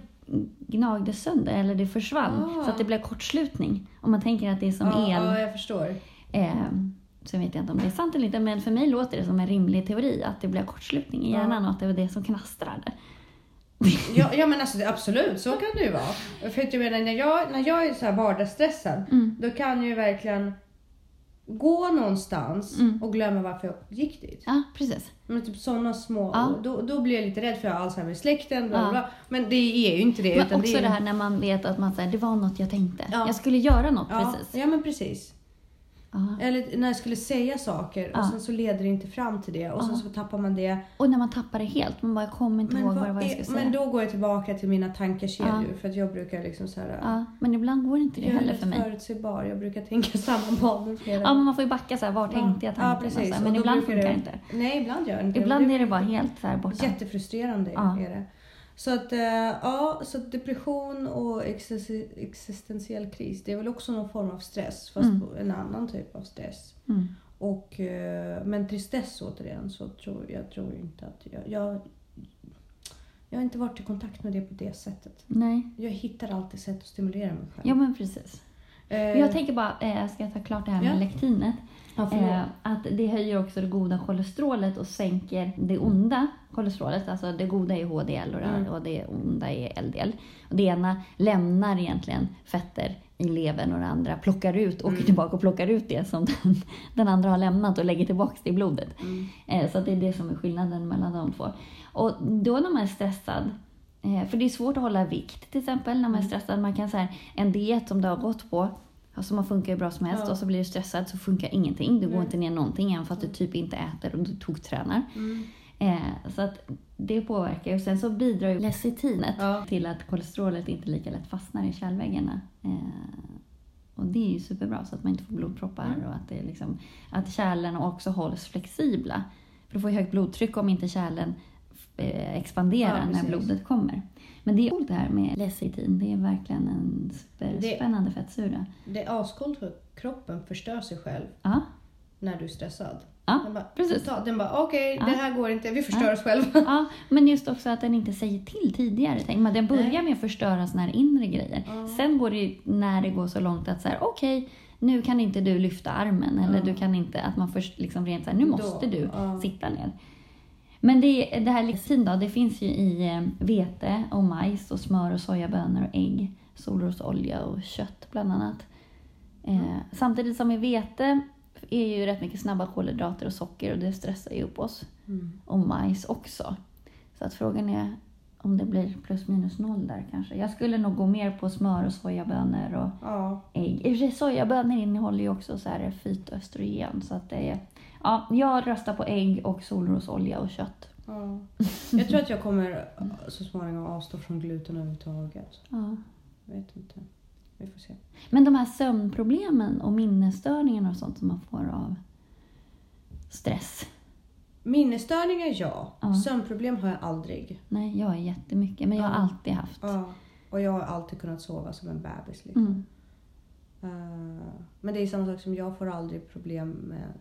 gnagde 0.60 1.14
sönder, 1.14 1.54
eller 1.54 1.76
det 1.76 1.88
försvann, 1.88 2.44
Ah. 2.60 2.64
så 2.64 2.70
att 2.72 2.78
det 2.78 2.84
blev 2.84 3.02
kortslutning. 3.02 3.88
Om 4.02 4.12
man 4.12 4.22
tänker 4.22 4.50
att 4.52 4.60
det 4.60 4.68
är 4.68 4.72
som 4.72 4.88
ja, 4.88 5.06
el. 5.08 5.24
Ja, 5.24 5.40
jag 5.40 5.52
förstår. 5.52 5.96
Eh, 6.32 6.54
så 7.26 7.36
jag 7.36 7.42
vet 7.42 7.56
inte 7.56 7.72
om 7.72 7.78
det 7.80 7.86
är 7.86 7.90
sant 7.92 8.16
eller 8.16 8.26
inte, 8.26 8.40
men 8.40 8.62
för 8.62 8.72
mig 8.72 8.88
låter 8.88 9.18
det 9.18 9.26
som 9.26 9.40
en 9.40 9.48
rimlig 9.48 9.88
teori 9.88 10.24
att 10.24 10.42
det 10.42 10.48
blev 10.48 10.66
kortslutning 10.66 11.24
i 11.26 11.32
hjärnan 11.32 11.66
och 11.66 11.72
att 11.72 11.80
det 11.80 11.86
var 11.88 11.94
det 11.94 12.10
som 12.10 12.24
knastrade. 12.24 12.92
Ja, 14.16 14.30
ja 14.34 14.48
men 14.48 14.62
alltså 14.62 14.86
absolut, 14.86 15.40
så 15.40 15.52
kan 15.52 15.70
det 15.76 15.84
ju 15.84 15.92
vara. 15.92 16.52
För 16.52 16.62
att 16.62 16.74
jag 16.74 16.80
menar, 16.84 17.00
när 17.00 17.14
jag, 17.14 17.52
när 17.52 17.68
jag 17.68 17.86
är 17.86 17.94
så 17.94 18.06
här 18.06 18.14
vardagsstressad, 18.14 19.04
Mm. 19.12 19.36
då 19.40 19.50
kan 19.50 19.84
ju 19.84 19.96
verkligen 19.96 20.54
gå 21.46 21.88
någonstans 21.92 22.80
Mm. 22.80 23.04
och 23.04 23.14
glömma 23.14 23.42
varför 23.42 23.68
jag 23.68 23.76
gick 24.00 24.22
dit. 24.22 24.44
Ja, 24.46 24.64
precis. 24.78 25.12
Men 25.28 25.46
typ 25.46 25.58
sådana 25.58 25.94
små, 25.94 26.32
Ja. 26.34 26.50
då, 26.64 26.82
då 26.82 27.02
blir 27.02 27.16
jag 27.20 27.26
lite 27.30 27.42
rädd 27.42 27.58
för 27.58 27.68
jag 27.68 27.76
har 27.76 27.82
Alzheimer 27.82 28.12
i 28.12 28.16
släkten. 28.16 28.68
Bla, 28.70 28.82
Ja. 28.82 28.90
bla. 28.92 29.10
Men 29.30 29.50
det 29.50 29.56
är 29.92 29.96
ju 29.96 30.02
inte 30.02 30.22
det. 30.22 30.36
Men 30.38 30.46
utan 30.48 30.60
också 30.60 30.72
det, 30.74 30.78
är, 30.78 30.82
det 30.82 30.88
här 30.88 31.00
när 31.00 31.14
man 31.14 31.40
vet 31.40 31.66
att 31.66 31.78
man 31.78 31.94
säger 31.96 32.12
det 32.12 32.18
var 32.18 32.36
något 32.36 32.60
jag 32.60 32.70
tänkte. 32.70 33.04
Ja. 33.12 33.28
Jag 33.28 33.36
skulle 33.36 33.58
göra 33.58 33.92
något 33.92 34.10
precis. 34.10 34.48
Ja 34.56 34.66
men 34.66 34.84
precis. 34.84 35.34
Ja. 36.14 36.20
Eller 36.42 36.78
när 36.78 36.88
jag 36.88 36.96
skulle 36.96 37.16
säga 37.16 37.58
saker 37.58 38.12
Ja. 38.14 38.20
och 38.20 38.26
sen 38.26 38.40
så 38.40 38.52
leder 38.52 38.80
det 38.80 38.88
inte 38.88 39.08
fram 39.08 39.42
till 39.42 39.54
det 39.54 39.72
och 39.72 39.84
sen 39.84 39.94
Ja. 39.96 40.02
så 40.02 40.10
tappar 40.10 40.38
man 40.38 40.56
det. 40.56 40.78
Och 40.98 41.10
när 41.10 41.18
man 41.18 41.30
tappar 41.30 41.60
det 41.60 41.66
helt. 41.66 42.02
Man 42.02 42.16
bara, 42.16 42.26
jag 42.26 42.32
kommer 42.32 42.62
inte 42.64 42.74
Men, 42.74 42.84
ihåg 42.84 42.94
vad 42.96 43.08
vad, 43.14 43.24
jag 43.24 43.32
är- 43.32 43.36
ska 43.44 43.44
säga. 43.54 43.64
men 43.64 43.72
då 43.74 43.86
går 43.86 44.02
jag 44.02 44.10
tillbaka 44.12 44.54
till 44.54 44.70
mina 44.70 44.90
tankekedjor 44.90 45.48
Ja. 45.72 45.78
för 45.82 45.90
att 45.90 45.96
jag 45.96 46.12
brukar 46.14 46.44
liksom 46.44 46.68
så 46.68 46.80
här. 46.82 47.00
ja, 47.02 47.26
men 47.40 47.54
ibland 47.54 47.90
går 47.90 47.98
inte 48.00 48.22
det 48.22 48.28
jag 48.28 48.36
är 48.36 48.40
heller 48.40 48.54
för 48.54 48.68
mig. 48.68 48.82
förutsägbar. 48.82 49.44
Jag 49.44 49.60
brukar 49.60 49.82
tänka 49.82 50.18
samma 50.18 50.58
banor 50.62 50.96
flera 50.96 51.22
Ja, 51.22 51.34
men 51.34 51.44
man 51.44 51.56
får 51.56 51.64
ju 51.64 51.70
backa 51.70 51.98
så 51.98 52.06
här, 52.06 52.14
var 52.14 52.28
tänkte 52.28 52.66
jag 52.66 52.74
Ja, 52.74 52.82
tanken? 52.82 52.98
och 52.98 53.04
precis. 53.04 53.28
så 53.30 53.34
här. 53.34 53.42
Och 53.42 53.52
Men 53.52 53.56
ibland 53.56 53.84
funkar 53.84 54.04
det 54.08 54.14
inte. 54.14 54.32
Nej, 54.54 54.82
ibland 54.82 55.08
gör 55.08 55.18
det 55.18 55.28
inte 55.28 55.40
Ibland 55.40 55.68
det. 55.68 55.76
är 55.76 55.80
det 55.80 55.86
bara 55.88 56.00
helt 56.00 56.40
så 56.42 56.48
här 56.48 56.58
borta. 56.58 56.86
Jättefrustrerande 56.86 57.72
Ja. 57.74 57.98
är 58.00 58.10
det. 58.10 58.24
Så 58.76 58.94
att, 58.94 59.12
eh, 59.14 59.20
ja, 59.62 60.02
så 60.06 60.18
att 60.18 60.32
depression 60.32 61.08
och 61.08 61.44
existen- 61.44 62.08
existentiell 62.18 63.10
kris, 63.10 63.44
det 63.44 63.52
är 63.52 63.58
väl 63.58 63.68
också 63.68 63.92
någon 63.92 64.10
form 64.10 64.30
av 64.30 64.40
stress, 64.40 64.90
fast 64.90 65.10
Mm. 65.10 65.28
en 65.40 65.52
annan 65.52 65.88
typ 65.88 66.16
av 66.16 66.22
stress. 66.22 66.76
Mm. 66.90 67.08
Och, 67.38 67.80
eh, 67.80 68.44
men 68.46 68.68
tristess 68.68 69.22
återigen, 69.22 69.70
så 69.70 69.90
tror 69.90 70.26
jag 70.32 70.50
tror 70.52 70.74
inte 70.76 71.06
att 71.06 71.28
jag, 71.32 71.42
jag... 71.48 71.80
Jag 73.30 73.38
har 73.40 73.44
inte 73.44 73.58
varit 73.58 73.80
i 73.80 73.84
kontakt 73.84 74.24
med 74.24 74.34
det 74.34 74.42
på 74.42 74.54
det 74.54 74.74
sättet. 74.76 75.24
Nej, 75.28 75.62
Jag 75.78 75.90
hittar 75.90 76.28
alltid 76.36 76.60
sätt 76.60 76.78
att 76.78 76.86
stimulera 76.88 77.34
mig 77.34 77.44
själv. 77.56 77.68
ja 77.68 77.76
men 77.76 77.96
precis. 77.96 78.42
Eh, 78.90 79.00
Jag 79.02 79.32
tänker 79.32 79.54
bara, 79.54 79.78
eh, 79.82 80.08
ska 80.08 80.24
jag 80.24 80.34
ta 80.34 80.40
klart 80.40 80.66
det 80.66 80.72
här 80.72 80.82
med 80.84 80.96
Ja. 80.96 81.00
lektinet? 81.00 81.56
Ja. 81.96 82.12
Eh, 82.12 82.42
att 82.64 82.84
det 82.92 83.08
höjer 83.08 83.40
också 83.40 83.62
det 83.62 83.68
goda 83.68 84.00
kolesterolet 84.06 84.78
och 84.78 84.88
sänker 84.88 85.52
det 85.58 85.78
onda 85.78 86.28
kolesterolet. 86.52 87.10
Alltså 87.10 87.32
det 87.32 87.46
goda 87.46 87.76
är 87.78 87.86
HDL 87.86 88.36
och 88.36 88.42
det, 88.42 88.46
Mm. 88.48 88.68
och 88.68 88.82
det 88.82 89.06
onda 89.06 89.50
är 89.52 89.82
LDL. 89.82 90.12
Och 90.50 90.56
det 90.56 90.64
ena 90.64 91.02
lämnar 91.18 91.80
egentligen 91.80 92.28
fetter 92.46 92.96
i 93.18 93.24
levern 93.24 93.74
och 93.74 93.80
det 93.80 93.86
andra 93.86 94.16
plockar 94.18 94.54
ut, 94.54 94.82
åker 94.82 94.90
Mm. 94.94 95.04
tillbaka 95.06 95.36
och 95.36 95.42
plockar 95.42 95.68
ut 95.68 95.90
det 95.90 96.08
som 96.08 96.26
den, 96.44 96.56
den 96.96 97.08
andra 97.08 97.30
har 97.30 97.38
lämnat 97.38 97.78
och 97.78 97.86
lägger 97.86 98.06
tillbaka 98.06 98.36
det 98.44 98.50
i 98.50 98.54
blodet. 98.54 98.90
Mm. 99.02 99.28
Eh, 99.48 99.72
Så 99.72 99.80
det 99.80 99.92
är 99.92 99.96
det 99.96 100.14
som 100.14 100.30
är 100.30 100.36
skillnaden 100.36 100.88
mellan 100.88 101.14
de 101.14 101.32
två. 101.34 101.46
Och 101.94 102.12
då 102.24 102.54
när 102.60 102.70
man 102.74 102.82
är 102.82 102.88
stressad, 102.88 103.44
eh, 104.02 104.28
för 104.30 104.38
det 104.38 104.46
är 104.46 104.50
svårt 104.50 104.78
att 104.78 104.84
hålla 104.84 105.06
vikt 105.06 105.52
till 105.52 105.60
exempel 105.60 105.94
när 106.02 106.10
man 106.10 106.12
Mm. 106.22 106.24
är 106.24 106.28
stressad. 106.28 106.60
Man 106.62 106.74
kan 106.74 106.90
säga 106.90 107.08
en 107.36 107.52
diet 107.52 107.88
som 107.88 108.02
du 108.02 108.08
har 108.08 108.16
gått 108.18 108.50
på, 108.50 108.68
som 109.20 109.38
har 109.38 109.44
funkat 109.44 109.72
hur 109.74 109.78
bra 109.80 109.92
som 109.92 110.06
helst 110.06 110.24
Ja. 110.26 110.32
och 110.32 110.38
så 110.38 110.46
blir 110.46 110.58
du 110.58 110.66
stressad 110.66 111.10
så 111.10 111.18
funkar 111.18 111.54
ingenting. 111.54 112.00
Du 112.00 112.08
går 112.08 112.16
Nej. 112.16 112.26
inte 112.26 112.38
ner 112.38 112.52
någonting 112.52 112.94
även 112.94 113.06
fast 113.06 113.22
du 113.22 113.28
typ 113.28 113.56
inte 113.56 113.76
äter 113.78 114.16
och 114.16 114.24
du 114.24 114.36
toktränar. 114.36 115.02
Mm. 115.16 115.44
Eh, 115.80 116.30
så 116.36 116.42
att 116.42 116.70
det 116.98 117.22
påverkar. 117.22 117.76
Och 117.76 117.82
sen 117.82 118.00
så 118.00 118.10
bidrar 118.10 118.50
ju 118.50 118.60
lecitinet 118.60 119.36
Ja. 119.40 119.66
till 119.68 119.86
att 119.86 120.08
kolesterolet 120.10 120.68
inte 120.68 120.90
lika 120.90 121.12
lätt 121.12 121.28
fastnar 121.28 121.64
i 121.64 121.74
kärlväggarna. 121.74 122.42
Eh, 122.62 122.72
och 123.96 124.06
det 124.06 124.20
är 124.30 124.34
ju 124.34 124.40
superbra 124.40 124.86
så 124.86 124.96
att 124.96 125.04
man 125.04 125.12
inte 125.12 125.24
får 125.24 125.34
blodproppar 125.36 125.86
Mm. 125.86 126.08
och 126.08 126.16
att, 126.16 126.30
det 126.30 126.44
liksom, 126.44 126.78
att 127.10 127.32
kärlen 127.34 127.76
också 127.76 128.10
hålls 128.10 128.46
flexibla. 128.48 129.24
För 129.68 129.74
du 129.76 129.82
får 129.82 129.90
ju 129.92 129.96
högt 129.98 130.12
blodtryck 130.12 130.58
om 130.58 130.70
inte 130.70 130.88
kärlen 130.88 131.34
eh, 131.98 132.38
expanderar 132.38 132.98
Ja, 132.98 133.06
när 133.22 133.24
blodet 133.30 133.64
kommer. 133.64 134.02
Men 134.44 134.56
det 134.56 134.68
är 134.68 134.70
coolt 134.70 134.88
det 134.88 134.94
här 134.94 135.10
med 135.10 135.38
lecitin. 135.38 136.00
Det 136.00 136.14
är 136.14 136.18
verkligen 136.18 136.68
en 136.68 137.12
superspännande 137.40 138.12
fettsura. 138.12 138.66
Det 138.86 139.04
är 139.04 139.22
ascoolt 139.22 139.60
för 139.60 139.72
kroppen 139.96 140.44
förstör 140.48 140.82
sig 140.82 140.98
själv 140.98 141.26
Ja, 141.42 141.62
när 142.20 142.38
du 142.38 142.46
är 142.46 142.50
stressad. 142.50 142.98
ja, 143.26 143.42
Den 143.46 143.54
bara, 143.54 143.64
precis. 143.76 144.10
Den 144.26 144.38
bara, 144.38 144.64
okej, 144.64 144.98
Ja. 145.00 145.06
det 145.06 145.12
här 145.12 145.34
går 145.34 145.50
inte, 145.50 145.72
vi 145.72 145.82
förstör 145.82 146.06
Ja. 146.08 146.14
oss 146.14 146.20
själva. 146.24 146.48
Ja, 146.66 146.86
men 147.10 147.28
just 147.28 147.48
också 147.48 147.70
att 147.70 147.82
den 147.82 147.96
inte 147.96 148.14
säger 148.14 148.46
till 148.46 148.74
tidigare. 148.74 149.20
Tänk, 149.26 149.40
men 149.40 149.54
den 149.54 149.68
börjar 149.68 149.84
Nej. 149.92 150.04
med 150.04 150.14
att 150.14 150.20
förstöra 150.22 150.68
såna 150.68 150.84
här 150.84 150.96
inre 150.96 151.28
grejer. 151.28 151.64
Ja. 151.68 151.88
Sen 151.98 152.18
går 152.18 152.30
det 152.30 152.38
ju, 152.38 152.56
när 152.64 153.02
det 153.02 153.10
går 153.10 153.28
så 153.28 153.40
långt 153.40 153.68
att 153.68 153.82
så 153.82 153.88
här, 153.90 153.98
okej, 154.02 154.50
nu 154.80 155.02
kan 155.02 155.20
inte 155.20 155.42
du 155.42 155.60
lyfta 155.60 155.92
armen. 155.92 156.40
Eller 156.40 156.58
Ja. 156.58 156.64
du 156.66 156.74
kan 156.74 156.96
inte, 156.96 157.22
att 157.22 157.38
man 157.38 157.48
först 157.50 157.80
liksom 157.80 158.06
rent 158.06 158.24
så 158.24 158.30
här, 158.30 158.38
nu 158.38 158.46
Då, 158.46 158.52
måste 158.52 158.88
du 158.88 159.10
ja. 159.14 159.40
sitta 159.40 159.70
ner. 159.70 159.92
Men 160.84 161.02
det, 161.02 161.40
det 161.46 161.52
här 161.52 161.64
lectin 161.64 162.06
då, 162.06 162.16
det 162.16 162.30
finns 162.30 162.62
ju 162.62 162.68
i 162.68 163.08
eh, 163.16 163.22
vete 163.46 164.04
och 164.12 164.24
majs 164.24 164.72
och 164.72 164.80
smör 164.80 165.14
och 165.14 165.20
sojabönor 165.22 165.84
och 165.84 165.96
ägg. 165.96 166.32
Solrosolja 166.56 167.40
och 167.42 167.64
kött 167.64 168.08
bland 168.12 168.32
annat. 168.32 168.66
Eh, 169.44 169.78
samtidigt 169.92 170.38
som 170.38 170.52
i 170.52 170.58
vete 170.58 171.22
är 171.70 171.98
ju 171.98 172.06
rätt 172.06 172.22
mycket 172.22 172.40
snabba 172.40 172.68
kolhydrater 172.68 173.26
och 173.26 173.34
socker 173.34 173.74
och 173.74 173.80
det 173.80 173.94
stressar 173.94 174.32
ju 174.32 174.44
upp 174.44 174.60
oss 174.60 174.86
Mm. 175.08 175.32
och 175.46 175.60
majs 175.60 176.06
också. 176.06 176.56
Så 177.18 177.26
att 177.26 177.34
frågan 177.34 177.70
är 177.70 177.96
om 178.38 178.58
det 178.58 178.66
blir 178.66 178.94
plus 179.06 179.28
minus 179.28 179.60
noll 179.60 179.88
där 179.88 180.06
kanske. 180.12 180.36
Jag 180.36 180.50
skulle 180.50 180.78
nog 180.78 180.96
gå 180.96 181.06
mer 181.08 181.32
på 181.32 181.50
smör 181.50 181.86
och 181.86 181.94
sojabönor 181.94 182.74
och 182.74 182.90
Ja, 183.02 183.42
ägg. 183.54 184.14
Sojabönor 184.14 184.78
innehåller 184.78 185.20
ju 185.24 185.30
också 185.30 185.58
så 185.58 185.70
här 185.70 185.92
fytoöstrogen. 185.92 187.02
Så 187.02 187.16
att 187.16 187.30
det 187.30 187.50
är, 187.50 187.60
ja, 188.04 188.28
jag 188.32 188.68
röstar 188.68 188.94
på 188.94 189.04
ägg 189.04 189.46
och 189.46 189.64
solrosolja 189.64 190.40
och 190.40 190.50
kött. 190.50 190.88
ja. 191.06 191.40
Jag 191.92 192.08
tror 192.08 192.20
att 192.20 192.30
jag 192.30 192.42
kommer 192.42 192.90
så 193.28 193.44
småningom 193.44 193.86
avstå 193.86 194.18
från 194.18 194.40
gluten 194.40 194.76
överhuvudtaget. 194.76 195.60
Ja. 195.70 195.98
Jag 196.46 196.56
vet 196.56 196.76
inte. 196.76 197.00
Vi 197.58 197.68
får 197.68 197.80
se. 197.80 197.96
Men 198.30 198.44
de 198.44 198.56
här 198.56 198.66
sömnproblemen 198.66 199.82
och 199.82 199.92
minnesstörningarna 199.92 200.90
och 200.90 200.98
sånt 200.98 201.18
som 201.18 201.28
man 201.28 201.42
får 201.42 201.70
av 201.74 201.96
stress. 203.30 203.86
Minnesstörningar, 204.64 205.62
ja. 205.62 205.94
Ja. 206.02 206.14
Sömnproblem 206.14 206.78
har 206.78 206.90
jag 206.90 206.98
aldrig. 207.02 207.62
Nej, 207.68 208.00
jag 208.00 208.08
har 208.08 208.16
jättemycket. 208.16 208.90
Men 208.90 208.98
jag 208.98 209.06
har 209.06 209.16
alltid 209.16 209.54
haft. 209.54 209.80
Ja. 209.82 210.06
Och 210.50 210.62
jag 210.62 210.72
har 210.72 210.82
alltid 210.82 211.22
kunnat 211.22 211.42
sova 211.42 211.74
som 211.74 211.90
en 211.90 212.02
bebis. 212.02 212.46
Liksom. 212.46 212.86
Mm. 213.82 214.38
Eh, 214.38 214.44
men 214.82 214.94
det 214.94 215.00
är 215.00 215.08
samma 215.08 215.26
sak 215.26 215.42
som 215.42 215.56
jag 215.56 215.78
får 215.78 215.90
aldrig 215.90 216.30
problem 216.30 216.70
med 216.70 217.14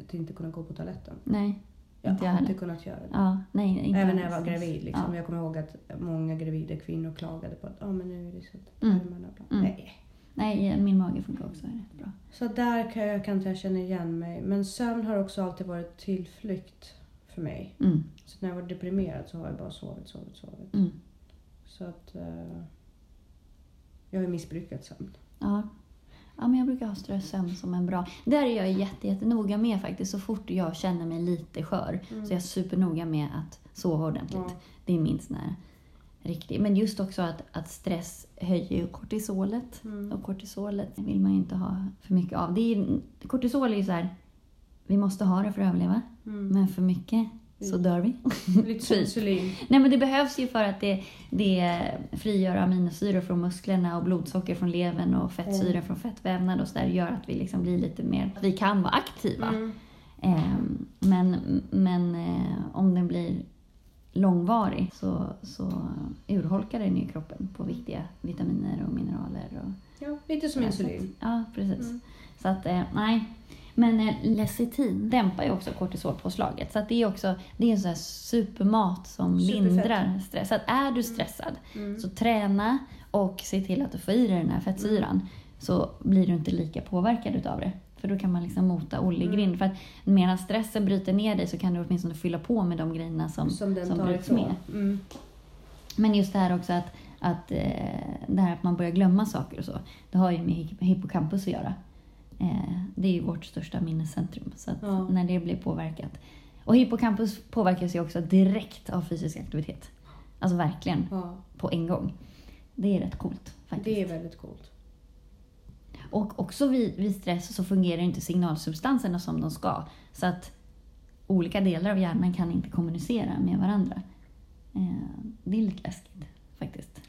att 0.00 0.14
inte 0.14 0.32
kunna 0.32 0.50
gå 0.50 0.62
på 0.64 0.74
toaletten. 0.74 1.14
Nej, 1.24 1.58
Jag 2.02 2.12
Inte 2.12 2.24
har 2.26 2.32
alltid 2.32 2.46
heller. 2.46 2.58
kunnat 2.60 2.86
göra 2.86 3.00
det. 3.00 3.08
ja, 3.12 3.38
nej, 3.52 3.78
inte 3.78 3.98
Även 4.00 4.16
när 4.16 4.22
jag 4.22 4.30
var 4.30 4.46
gravid. 4.46 4.84
Liksom. 4.84 5.04
Ja. 5.08 5.16
Jag 5.16 5.26
kommer 5.26 5.38
ihåg 5.38 5.58
att 5.58 5.76
många 6.00 6.34
gravida 6.34 6.76
kvinnor 6.76 7.14
klagade 7.14 7.54
på 7.54 7.66
att 7.66 7.82
ah, 7.82 7.92
men 7.92 8.08
nu 8.08 8.28
är 8.28 8.32
det 8.32 8.40
så 8.42 8.56
att 8.58 8.82
Mm. 8.82 8.98
Mm. 9.50 9.62
Nej. 9.62 10.00
Nej, 10.36 10.80
min 10.80 10.98
mage 10.98 11.22
funkar 11.22 11.44
också 11.46 11.66
rätt 11.66 11.98
bra. 11.98 12.10
Så 12.32 12.48
där 12.48 12.90
kan 12.90 13.02
jag, 13.02 13.24
kan 13.24 13.36
inte 13.36 13.48
jag 13.48 13.58
känna 13.58 13.78
igen 13.78 14.18
mig. 14.18 14.42
Men 14.42 14.64
sömn 14.64 15.06
har 15.06 15.16
också 15.18 15.42
alltid 15.42 15.66
varit 15.66 15.96
tillflykt 15.96 16.94
för 17.28 17.42
mig. 17.42 17.74
Mm. 17.80 18.04
Så 18.26 18.36
när 18.40 18.48
jag 18.48 18.56
var 18.56 18.68
deprimerad 18.68 19.24
så 19.28 19.38
har 19.38 19.46
jag 19.46 19.56
bara 19.56 19.70
sovit, 19.70 20.08
sovit, 20.08 20.36
sovit. 20.36 20.74
Mm. 20.74 20.90
Så 21.64 21.84
att 21.84 22.14
eh, 22.14 22.62
jag 24.10 24.20
har 24.20 24.26
missbrukat 24.28 24.84
sömn. 24.84 25.16
Ja. 25.38 25.62
Ja, 26.36 26.48
men 26.48 26.58
jag 26.58 26.66
brukar 26.66 26.86
ha 26.86 26.94
strösömn 26.94 27.56
som 27.56 27.74
en 27.74 27.86
bra... 27.86 28.06
Där 28.24 28.42
är 28.42 28.56
jag 28.56 28.72
jätte, 28.72 29.08
jättenoga 29.08 29.58
med 29.58 29.80
faktiskt. 29.80 30.10
Så 30.10 30.18
fort 30.18 30.50
jag 30.50 30.76
känner 30.76 31.06
mig 31.06 31.22
lite 31.22 31.62
skör 31.62 32.00
så 32.08 32.30
är 32.30 32.32
jag 32.32 32.42
supernoga 32.42 33.04
med 33.04 33.28
att 33.34 33.60
sova 33.72 34.06
ordentligt. 34.06 34.42
Ja. 34.48 34.56
Det 34.84 34.94
är 34.94 35.00
min 35.00 35.18
sån 35.18 35.36
här 35.36 35.54
riktig... 36.22 36.60
Men 36.60 36.76
just 36.76 37.00
också 37.00 37.22
att, 37.22 37.42
att 37.52 37.68
stress 37.68 38.26
höjer 38.36 38.86
kortisolet. 38.86 39.84
Mm. 39.84 40.12
Och 40.12 40.22
kortisolet 40.22 40.92
vill 40.98 41.20
man 41.20 41.32
ju 41.32 41.38
inte 41.38 41.56
ha 41.56 41.86
för 42.00 42.14
mycket 42.14 42.38
av. 42.38 42.54
Det 42.54 42.60
är, 42.60 43.00
kortisol 43.26 43.72
är 43.72 43.76
ju 43.76 43.84
så 43.84 43.92
här... 43.92 44.14
Vi 44.86 44.96
måste 44.96 45.24
ha 45.24 45.42
det 45.42 45.52
för 45.52 45.62
att 45.62 45.68
överleva. 45.68 46.00
Mm. 46.26 46.48
Men 46.48 46.68
för 46.68 46.82
mycket 46.82 47.28
så 47.60 47.76
dör 47.76 48.00
vi. 48.00 48.16
Lite 48.66 48.84
som 48.86 48.94
Typ. 48.96 49.00
insulin. 49.04 49.54
Nej 49.68 49.80
men 49.80 49.90
det 49.90 49.98
behövs 49.98 50.38
ju 50.38 50.46
för 50.46 50.64
att 50.64 50.80
det, 50.80 51.04
det 51.30 51.80
frigör 52.12 52.56
aminosyror 52.56 53.20
från 53.20 53.40
musklerna 53.40 53.96
och 53.98 54.04
blodsocker 54.04 54.54
från 54.54 54.70
levern 54.70 55.14
och 55.14 55.32
fettsyra 55.32 55.70
Mm. 55.70 55.82
från 55.82 55.96
fettvävnad 55.96 56.60
och 56.60 56.68
så 56.68 56.78
där 56.78 56.86
gör 56.86 57.06
att 57.08 57.28
vi 57.28 57.34
liksom 57.34 57.62
blir 57.62 57.78
lite 57.78 58.02
mer, 58.02 58.30
vi 58.40 58.52
kan 58.52 58.82
vara 58.82 58.92
aktiva. 58.92 59.48
Mm. 59.48 59.72
Ehm, 60.20 60.86
men 60.98 61.36
men 61.70 62.14
eh, 62.14 62.58
om 62.72 62.94
den 62.94 63.06
blir 63.08 63.36
långvarig 64.12 64.90
så, 64.94 65.26
så 65.42 65.88
urholkar 66.28 66.78
den 66.78 66.96
ju 66.96 67.08
kroppen 67.08 67.48
på 67.56 67.62
viktiga 67.62 68.02
vitaminer 68.20 68.84
och 68.86 68.92
mineraler. 68.94 69.48
Och, 69.64 69.70
Ja, 69.98 70.18
lite 70.28 70.48
som 70.48 70.62
insulin. 70.62 71.14
Ja, 71.20 71.44
precis. 71.54 71.86
Mm. 71.88 72.00
Så 72.42 72.48
att, 72.48 72.66
eh, 72.66 72.80
nej. 72.94 73.24
Men 73.74 74.00
eh, 74.08 74.14
lecitin 74.22 75.10
dämpar 75.10 75.44
ju 75.44 75.50
också 75.50 75.70
kortisolpåslaget. 75.70 76.72
Så 76.72 76.84
det 76.88 77.02
är 77.02 77.06
också 77.06 77.34
det 77.56 77.66
är 77.66 77.70
en 77.72 77.80
sån 77.80 77.88
här 77.88 77.96
supermat 77.96 79.06
som 79.06 79.40
Superfett. 79.40 79.64
lindrar 79.64 80.18
stress. 80.18 80.48
Så 80.48 80.54
att 80.54 80.62
är 80.66 80.90
du 80.92 81.02
stressad, 81.02 81.52
Mm. 81.74 81.98
så 82.00 82.08
träna 82.08 82.78
och 83.10 83.40
se 83.44 83.60
till 83.60 83.82
att 83.82 83.92
du 83.92 83.98
får 83.98 84.14
i 84.14 84.26
dig 84.26 84.36
den 84.38 84.50
här 84.50 84.60
fettsyran. 84.60 85.28
Så 85.58 85.90
blir 86.00 86.26
du 86.26 86.32
inte 86.32 86.50
lika 86.50 86.80
påverkad 86.80 87.34
utav 87.34 87.60
det. 87.60 87.72
För 87.96 88.08
då 88.08 88.18
kan 88.18 88.32
man 88.32 88.42
liksom 88.42 88.66
mota 88.66 89.00
Olle 89.00 89.18
i 89.18 89.22
Mm. 89.22 89.36
grind. 89.36 89.58
För 89.58 89.64
att 89.64 89.72
medan 90.04 90.38
stressen 90.38 90.84
bryter 90.84 91.12
ner 91.12 91.36
dig 91.36 91.46
så 91.46 91.58
kan 91.58 91.74
du 91.74 91.84
åtminstone 91.84 92.14
fylla 92.14 92.38
på 92.38 92.62
med 92.62 92.78
de 92.78 92.94
grejerna 92.94 93.28
som, 93.28 93.50
Som 93.50 93.74
den 93.74 93.86
som 93.86 93.98
bryts 94.06 94.26
ifrån. 94.26 94.36
med. 94.36 94.54
Mm. 94.80 95.00
Men 95.96 96.14
just 96.14 96.32
det 96.32 96.38
här 96.38 96.54
också 96.56 96.72
att, 96.72 96.86
att, 97.18 97.50
eh, 97.50 97.58
det 98.26 98.40
här 98.42 98.52
att 98.52 98.62
man 98.62 98.76
börjar 98.76 98.90
glömma 98.90 99.26
saker 99.26 99.58
och 99.58 99.64
så. 99.64 99.78
Det 100.10 100.18
har 100.18 100.30
ju 100.30 100.38
med 100.38 100.54
hi- 100.54 100.76
hippocampus 100.84 101.42
att 101.42 101.52
göra. 101.52 101.74
Eh, 102.44 102.82
det 102.94 103.08
är 103.08 103.12
ju 103.12 103.20
vårt 103.20 103.44
största 103.44 103.80
minnescentrum. 103.80 104.52
Så 104.56 104.70
att 104.70 104.78
Ja. 104.82 105.08
när 105.08 105.24
det 105.24 105.38
blir 105.40 105.56
påverkat. 105.56 106.18
Och 106.64 106.76
hippocampus 106.76 107.40
påverkas 107.50 107.94
ju 107.94 108.00
också 108.00 108.20
direkt 108.20 108.90
av 108.90 109.02
fysisk 109.02 109.36
aktivitet. 109.36 109.90
Alltså 110.38 110.56
verkligen, 110.56 111.06
Ja, 111.10 111.36
på 111.58 111.70
en 111.72 111.86
gång. 111.86 112.12
Det 112.74 112.96
är 112.96 113.00
rätt 113.00 113.18
coolt 113.18 113.54
faktiskt. 113.66 113.84
det 113.84 114.02
är 114.02 114.08
väldigt 114.08 114.38
coolt. 114.38 114.70
Och 116.10 116.40
också 116.40 116.68
vid, 116.68 116.96
vid 116.96 117.16
stress 117.16 117.54
så 117.54 117.64
fungerar 117.64 118.02
inte 118.02 118.20
signalsubstanserna 118.20 119.18
som 119.18 119.40
de 119.40 119.50
ska. 119.50 119.84
Så 120.12 120.26
att 120.26 120.52
olika 121.26 121.60
delar 121.60 121.90
av 121.90 121.98
hjärnan 121.98 122.32
kan 122.34 122.52
inte 122.52 122.70
kommunicera 122.70 123.38
med 123.40 123.58
varandra. 123.58 124.02
Eh, 124.74 124.82
det 125.44 125.56
är 125.58 125.62
lite 125.62 125.82
läskigt 125.82 126.24
faktiskt. 126.58 127.00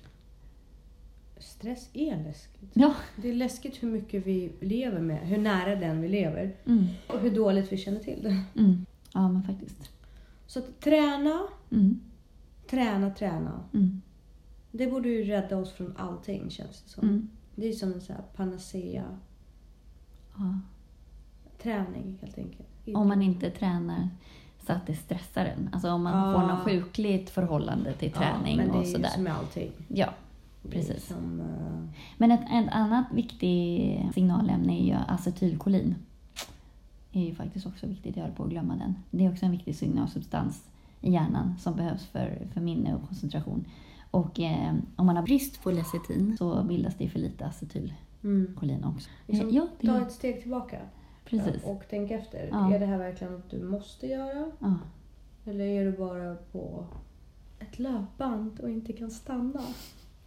Stress 1.65 1.89
är 1.93 2.23
läskigt. 2.23 2.71
Ja. 2.73 2.93
Det 3.15 3.29
är 3.29 3.33
läskigt 3.33 3.83
hur 3.83 3.87
mycket 3.87 4.25
vi 4.27 4.51
lever 4.61 4.99
med, 5.01 5.19
hur 5.27 5.37
nära 5.37 5.75
den 5.75 6.01
vi 6.01 6.07
lever 6.07 6.55
Mm. 6.65 6.85
och 7.07 7.19
hur 7.19 7.35
dåligt 7.35 7.71
vi 7.71 7.77
känner 7.77 7.99
till 7.99 8.23
det. 8.23 8.61
Mm. 8.61 8.85
Ja, 9.13 9.27
men 9.29 9.43
faktiskt. 9.43 9.89
Så 10.47 10.59
att 10.59 10.79
träna, 10.79 11.41
Mm. 11.71 11.99
träna, 12.69 13.09
träna. 13.11 13.63
Mm. 13.73 14.01
Det 14.71 14.87
borde 14.87 15.09
ju 15.09 15.23
rädda 15.23 15.57
oss 15.57 15.71
från 15.73 15.93
allting 15.97 16.49
känns 16.49 16.81
det 16.81 16.89
som. 16.89 17.03
Mm. 17.09 17.29
Det 17.55 17.67
är 17.67 17.73
som 17.73 17.93
en 17.93 18.01
sån 18.01 18.15
här 18.15 18.23
panacea. 18.35 19.03
Ja. 20.37 20.59
Träning 21.63 22.17
helt 22.21 22.37
enkelt. 22.37 22.67
Om 22.95 23.07
man 23.07 23.21
inte 23.21 23.49
tränar 23.49 24.09
så 24.67 24.73
att 24.73 24.87
det 24.87 24.95
stressar 24.95 25.45
en. 25.45 25.69
Alltså 25.73 25.89
om 25.89 26.03
man 26.03 26.33
Ja. 26.33 26.39
får 26.41 26.47
något 26.47 26.63
sjukligt 26.63 27.29
förhållande 27.29 27.93
till 27.93 28.11
träning 28.11 28.57
ja, 28.57 28.63
men 28.63 28.67
det 28.71 28.77
är 28.77 28.81
och 28.81 28.87
sådär. 28.87 29.09
som 29.09 29.23
med 29.23 29.33
allting. 29.35 29.71
Ja, 29.87 30.13
precis. 30.71 31.07
Som, 31.07 31.39
eh, 31.39 31.99
Men 32.17 32.31
ett, 32.31 32.41
ett 32.41 32.73
annat 32.73 33.05
viktigt 33.13 34.13
signalämne 34.13 34.81
är 34.81 34.85
ju 34.85 34.93
acetylkolin. 35.07 35.95
Det 37.11 37.19
är 37.19 37.25
ju 37.25 37.35
faktiskt 37.35 37.65
också 37.65 37.87
viktigt, 37.87 38.15
jag 38.15 38.23
håller 38.23 38.35
på 38.35 38.43
att 38.43 38.49
glömma 38.49 38.75
den. 38.75 38.95
Det 39.11 39.25
är 39.25 39.31
också 39.31 39.45
en 39.45 39.51
viktig 39.51 39.75
signalsubstans 39.75 40.63
i 41.01 41.11
hjärnan 41.11 41.55
som 41.59 41.75
behövs 41.75 42.05
för, 42.05 42.47
för 42.53 42.61
minne 42.61 42.95
och 42.95 43.07
koncentration. 43.07 43.65
Och 44.11 44.39
eh, 44.39 44.73
om 44.95 45.05
man 45.05 45.15
har 45.15 45.23
brist 45.23 45.63
på 45.63 45.71
lecitin 45.71 46.37
så 46.37 46.63
bildas 46.63 46.95
det 46.97 47.09
för 47.09 47.19
lite 47.19 47.45
acetylkolin 47.45 48.77
mm. 48.77 48.89
också. 48.89 49.09
liksom, 49.27 49.49
ja, 49.49 49.67
det 49.79 49.87
Ta 49.87 50.01
ett 50.01 50.11
steg 50.11 50.41
tillbaka 50.41 50.77
precis. 51.25 51.63
och 51.63 51.83
tänk 51.89 52.11
efter. 52.11 52.49
Ja. 52.51 52.73
Är 52.73 52.79
det 52.79 52.85
här 52.85 52.97
verkligen 52.97 53.33
något 53.33 53.51
du 53.51 53.63
måste 53.63 54.07
göra? 54.07 54.51
Ja. 54.59 54.73
Eller 55.45 55.65
är 55.65 55.85
du 55.85 55.97
bara 55.97 56.35
på 56.35 56.85
ett 57.59 57.79
löpband 57.79 58.59
och 58.59 58.69
inte 58.69 58.93
kan 58.93 59.11
stanna? 59.11 59.61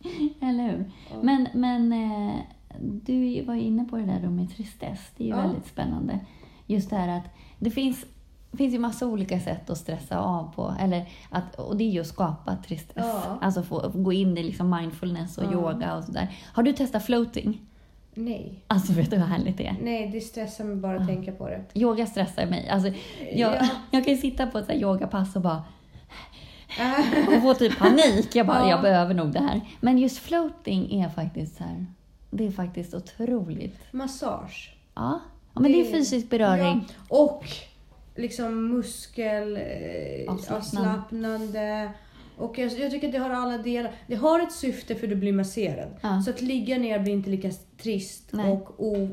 Eller 0.40 0.64
hur? 0.70 0.90
Ja. 1.10 1.16
Men, 1.22 1.48
men 1.54 1.92
eh, 1.92 2.36
du 2.80 3.42
var 3.42 3.54
ju 3.54 3.60
inne 3.60 3.84
på 3.84 3.96
det 3.96 4.02
där 4.04 4.28
med 4.28 4.50
tristess. 4.56 5.10
Det 5.16 5.24
är 5.24 5.28
ju 5.28 5.34
Ja. 5.34 5.42
väldigt 5.42 5.66
spännande. 5.66 6.20
Just 6.66 6.90
det 6.90 6.96
här 6.96 7.18
att 7.18 7.24
det 7.58 7.70
finns, 7.70 8.04
finns 8.52 8.74
ju 8.74 8.78
massa 8.78 9.06
olika 9.06 9.40
sätt 9.40 9.70
att 9.70 9.78
stressa 9.78 10.18
av 10.18 10.52
på. 10.54 10.74
Eller 10.80 11.08
att, 11.30 11.54
och 11.54 11.76
det 11.76 11.84
är 11.84 11.90
ju 11.90 12.00
att 12.00 12.06
skapa 12.06 12.56
tristess. 12.56 13.04
Ja. 13.06 13.38
Alltså 13.40 13.62
få, 13.62 13.90
gå 13.94 14.12
in 14.12 14.38
i 14.38 14.42
liksom 14.42 14.70
mindfulness 14.70 15.38
och 15.38 15.44
Ja. 15.44 15.52
yoga 15.52 15.96
och 15.96 16.04
sådär. 16.04 16.28
Har 16.52 16.62
du 16.62 16.72
testat 16.72 17.04
floating? 17.06 17.60
Nej. 18.14 18.64
Alltså 18.66 18.92
vet 18.92 19.10
du 19.10 19.16
hur 19.16 19.24
härligt 19.24 19.58
det 19.58 19.66
är? 19.66 19.76
Nej, 19.82 20.10
det 20.12 20.20
stressar 20.20 20.64
mig 20.64 20.76
bara 20.76 20.96
att 21.00 21.06
tänka 21.06 21.32
på 21.32 21.48
det. 21.48 21.64
Yoga 21.74 22.06
stressar 22.06 22.46
mig. 22.46 22.68
Alltså, 22.68 22.88
jag, 23.34 23.54
Ja. 23.54 23.68
jag 23.90 24.04
kan 24.04 24.14
ju 24.14 24.20
sitta 24.20 24.46
på 24.46 24.58
ett 24.58 24.70
yogapass 24.74 25.36
och 25.36 25.42
bara 25.42 25.62
och 27.36 27.42
få 27.42 27.54
typ 27.54 27.78
panik. 27.78 28.34
Jag 28.36 28.46
bara, 28.46 28.58
Ja. 28.60 28.70
jag 28.70 28.82
behöver 28.82 29.14
nog 29.14 29.32
det 29.32 29.40
här. 29.40 29.60
Men 29.80 29.98
just 29.98 30.18
floating 30.18 31.02
är 31.02 31.08
faktiskt 31.08 31.56
så 31.56 31.64
här. 31.64 31.86
Det 32.30 32.46
är 32.46 32.50
faktiskt 32.50 32.94
otroligt. 32.94 33.78
Massage. 33.92 34.76
Ja, 34.94 35.20
ja 35.54 35.60
men 35.60 35.72
det 35.72 35.80
är 35.80 35.84
Det- 35.84 35.90
fysisk 35.90 36.30
beröring. 36.30 36.86
Ja, 37.10 37.16
och 37.16 37.44
liksom 38.16 38.68
muskel... 38.68 39.56
Eh. 39.56 40.32
Och 42.36 42.58
jag, 42.58 42.72
jag 42.78 42.90
tycker 42.90 43.06
att 43.06 43.12
det 43.12 43.18
har 43.18 43.30
alla 43.30 43.58
delar. 43.58 43.92
Det 44.06 44.14
har 44.14 44.40
ett 44.40 44.52
syfte 44.52 44.94
för 44.94 45.06
du 45.06 45.14
blir 45.16 45.32
masserad. 45.32 45.88
Ja. 46.00 46.22
Så 46.22 46.30
att 46.30 46.40
ligga 46.42 46.78
ner 46.78 46.98
blir 46.98 47.12
inte 47.12 47.30
lika 47.30 47.50
trist 47.82 48.24
Nej. 48.30 48.52
och 48.52 48.74
o, 48.78 49.08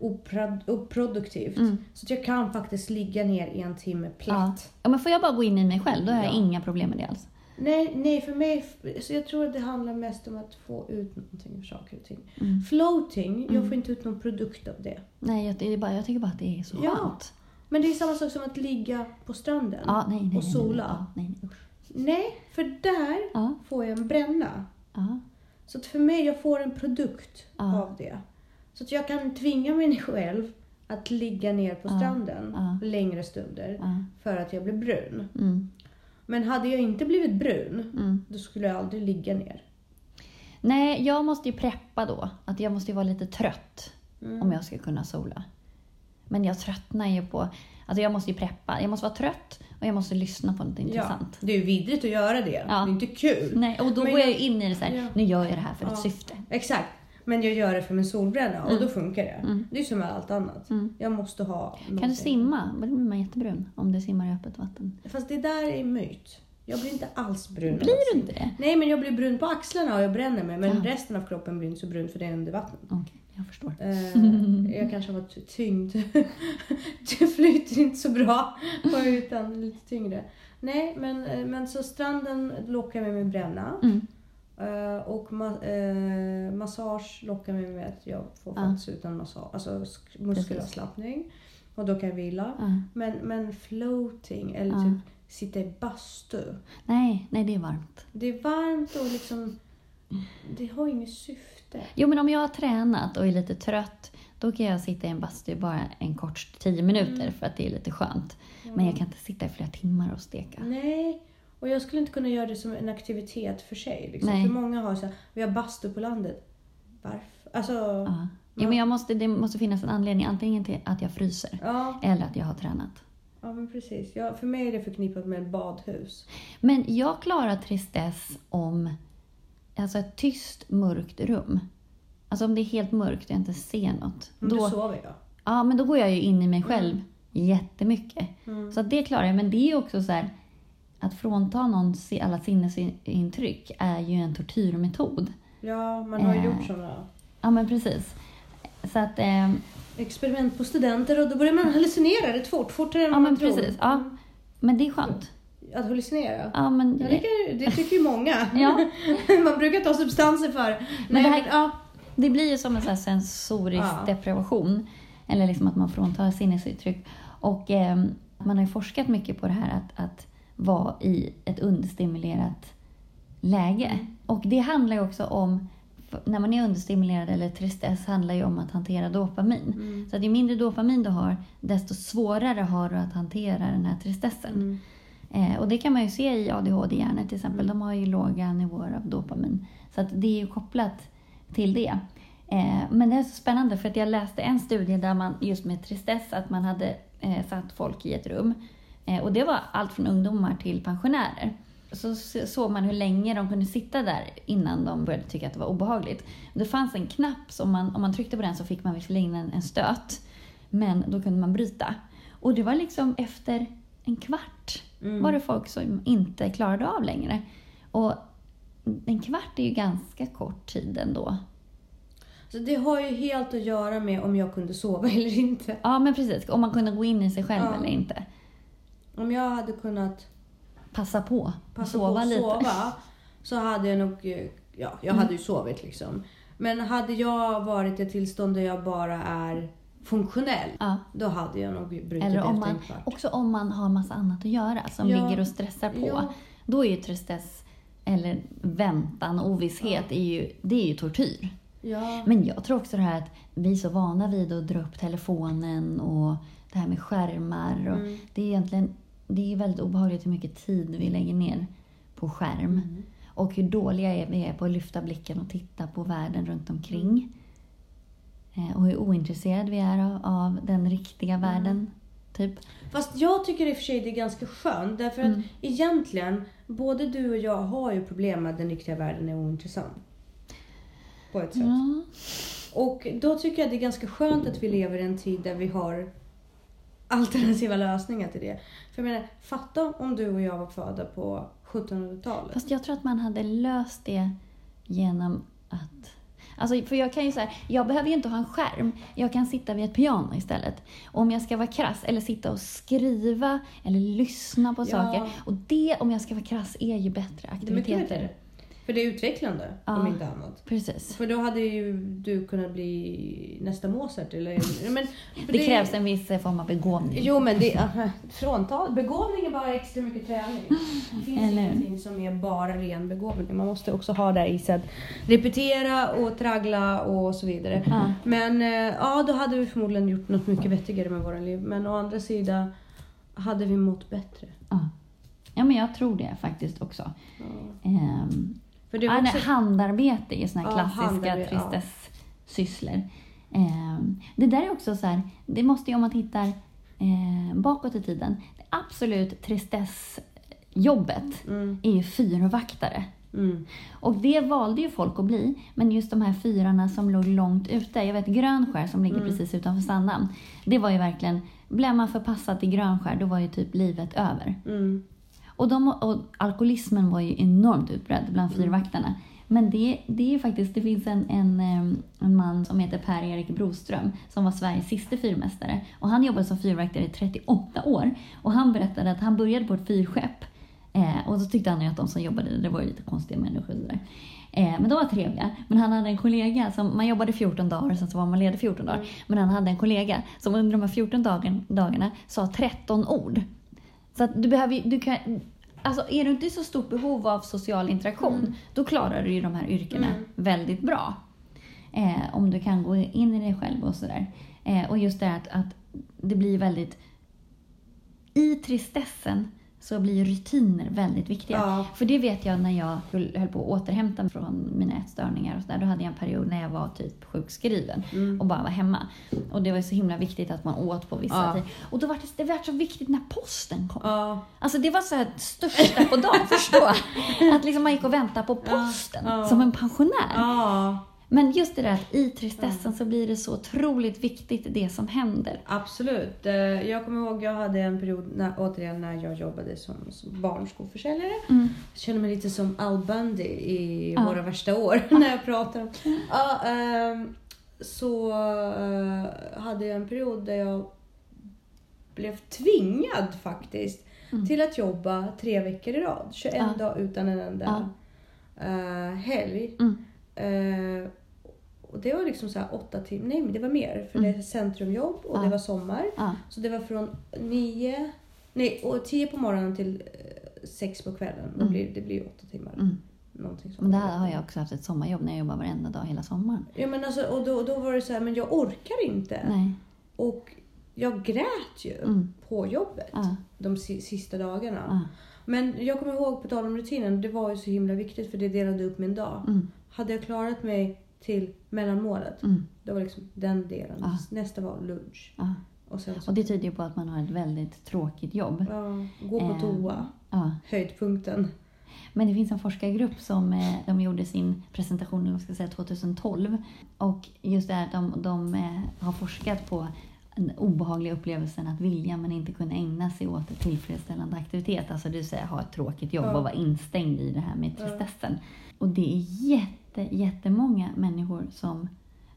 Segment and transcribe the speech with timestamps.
[0.00, 1.56] oprod, oproduktivt.
[1.56, 1.76] Mm.
[1.94, 4.24] Så att jag kan faktiskt ligga ner i en timme Ja.
[4.24, 4.72] platt.
[4.82, 6.38] ja, men får jag bara gå in i mig själv, då har jag Ja.
[6.38, 7.26] inga problem med det alls.
[7.62, 8.64] Nej, nej, för mig...
[9.00, 12.04] Så jag tror att det handlar mest om att få ut någonting av saker och
[12.04, 12.18] ting.
[12.40, 12.60] Mm.
[12.60, 13.68] Floating, jag Mm.
[13.68, 15.00] får inte ut någon produkt av det.
[15.18, 16.90] Nej, jag, det bara, jag tycker bara att det är så Ja.
[16.96, 17.32] skönt.
[17.68, 20.42] Men det är samma sak som att ligga på stranden Ja, nej, nej, och nej,
[20.42, 20.84] nej, sola.
[20.98, 21.56] Ja, nej, nej, usch.
[21.88, 22.24] Nej,
[22.54, 24.64] för där Ja, får jag en bränna.
[24.94, 25.18] ja,
[25.66, 27.82] Så att för mig, jag får en produkt Ja.
[27.82, 28.18] av det.
[28.80, 30.52] Så att jag kan tvinga mig själv
[30.86, 31.98] att ligga ner på Ja.
[31.98, 32.86] stranden Ja.
[32.86, 34.04] längre stunder ja.
[34.22, 35.28] för att jag blir brun.
[35.38, 35.70] Mm,
[36.26, 38.24] Men hade jag inte blivit brun, mm.
[38.28, 39.62] då skulle jag aldrig ligga ner.
[40.60, 42.30] Nej, jag måste ju preppa då.
[42.44, 44.42] Att jag måste ju vara lite trött Mm.
[44.42, 45.44] om jag ska kunna sola.
[46.28, 47.48] Men jag tröttnar ju på...
[47.86, 48.80] Alltså jag måste ju preppa.
[48.80, 51.38] Jag måste vara trött och jag måste lyssna på något intressant.
[51.40, 52.64] Det är ju vidrigt att göra det.
[52.68, 52.74] Ja.
[52.74, 53.52] Det är inte kul.
[53.58, 55.06] Nej, och då Men går jag ju in i det så här, Ja.
[55.14, 55.96] nu gör jag det här för ett Ja.
[55.96, 56.34] syfte.
[56.50, 56.88] Exakt.
[57.30, 58.82] Men jag gör det för min solbränna och Mm.
[58.82, 59.30] då funkar det.
[59.42, 59.66] Mm.
[59.70, 60.70] Det är som med allt annat.
[60.70, 60.94] Mm.
[60.98, 62.16] Jag måste ha Kan du någonting.
[62.16, 62.70] simma?
[62.80, 64.98] Då blir man jättebrun om du simmar i öppet vatten.
[65.04, 66.38] Fast det där är myt.
[66.66, 67.76] Jag blir inte alls brun.
[67.78, 68.50] Blir du inte det?
[68.58, 70.58] Nej, men jag blir brun på axlarna och jag bränner mig.
[70.58, 70.90] Men Ja.
[70.92, 72.80] resten av kroppen blir inte så brun för det är under vattnet.
[72.84, 73.72] Okej, jag förstår.
[73.80, 75.92] Eh, jag kanske har varit tyngd.
[77.18, 78.58] det flyter inte så bra
[78.92, 80.24] bara utan lite tyngre.
[80.60, 83.72] Nej, men, eh, men så stranden lockar mig med bränna.
[83.82, 84.06] Mm.
[84.60, 88.62] Eh, och ma- eh, massage lockar mig med att jag får Ja.
[88.64, 91.30] faktiskt ut en massage, alltså sk- muskelavslappning.
[91.74, 92.54] Och då kan jag vila.
[92.58, 92.66] Ja.
[92.92, 94.82] Men, men floating eller Ja.
[94.84, 96.54] typ sitta i bastu.
[96.84, 98.06] Nej, nej, det är varmt.
[98.12, 99.58] Det är varmt och liksom,
[100.56, 101.80] det har inget syfte.
[101.94, 105.10] Jo, men om jag har tränat och är lite trött, då kan jag sitta i
[105.10, 107.32] en bastu bara en kort tio minuter Mm.
[107.32, 108.36] för att det är lite skönt.
[108.74, 110.62] Men jag kan inte sitta i flera timmar och steka.
[110.64, 111.22] Nej,
[111.60, 114.10] och jag skulle inte kunna göra det som en aktivitet för sig.
[114.12, 114.30] Liksom.
[114.32, 114.46] Nej.
[114.46, 116.48] För många har så här, vi har bastu på landet.
[117.02, 117.20] Varför?
[117.52, 118.26] Alltså, ja.
[118.54, 118.68] Ja.
[118.68, 122.24] Men jag måste, det måste finnas en anledning, antingen till att jag fryser Ja, eller
[122.26, 123.02] att jag har tränat.
[123.40, 124.16] men precis.
[124.16, 126.26] Ja, för mig är det förknippat med ett badhus.
[126.60, 128.94] Men jag klarar tristess om
[129.76, 131.60] alltså ett tyst, mörkt rum.
[132.28, 134.30] Alltså om det är helt mörkt och jag inte ser något.
[134.38, 135.12] Men Då, då sover jag.
[135.44, 138.28] ja, men då går jag ju in i mig själv jättemycket.
[138.46, 138.72] Mm.
[138.72, 139.36] Så det klarar jag.
[139.36, 140.30] Men det är också så här,
[141.00, 145.32] att frånta någon alla sinnesintryck är ju en tortyrmetod.
[145.60, 146.44] Ja, man har ju Eh.
[146.44, 146.94] gjort sådana
[147.40, 148.14] Ja, men precis.
[148.92, 149.50] Så att, eh,
[149.96, 152.72] experiment på studenter och då börjar man hallucinera rätt fort.
[152.72, 153.52] Fortare än Ja, man men tror.
[153.52, 153.76] precis.
[153.80, 154.04] Ja.
[154.60, 155.30] Men det är skönt.
[155.74, 156.50] Att hallucinera?
[156.54, 157.04] Ja, men, det,
[157.48, 158.34] ju- det tycker ju många.
[158.54, 158.86] Ja.
[159.44, 160.86] man brukar ta substanser för.
[161.08, 161.70] Men det här- ja.
[162.16, 164.14] Det blir ju som en sån sensorisk Ja.
[164.14, 164.86] deprivation.
[165.26, 167.06] Eller liksom att man fråntar sinnesuttryck.
[167.40, 167.96] Och eh,
[168.38, 170.26] man har ju forskat mycket på det här att, att
[170.60, 172.74] vara i ett understimulerat
[173.40, 173.98] läge.
[174.26, 175.68] Och det handlar ju också om,
[176.24, 179.72] när man är understimulerad eller tristess handlar ju om att hantera dopamin.
[179.76, 180.08] Mm.
[180.10, 183.96] Så att ju mindre dopamin du har, desto svårare har du att hantera den här
[184.02, 184.54] tristessen.
[184.54, 184.78] Mm.
[185.30, 187.60] Eh, och det kan man ju se i ADHD-hjärnor till exempel.
[187.60, 187.66] Mm.
[187.66, 189.66] De har ju låga nivåer av dopamin.
[189.94, 191.08] Så att det är ju kopplat
[191.54, 191.98] till det.
[192.46, 195.64] Eh, men det är så spännande för att jag läste en studie där man just
[195.64, 198.54] med tristess, att man hade eh, satt folk i ett rum.
[199.10, 201.52] Eh, och det var allt från ungdomar till pensionärer.
[201.92, 202.14] Så
[202.46, 205.66] såg man hur länge de kunde sitta där innan de började tycka att det var
[205.66, 206.24] obehagligt.
[206.54, 209.34] Det fanns en knapp som man, om man tryckte på den så fick man visserligen
[209.34, 210.20] en, en stöt.
[210.70, 211.94] Men då kunde man bryta.
[212.40, 213.66] Och det var liksom efter
[214.04, 215.22] en kvart Mm.
[215.22, 217.42] var det folk som inte klarade av längre.
[217.90, 218.14] Och
[219.06, 221.36] en kvart är ju ganska kort tid ändå.
[222.48, 225.76] Så det har ju helt att göra med om jag kunde sova eller inte.
[225.82, 226.48] Ja, men precis.
[226.48, 227.74] Om man kunde gå in i sig själv Ja.
[227.74, 228.22] eller inte.
[229.20, 230.26] Om jag hade kunnat
[230.92, 232.40] Passa på passa sova på att lite.
[232.40, 232.92] sova
[233.42, 234.46] så hade jag nog, eh,
[234.76, 236.22] ja, jag hade ju sovit liksom.
[236.58, 239.72] Men hade jag varit i ett tillstånd där jag bara är
[240.04, 240.96] funktionell, Ja.
[241.12, 244.44] då hade jag nog brutit Eller om man, också om man har massa annat att
[244.44, 245.28] göra som Ja.
[245.28, 246.06] ligger och stressar på.
[246.06, 246.32] Ja.
[246.66, 247.64] Då är ju tristess
[248.04, 251.48] eller väntan ovisshet är ju, det är ju tortyr.
[251.80, 252.22] Ja.
[252.26, 254.98] Men jag tror också det här att vi är så vana vid att dra upp
[254.98, 256.36] telefonen och
[256.72, 257.88] det här med skärmar.
[257.90, 258.18] Och Mm.
[258.34, 258.94] Det är egentligen
[259.30, 261.66] det är väldigt obehagligt hur mycket tid vi lägger ner
[262.14, 262.60] på skärm.
[262.72, 263.02] Mm.
[263.34, 267.32] Och hur dåliga vi är på att lyfta blicken och titta på världen runt omkring.
[268.54, 271.40] Eh, Och hur ointresserade vi är av, den riktiga Mm.
[271.52, 271.90] världen.
[272.36, 272.52] Typ.
[272.92, 274.98] Fast jag tycker i och för sig det är ganska skönt.
[274.98, 275.42] Därför att Mm.
[275.60, 279.92] egentligen, både du och jag har ju problem med att den riktiga världen är ointressant.
[281.32, 281.62] På ett sätt.
[281.66, 282.02] Ja.
[282.74, 285.54] Och då tycker jag det är ganska skönt att vi lever i en tid där
[285.54, 286.10] vi har
[287.10, 288.60] alternativa lösningar till det.
[288.94, 292.52] För jag menar, fatta om du och jag var födda på 1700-talet.
[292.54, 294.30] Fast jag tror att man hade löst det
[294.86, 296.10] genom att...
[296.56, 298.92] Alltså, för jag kan ju säga, jag behöver ju inte ha en skärm.
[299.14, 300.82] Jag kan sitta vid ett piano istället.
[301.06, 304.86] Om jag ska vara krass, eller sitta och skriva, eller lyssna på Ja.
[304.86, 305.30] saker.
[305.44, 308.32] Och det, om jag ska vara krass, är ju bättre aktiviteter.
[308.86, 309.96] För det är utvecklande, Ja.
[309.96, 310.64] om inte annat.
[310.64, 311.16] Precis.
[311.16, 314.34] För då hade ju du kunnat bli nästa Mozart.
[314.34, 314.52] Eller,
[314.90, 315.06] men,
[315.46, 317.18] för Det krävs en viss form av begåvning.
[317.22, 320.62] Jo men det, aha, fråntal, begåvning är bara extra mycket träning.
[321.12, 323.56] Det finns Eller ingenting som är bara ren begåvning.
[323.56, 324.84] Man måste också ha det i sig att
[325.26, 327.82] repetera och traggla och så vidare.
[327.86, 328.12] Ja.
[328.24, 331.60] Men eh, ja, då hade vi förmodligen gjort något mycket vettigare med våra liv.
[331.62, 332.72] Men å andra sidan
[333.34, 334.46] hade vi mått bättre.
[334.68, 334.88] Ja.
[335.54, 337.10] ja, men jag tror det faktiskt också.
[337.38, 337.90] Ja.
[337.90, 338.60] Ehm,
[338.90, 339.50] För det ja, var nej, också...
[339.50, 341.60] handarbete är såna här Ja, klassiska handarbete, ja.
[343.52, 346.44] Ehm, det där är också så här, det måste ju om man tittar
[346.98, 353.04] eh, bakåt i tiden, det absolut tristessjobbet Mm, är ju fyrvaktare.
[353.34, 357.24] mm, Och det valde ju folk att bli, men just de här fyrarna som låg
[357.26, 359.28] långt ute, jag vet Grönskär som ligger Mm.
[359.28, 360.28] precis utanför Sandhamn,
[360.64, 364.54] det var ju verkligen, blev man förpassad till Grönskär då var ju typ livet över.
[364.66, 365.04] mm.
[365.60, 368.62] Och, de, och alkoholismen var ju enormt utbredd bland Mm.
[368.62, 369.14] fyrvaktarna.
[369.46, 374.12] Men det, det är faktiskt, det finns en, en, en man som heter Per-Erik Broström
[374.28, 375.80] som var Sveriges sista fyrmästare.
[375.98, 378.10] Och han jobbade som fyrvaktare i 38 år.
[378.42, 380.44] Och han berättade att han började på ett fyrskepp.
[380.92, 383.40] Eh, och då tyckte han ju att de som jobbade där, det var lite konstiga
[383.40, 383.74] människor.
[383.74, 383.98] och sådär.
[384.52, 385.50] Eh, men de var trevliga.
[385.68, 388.60] Men han hade en kollega som, man jobbade 14 dagar, sen så var man ledig
[388.60, 389.04] 14 dagar.
[389.26, 393.40] Men han hade en kollega som under de här 14 dagen, dagarna sa 13 ord.
[394.20, 395.16] Så att du behöver du kan,
[395.82, 399.40] alltså är du inte i så stort behov av social interaktion, då klarar du ju
[399.40, 400.24] de här yrkena Mm.
[400.34, 401.14] väldigt bra.
[401.92, 404.26] Eh, om du kan gå in i dig själv och sådär.
[404.64, 405.66] Eh, och just det att, att
[406.16, 406.98] det blir väldigt...
[408.34, 409.50] I tristessen
[409.82, 411.56] så blir rutiner väldigt viktiga.
[411.58, 411.84] Ja.
[411.94, 415.62] För det vet jag när jag höll på att återhämta mig från mina ätstörningar och
[415.62, 415.78] så där.
[415.78, 418.40] Då hade jag en period när jag var typ sjukskriven Mm.
[418.40, 418.98] och bara var hemma.
[419.52, 421.52] Och det var så himla viktigt att man åt på vissa Ja.
[421.54, 421.68] tider.
[421.90, 424.02] Och då var det, det var så viktigt när posten kom.
[424.04, 424.38] Ja.
[424.58, 426.84] Alltså det var så här största på dagen, förstå!
[427.54, 430.96] Att liksom man gick och väntade på posten som en pensionär.
[431.32, 435.08] Men just det där att i tristessen så blir det så otroligt viktigt det som
[435.08, 435.60] händer.
[435.66, 436.46] Absolut.
[436.46, 436.54] Eh,
[436.90, 441.32] Jag kommer ihåg jag hade en period, när, återigen när jag jobbade som, som barnskoförsäljare.
[441.48, 441.68] Mm.
[441.92, 444.24] Jag känner mig lite som Al Bundy i Ja.
[444.24, 445.90] Våra värsta år när jag pratar om...
[446.30, 447.34] Ja, ehm,
[447.80, 450.86] så eh, hade jag en period där jag
[452.14, 454.46] blev tvingad faktiskt Mm.
[454.46, 456.28] till att jobba tre veckor i rad.
[456.32, 456.74] 21 Ja.
[456.78, 457.64] dagar utan en enda
[458.56, 458.64] Ja.
[458.66, 459.76] eh, helg.
[459.80, 459.96] Mm.
[461.92, 464.08] Och det var liksom så här åtta timmar, nej men det var mer.
[464.12, 465.42] För det är centrumjobb och Ja.
[465.42, 466.06] det var sommar.
[466.16, 466.34] Ja.
[466.48, 467.08] Så det var från
[467.40, 468.12] nio,
[468.52, 471.54] nej och tio på morgonen till eh, sex på kvällen.
[471.54, 471.68] Mm.
[471.68, 472.72] blir, det blir ju åtta timmar.
[472.74, 472.96] Mm.
[473.32, 473.80] Någonting sånt.
[473.80, 476.66] Men där har jag också haft ett sommarjobb när jag jobbar varenda dag hela sommaren.
[476.74, 479.40] Ja men alltså, och då, då var det så här, men jag orkar inte.
[479.48, 479.72] Nej.
[480.16, 480.52] Och
[480.94, 482.34] jag grät ju Mm.
[482.48, 483.36] på jobbet Ja.
[483.58, 485.08] de si- sista dagarna.
[485.44, 488.38] Men jag kommer ihåg, på tal om rutinen, det var ju så himla viktigt för
[488.38, 489.42] det delade upp min dag.
[489.48, 489.68] Mm.
[489.90, 492.66] Hade jag klarat mig till mellanmålet, Mm.
[492.82, 493.96] det var liksom den delen.
[494.00, 494.18] Ja.
[494.30, 495.32] Nästa var lunch.
[495.36, 495.54] Ja.
[495.88, 498.66] Och så, Och det tyder ju på att man har ett väldigt tråkigt jobb.
[498.70, 500.06] ja, gå på Eh, toa.
[500.30, 500.50] Ja.
[500.70, 501.48] Höjdpunkten.
[502.12, 506.56] Men det finns en forskargrupp som eh, de gjorde sin presentation eller ska säga, 2012.
[506.98, 509.86] Och just det här att de, de eh, har forskat på
[510.36, 514.90] den obehagliga upplevelsen att vilja men inte kunna ägna sig åt tillfredsställande aktivitet.
[514.90, 516.36] Alltså vill säga ha ett tråkigt jobb Ja.
[516.36, 517.86] och vara instängd i det här med Ja.
[517.86, 518.38] tristessen.
[518.78, 519.66] Och det är jätte,
[520.10, 521.88] jättemånga människor som,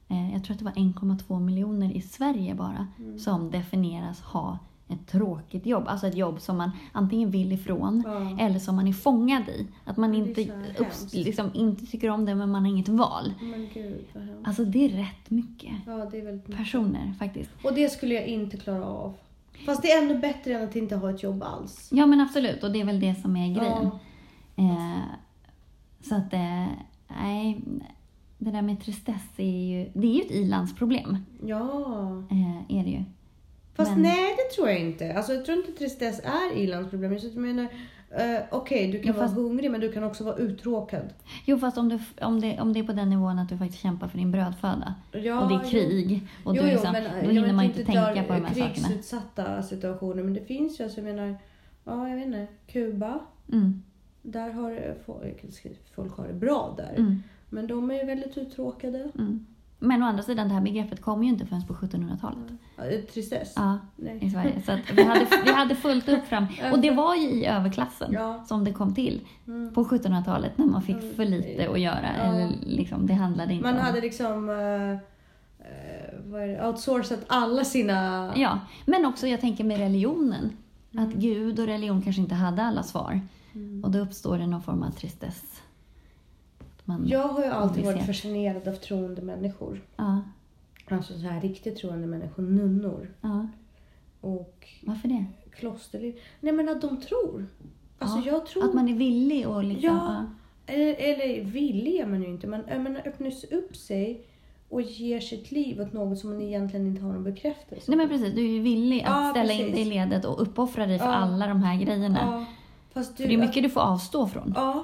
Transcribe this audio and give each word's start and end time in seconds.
eh, 0.09 0.33
jag 0.33 0.43
tror 0.43 0.53
att 0.53 0.59
det 0.59 0.65
var 0.65 0.71
1,2 0.77 1.39
miljoner 1.39 1.91
i 1.91 2.01
Sverige 2.01 2.55
bara, 2.55 2.87
Mm. 2.99 3.19
som 3.19 3.51
definieras 3.51 4.21
ha 4.21 4.57
ett 4.89 5.07
tråkigt 5.07 5.65
jobb. 5.65 5.83
Alltså 5.87 6.07
ett 6.07 6.15
jobb 6.17 6.41
som 6.41 6.57
man 6.57 6.71
antingen 6.91 7.31
vill 7.31 7.51
ifrån 7.51 8.03
Ja. 8.05 8.45
eller 8.45 8.59
som 8.59 8.75
man 8.75 8.87
är 8.87 8.93
fångad 8.93 9.49
i. 9.49 9.67
Att 9.85 9.97
man 9.97 10.13
inte, 10.15 10.43
hemskt. 10.79 11.13
liksom, 11.13 11.49
inte 11.53 11.85
tycker 11.85 12.09
om 12.09 12.25
det 12.25 12.35
men 12.35 12.51
man 12.51 12.61
har 12.65 12.69
inget 12.71 12.89
val. 12.89 13.33
Men 13.41 13.67
gud. 13.73 14.05
Alltså 14.43 14.65
det 14.65 14.85
är 14.85 14.89
rätt 14.89 15.29
mycket 15.29 15.73
Ja, 15.85 15.93
är 15.93 16.33
mycket. 16.33 16.57
personer 16.57 17.13
faktiskt. 17.19 17.49
Och 17.63 17.73
det 17.73 17.89
skulle 17.89 18.13
jag 18.13 18.25
inte 18.27 18.57
klara 18.57 18.85
av. 18.85 19.13
Fast 19.65 19.81
det 19.81 19.91
är 19.91 20.01
ändå 20.01 20.17
bättre 20.19 20.53
än 20.53 20.63
att 20.63 20.75
inte 20.75 20.95
ha 20.95 21.09
ett 21.09 21.23
jobb 21.23 21.43
alls. 21.43 21.89
Ja 21.91 22.05
men 22.05 22.21
absolut 22.21 22.63
och 22.63 22.71
det 22.71 22.81
är 22.81 22.85
väl 22.85 22.99
det 22.99 23.15
som 23.21 23.35
är 23.37 23.47
grejen. 23.55 23.89
Ja. 24.55 24.63
Eh, 24.63 25.01
så 26.01 26.15
att, 26.15 26.33
eh, 26.33 26.67
nej, 27.21 27.61
det 28.37 28.51
där 28.51 28.61
med 28.61 28.81
tristess 28.81 29.21
är 29.37 29.67
ju, 29.67 29.89
det 29.93 30.07
är 30.07 30.13
ju 30.13 30.21
ett 30.21 30.31
ilandsproblem. 30.31 31.17
ja. 31.45 32.23
Eh, 32.31 32.77
är 32.79 32.83
det 32.83 32.89
ju. 32.89 33.03
Fast 33.75 33.91
Men- 33.91 34.01
nej, 34.01 34.35
det 34.37 34.55
tror 34.55 34.69
jag 34.69 34.79
inte. 34.79 35.13
Alltså, 35.13 35.33
jag 35.33 35.45
tror 35.45 35.57
inte 35.57 35.71
tristess 35.71 36.19
är 36.23 36.57
ilandsproblem. 36.57 37.13
Jag 37.13 37.35
menar, 37.35 37.63
uh, 37.63 38.41
okej, 38.51 38.91
du 38.91 38.99
kan 38.99 39.13
vara 39.15 39.25
fast- 39.27 39.37
hungrig 39.37 39.71
men 39.71 39.81
du 39.81 39.91
kan 39.91 40.03
också 40.03 40.23
vara 40.23 40.35
uttråkad. 40.35 41.13
Jo 41.45 41.57
fast 41.57 41.77
om, 41.77 41.89
du, 41.89 41.99
om, 42.21 42.41
det, 42.41 42.59
om 42.61 42.73
det 42.73 42.79
är 42.79 42.83
på 42.83 42.93
den 42.93 43.09
nivån 43.09 43.39
att 43.39 43.49
du 43.49 43.57
faktiskt 43.57 43.81
kämpar 43.83 44.07
för 44.07 44.17
din 44.17 44.31
brödföda 44.31 44.95
Ja, 45.11 45.41
och 45.41 45.49
det 45.49 45.55
är 45.55 45.59
jo. 45.63 45.69
krig 45.69 46.27
och 46.43 46.55
jo, 46.55 46.61
du 46.61 46.67
jo, 46.67 46.73
liksom, 46.73 46.91
men 46.91 47.03
då 47.25 47.29
hinner 47.31 47.53
man 47.53 47.65
inte 47.65 47.85
tänka 47.85 48.23
på 48.27 48.33
de 48.33 48.39
här 48.45 48.53
sakerna. 48.53 48.69
krigsutsatta 48.73 49.63
situationer. 49.63 50.23
Men 50.23 50.33
det 50.33 50.45
finns 50.45 50.79
ju, 50.79 50.83
alltså, 50.83 50.99
jag 51.01 51.15
menar, 51.15 51.37
ja 51.83 52.09
jag 52.09 52.15
vet 52.15 52.25
inte, 52.25 52.47
Kuba. 52.67 53.19
Mm, 53.51 53.83
Där 54.25 54.51
har 54.51 54.95
folk, 55.05 55.43
folk 55.95 56.17
har 56.17 56.27
det 56.27 56.33
bra 56.33 56.73
där. 56.77 56.93
mm, 56.97 57.23
Men 57.49 57.67
de 57.67 57.91
är 57.91 57.95
ju 57.95 58.05
väldigt 58.05 58.37
uttråkade. 58.37 59.09
mm. 59.19 59.45
Men 59.79 60.03
å 60.03 60.05
andra 60.05 60.23
sidan, 60.23 60.47
det 60.47 60.53
här 60.53 60.61
begreppet 60.61 61.01
kom 61.01 61.23
ju 61.23 61.29
inte 61.29 61.45
förrän 61.45 61.67
på 61.67 61.73
1700-talet. 61.73 62.37
Ja, 62.77 62.83
eh, 62.85 63.01
Tristess? 63.01 63.53
Ja, 63.55 63.77
Nej. 63.95 64.19
i 64.21 64.29
Sverige. 64.29 64.61
Så 64.65 64.71
att 64.71 64.79
vi, 64.93 65.03
hade, 65.03 65.27
vi 65.45 65.51
hade 65.51 65.75
fullt 65.75 66.09
upp 66.09 66.25
fram. 66.25 66.45
Och 66.71 66.79
det 66.79 66.91
var 66.91 67.15
ju 67.15 67.29
i 67.29 67.45
överklassen 67.45 68.11
Ja. 68.13 68.43
som 68.47 68.63
det 68.63 68.71
kom 68.73 68.95
till 68.95 69.21
Mm. 69.47 69.73
på 69.73 69.83
1700-talet 69.83 70.57
när 70.57 70.65
man 70.65 70.81
fick 70.81 70.95
Mm. 71.03 71.13
för 71.15 71.25
lite 71.25 71.69
att 71.69 71.79
göra. 71.79 72.09
Ja. 72.17 72.23
Eller 72.23 72.49
liksom, 72.65 73.07
det 73.07 73.13
handlade 73.13 73.53
inte 73.53 73.65
Man 73.65 73.75
om... 73.75 73.81
hade 73.81 74.01
liksom 74.01 74.49
eh, 74.49 74.55
eh, 74.55 76.41
är 76.41 76.47
det, 76.47 76.67
outsourcat 76.67 77.19
alla 77.27 77.63
sina... 77.63 78.31
Ja, 78.35 78.59
men 78.85 79.05
också 79.05 79.27
jag 79.27 79.41
tänker 79.41 79.63
med 79.63 79.77
religionen. 79.77 80.49
Mm. 80.91 81.07
Att 81.07 81.13
Gud 81.13 81.59
och 81.59 81.65
religion 81.65 82.01
kanske 82.01 82.21
inte 82.21 82.35
hade 82.35 82.63
alla 82.63 82.83
svar. 82.83 83.21
Mm. 83.55 83.83
Och 83.83 83.91
då 83.91 83.99
uppstår 83.99 84.37
det 84.37 84.47
någon 84.47 84.61
form 84.61 84.83
av 84.83 84.91
tristess. 84.91 85.61
Man, 86.85 87.07
Jag 87.07 87.27
har 87.27 87.39
ju 87.43 87.49
alltid 87.49 87.85
varit 87.85 88.05
fascinerad 88.05 88.67
av 88.67 88.73
troende 88.73 89.21
människor. 89.21 89.81
ja, 89.95 90.21
Alltså 90.89 91.13
så 91.13 91.19
här 91.19 91.41
riktigt 91.41 91.77
troende 91.77 92.07
människor, 92.07 92.43
nunnor. 92.43 93.13
ja, 93.21 93.47
Och 94.21 94.67
varför 94.83 95.07
det? 95.07 95.25
klosterliv. 95.51 96.19
Nej 96.39 96.53
men 96.53 96.69
att 96.69 96.81
de 96.81 97.01
tror. 97.01 97.45
Alltså 97.99 98.17
Ja, 98.17 98.25
jag 98.25 98.45
tror... 98.45 98.63
Att 98.65 98.73
man 98.73 98.89
är 98.89 98.93
villig 98.95 99.47
och 99.47 99.63
liksom... 99.63 99.83
Ja. 99.95 100.25
Eller, 100.65 100.93
eller 100.95 101.43
villig 101.43 101.95
är 101.95 102.05
man 102.05 102.21
ju 102.23 102.29
inte, 102.29 102.47
men 102.47 102.83
man 102.83 102.97
öppnar 102.97 103.33
upp 103.53 103.75
sig 103.75 104.25
och 104.69 104.81
ger 104.81 105.19
sitt 105.19 105.51
liv 105.51 105.81
åt 105.81 105.93
något 105.93 106.19
som 106.19 106.29
man 106.29 106.41
egentligen 106.41 106.87
inte 106.87 107.01
har 107.01 107.13
någon 107.13 107.23
bekräftelse 107.23 107.83
Nej 107.91 107.97
men 107.97 108.09
precis, 108.09 108.33
du 108.35 108.41
är 108.41 108.49
ju 108.53 108.61
villig 108.61 108.99
att 109.01 109.05
Ja, 109.09 109.31
ställa 109.31 109.53
in 109.53 109.59
precis. 109.59 109.75
dig 109.75 109.81
i 109.81 109.89
ledet 109.89 110.25
och 110.25 110.41
uppoffra 110.41 110.85
dig 110.85 110.99
för 110.99 111.05
Ja. 111.05 111.11
alla 111.13 111.47
de 111.47 111.63
här 111.63 111.81
grejerna. 111.81 112.19
Ja, 112.21 112.45
fast 112.93 113.17
du, 113.17 113.27
det 113.27 113.33
är 113.33 113.37
mycket 113.37 113.63
du 113.63 113.69
får 113.69 113.81
avstå 113.81 114.27
från. 114.27 114.53
Ja, 114.55 114.83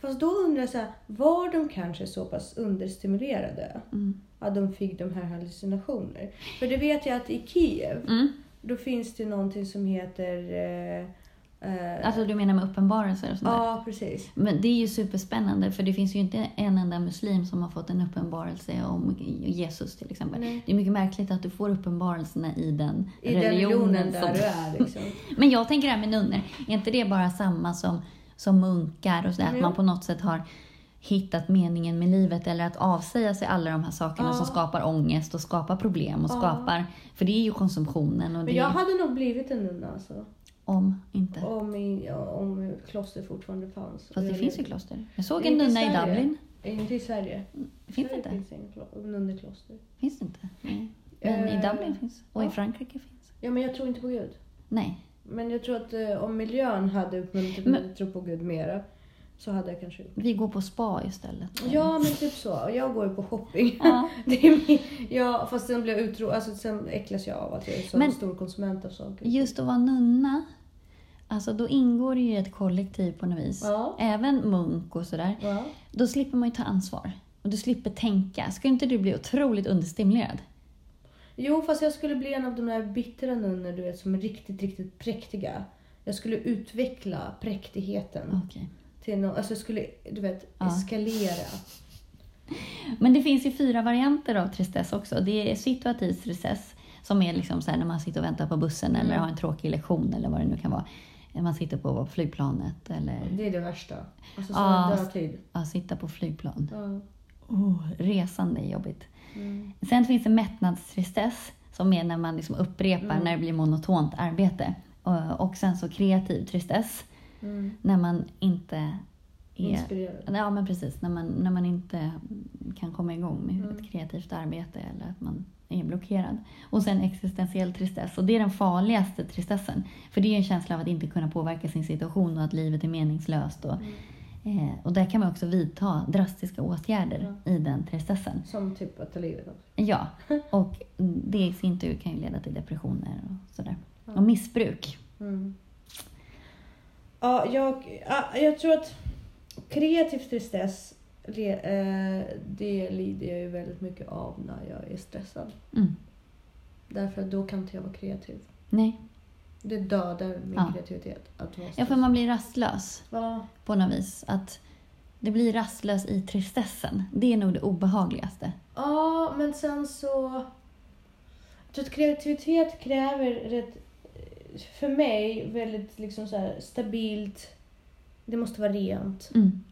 fast 0.00 0.20
då 0.20 0.26
undrar 0.26 0.60
jag 0.62 0.68
så 0.70 0.78
här, 0.78 0.86
var 1.06 1.52
de 1.52 1.68
kanske 1.68 2.06
så 2.06 2.24
pass 2.24 2.56
understimulerade 2.56 3.80
Mm. 3.92 4.20
att 4.38 4.54
de 4.54 4.72
fick 4.72 4.98
de 4.98 5.12
här 5.14 5.22
hallucinationer? 5.22 6.30
För 6.58 6.66
det 6.66 6.76
vet 6.76 7.06
jag 7.06 7.16
att 7.16 7.30
i 7.30 7.42
Kiev, 7.46 7.96
Mm. 8.08 8.28
då 8.62 8.76
finns 8.76 9.14
det 9.14 9.26
någonting 9.26 9.66
som 9.66 9.86
heter... 9.86 10.52
Eh, 11.00 11.06
Alltså 12.04 12.24
du 12.24 12.34
menar 12.34 12.54
med 12.54 12.64
uppenbarelser 12.64 13.32
och 13.32 13.38
sånt 13.38 13.50
där? 13.50 13.56
Ja, 13.64 13.82
precis. 13.84 14.30
Men 14.34 14.60
det 14.60 14.68
är 14.68 14.74
ju 14.74 14.88
superspännande 14.88 15.72
för 15.72 15.82
det 15.82 15.92
finns 15.92 16.14
ju 16.14 16.18
inte 16.18 16.46
en 16.56 16.78
enda 16.78 16.98
muslim 16.98 17.46
som 17.46 17.62
har 17.62 17.70
fått 17.70 17.90
en 17.90 18.00
uppenbarelse 18.00 18.72
om 18.88 19.16
Jesus 19.44 19.96
till 19.96 20.10
exempel. 20.10 20.40
Nej. 20.40 20.62
Det 20.66 20.72
är 20.72 20.76
mycket 20.76 20.92
märkligt 20.92 21.30
att 21.30 21.42
du 21.42 21.50
får 21.50 21.68
uppenbarelserna 21.70 22.54
i 22.56 22.70
den 22.70 23.10
I 23.22 23.32
den 23.34 23.42
religionen 23.42 24.12
där 24.12 24.20
som- 24.20 24.32
du 24.32 24.40
är 24.40 24.78
liksom. 24.78 25.02
Men 25.36 25.50
jag 25.50 25.68
tänker 25.68 25.88
det 25.88 25.94
här 25.94 26.00
med 26.00 26.08
nunnor, 26.08 26.40
är 26.68 26.72
inte 26.74 26.90
det 26.90 27.04
bara 27.04 27.30
samma 27.30 27.74
som, 27.74 27.98
som 28.36 28.60
munkar 28.60 29.26
och 29.26 29.34
sådär? 29.34 29.48
Att 29.48 29.54
Jo. 29.56 29.62
man 29.62 29.74
på 29.74 29.82
något 29.82 30.04
sätt 30.04 30.20
har 30.20 30.42
hittat 31.02 31.48
meningen 31.48 31.98
med 31.98 32.08
livet 32.08 32.46
eller 32.46 32.66
att 32.66 32.76
avsäga 32.76 33.34
sig 33.34 33.48
alla 33.48 33.70
de 33.70 33.84
här 33.84 33.90
sakerna 33.90 34.28
Ja. 34.28 34.32
som 34.34 34.46
skapar 34.46 34.84
ångest 34.86 35.34
och 35.34 35.40
skapar 35.40 35.76
problem 35.76 36.24
och 36.24 36.30
Ja. 36.30 36.38
skapar... 36.38 36.86
För 37.14 37.24
det 37.24 37.32
är 37.32 37.42
ju 37.42 37.52
konsumtionen 37.52 38.26
och 38.36 38.44
Men 38.44 38.46
det 38.46 38.52
jag 38.52 38.68
hade 38.68 38.94
nog 38.94 39.14
blivit 39.14 39.50
en 39.50 39.58
nunna 39.64 39.86
alltså. 39.94 40.14
Om 40.70 41.02
inte. 41.12 41.40
Om, 41.40 41.74
i, 41.74 42.10
om 42.10 42.72
kloster 42.86 43.22
fortfarande 43.22 43.68
fanns. 43.68 44.08
Fast 44.14 44.28
det 44.28 44.34
finns 44.34 44.58
ju 44.58 44.64
kloster. 44.64 45.06
Jag 45.16 45.24
såg 45.24 45.46
en 45.46 45.58
nunna 45.58 45.82
i. 45.82 46.06
Dublin. 46.06 46.36
Inte 46.62 46.94
i 46.94 47.00
Sverige. 47.00 47.42
Det 47.86 47.92
finns 47.92 48.08
Sverige 48.08 48.16
inte. 48.16 48.30
finns 48.56 48.74
klo- 48.74 49.06
nunnekloster. 49.06 49.76
Finns 49.96 50.18
det 50.18 50.24
inte? 50.24 50.48
Nej. 50.60 50.88
Men 51.20 51.48
i 51.48 51.52
Eh, 51.52 51.70
Dublin 51.72 51.94
finns. 51.94 52.22
Och 52.32 52.44
i. 52.44 52.48
Frankrike 52.48 52.98
finns. 52.98 53.32
Ja, 53.40 53.50
men 53.50 53.62
jag 53.62 53.74
tror 53.74 53.88
inte 53.88 54.00
på 54.00 54.08
Gud. 54.08 54.30
Nej. 54.68 54.98
Men 55.22 55.50
jag 55.50 55.62
tror 55.64 55.76
att 55.76 55.92
eh, 55.92 56.24
om 56.24 56.36
miljön 56.36 56.88
hade 56.88 57.20
uppmuntrat 57.20 57.66
mig 57.66 57.90
att 57.90 57.96
tro 57.96 58.10
på 58.12 58.20
Gud 58.20 58.42
mera 58.42 58.80
så 59.38 59.50
hade 59.50 59.72
jag 59.72 59.80
kanske 59.80 60.02
gjort 60.02 60.12
Vi 60.14 60.34
går 60.34 60.48
på 60.48 60.62
spa 60.62 61.02
istället. 61.06 61.50
Ja, 61.72 61.92
men 61.98 62.12
typ 62.12 62.32
så. 62.32 62.70
Jag 62.74 62.94
går 62.94 63.08
ju 63.08 63.14
på 63.14 63.22
shopping. 63.22 63.76
Ja. 63.82 64.08
Det 64.26 64.46
är 64.46 64.60
min, 64.68 64.78
ja, 65.10 65.46
fast 65.50 65.66
sen 65.66 65.82
blir 65.82 65.92
jag 65.92 66.02
utro... 66.02 66.28
Alltså 66.30 66.54
sen 66.54 66.88
äcklas 66.88 67.26
jag 67.26 67.38
av 67.38 67.54
att 67.54 67.68
jag 67.68 67.76
är 67.76 67.82
så 67.82 67.98
Men- 67.98 68.12
stor 68.12 68.34
konsument 68.34 68.84
av 68.84 68.90
saker. 68.90 69.26
Just 69.26 69.58
att 69.58 69.66
vara 69.66 69.78
nunna, 69.78 70.42
alltså 71.30 71.52
då 71.52 71.68
ingår 71.68 72.14
det 72.14 72.20
ju 72.20 72.36
ett 72.38 72.52
kollektiv 72.52 73.12
på 73.12 73.26
något 73.26 73.38
vis. 73.38 73.60
Ja. 73.64 73.96
Även 73.98 74.36
munk 74.50 74.96
och 74.96 75.06
sådär. 75.06 75.36
Ja. 75.40 75.64
Då 75.92 76.06
slipper 76.06 76.36
man 76.36 76.48
ju 76.48 76.54
ta 76.54 76.62
ansvar. 76.62 77.12
Och 77.42 77.50
du 77.50 77.56
slipper 77.56 77.90
tänka. 77.90 78.50
Ska 78.50 78.68
inte 78.68 78.86
du 78.86 78.98
bli 78.98 79.14
otroligt 79.14 79.66
understimulerad? 79.66 80.38
Jo, 81.36 81.62
fast 81.62 81.82
jag 81.82 81.92
skulle 81.92 82.14
bli 82.14 82.34
en 82.34 82.46
av 82.46 82.54
de 82.56 82.66
där 82.66 82.82
bittra 82.82 83.34
nunnor 83.34 83.72
du 83.72 83.82
vet 83.82 83.98
som 83.98 84.14
är 84.14 84.18
riktigt, 84.18 84.60
riktigt 84.62 84.98
präktiga. 84.98 85.64
Jag 86.04 86.14
skulle 86.14 86.36
utveckla 86.36 87.34
präktigheten 87.40 88.42
Okej. 88.46 88.68
till 89.04 89.18
något, 89.18 89.36
alltså 89.36 89.52
jag 89.52 89.58
skulle, 89.60 89.86
du 90.12 90.20
vet, 90.20 90.54
Ja. 90.58 90.66
eskalera. 90.66 91.46
Men 92.98 93.12
det 93.14 93.22
finns 93.22 93.46
ju 93.46 93.52
fyra 93.52 93.82
varianter 93.82 94.34
av 94.34 94.46
tristess 94.48 94.92
också. 94.92 95.20
Det 95.20 95.50
är 95.52 95.56
situativ 95.56 96.12
tristess, 96.12 96.74
som 97.02 97.22
är 97.22 97.32
liksom 97.32 97.62
så 97.62 97.70
när 97.70 97.84
man 97.84 98.00
sitter 98.00 98.20
och 98.20 98.26
väntar 98.26 98.46
på 98.46 98.56
bussen 98.56 98.96
eller 98.96 99.10
Mm. 99.10 99.20
har 99.20 99.28
en 99.28 99.36
tråkig 99.36 99.70
lektion 99.70 100.14
eller 100.14 100.28
vad 100.28 100.40
det 100.40 100.46
nu 100.46 100.56
kan 100.56 100.70
vara. 100.70 100.84
Man 101.32 101.54
sitter 101.54 101.76
på 101.76 102.06
flygplanet 102.06 102.90
eller 102.90 103.20
Det 103.30 103.46
är 103.46 103.50
det 103.50 103.60
värsta. 103.60 103.94
Alltså 104.36 104.52
Ja. 104.52 104.92
sån 104.96 105.04
dödtid. 105.04 105.38
ja, 105.52 105.64
sitta 105.64 105.96
på 105.96 106.08
flygplan. 106.08 106.70
Ja. 106.72 107.00
Oh, 107.54 107.88
resande 107.98 108.60
är 108.60 108.72
jobbigt. 108.72 109.04
Mm. 109.34 109.72
Sen 109.88 110.04
finns 110.04 110.24
det 110.24 110.30
mättnadstristess 110.30 111.52
som 111.72 111.92
är 111.92 112.04
när 112.04 112.16
man 112.16 112.36
liksom 112.36 112.54
upprepar 112.54 113.04
Mm. 113.10 113.24
när 113.24 113.32
det 113.32 113.38
blir 113.38 113.52
monotont 113.52 114.12
arbete. 114.16 114.74
Och, 115.02 115.40
och 115.40 115.56
sen 115.56 115.76
så 115.76 115.88
kreativ 115.88 116.44
tristess 116.46 117.04
Mm. 117.42 117.70
när 117.82 117.96
man 117.96 118.24
inte 118.38 118.98
är 119.66 119.70
Inspirerad. 119.70 120.36
Ja, 120.36 120.50
men 120.50 120.66
precis. 120.66 121.02
När 121.02 121.08
man, 121.10 121.26
när 121.26 121.50
man 121.50 121.66
inte 121.66 122.10
kan 122.76 122.92
komma 122.92 123.14
igång 123.14 123.40
med 123.46 123.54
Mm. 123.56 123.76
ett 123.76 123.90
kreativt 123.90 124.32
arbete 124.32 124.78
eller 124.78 125.10
att 125.10 125.20
man 125.20 125.44
är 125.68 125.84
blockerad. 125.84 126.36
Och 126.70 126.82
sen 126.82 127.00
existentiell 127.00 127.72
tristess. 127.72 128.18
Och 128.18 128.24
det 128.24 128.34
är 128.36 128.40
den 128.40 128.50
farligaste 128.50 129.24
tristessen. 129.24 129.84
För 130.10 130.20
det 130.20 130.28
är 130.28 130.36
en 130.36 130.44
känsla 130.44 130.74
av 130.74 130.80
att 130.80 130.86
inte 130.88 131.06
kunna 131.06 131.30
påverka 131.30 131.68
sin 131.68 131.84
situation 131.84 132.38
och 132.38 132.44
att 132.44 132.52
livet 132.52 132.84
är 132.84 132.88
meningslöst. 132.88 133.64
Och, 133.64 133.76
Mm. 134.44 134.58
eh, 134.58 134.74
och 134.82 134.92
där 134.92 135.10
kan 135.10 135.20
man 135.20 135.30
också 135.30 135.46
vidta 135.46 136.04
drastiska 136.08 136.62
åtgärder 136.62 137.34
i 137.44 137.58
den 137.58 137.86
tristessen. 137.86 138.42
Som 138.46 138.74
typ 138.74 139.00
att 139.00 139.14
ta 139.14 139.20
livet 139.20 139.48
av. 139.48 139.54
Ja, 139.76 140.06
och 140.50 140.82
det 141.24 141.38
i 141.46 141.52
sin 141.52 141.78
tur 141.78 141.94
kan 141.94 142.12
ju 142.12 142.20
leda 142.20 142.40
till 142.40 142.54
depressioner 142.54 143.20
och 143.24 143.54
sådär. 143.54 143.76
Ja. 144.04 144.12
Och 144.12 144.22
missbruk. 144.22 144.98
Mm. 145.20 145.54
Ja, 147.20 147.46
jag, 147.52 148.00
ja, 148.08 148.24
jag 148.38 148.58
tror 148.58 148.72
att 148.72 148.94
kreativ 149.70 150.18
tristess, 150.18 150.94
det, 151.26 151.52
eh, 151.52 152.36
det 152.46 152.90
lider 152.90 153.26
jag 153.26 153.38
ju 153.40 153.48
väldigt 153.48 153.80
mycket 153.80 154.08
av 154.08 154.34
när 154.46 154.70
jag 154.70 154.92
är 154.92 154.96
stressad. 154.96 155.52
Mm. 155.76 155.96
Därför 156.88 157.22
att 157.22 157.30
då 157.30 157.46
kan 157.46 157.58
inte 157.58 157.76
jag 157.76 157.82
vara 157.82 157.92
kreativ. 157.92 158.38
Nej, 158.70 159.00
Det 159.62 159.78
dödar 159.78 160.28
min 160.44 160.54
Ja. 160.56 160.72
kreativitet. 160.72 161.28
Att 161.36 161.58
vara 161.58 161.68
ja, 161.76 161.86
för 161.86 161.96
man 161.96 162.12
blir 162.12 162.26
rastlös. 162.26 163.02
Ja, 163.10 163.46
på 163.64 163.74
något 163.74 163.92
vis. 163.92 164.24
Att 164.26 164.60
det 165.20 165.30
blir 165.30 165.52
rastlös 165.52 166.06
i 166.06 166.22
tristessen. 166.22 167.02
Det 167.14 167.32
är 167.32 167.36
nog 167.36 167.52
det 167.52 167.60
obehagligaste. 167.60 168.52
Ja, 168.74 169.34
men 169.38 169.54
sen 169.54 169.86
så... 169.86 170.44
Jag 171.66 171.74
tror 171.74 171.84
att 171.84 171.90
kreativitet 171.90 172.80
kräver 172.80 173.30
rätt, 173.30 173.74
för 174.80 174.88
mig 174.88 175.50
väldigt 175.50 175.98
liksom 175.98 176.26
så 176.28 176.36
här 176.36 176.56
stabilt. 176.60 177.48
Det 178.30 178.36
måste 178.36 178.60
vara 178.60 178.72
rent. 178.72 179.30
Mm. 179.34 179.64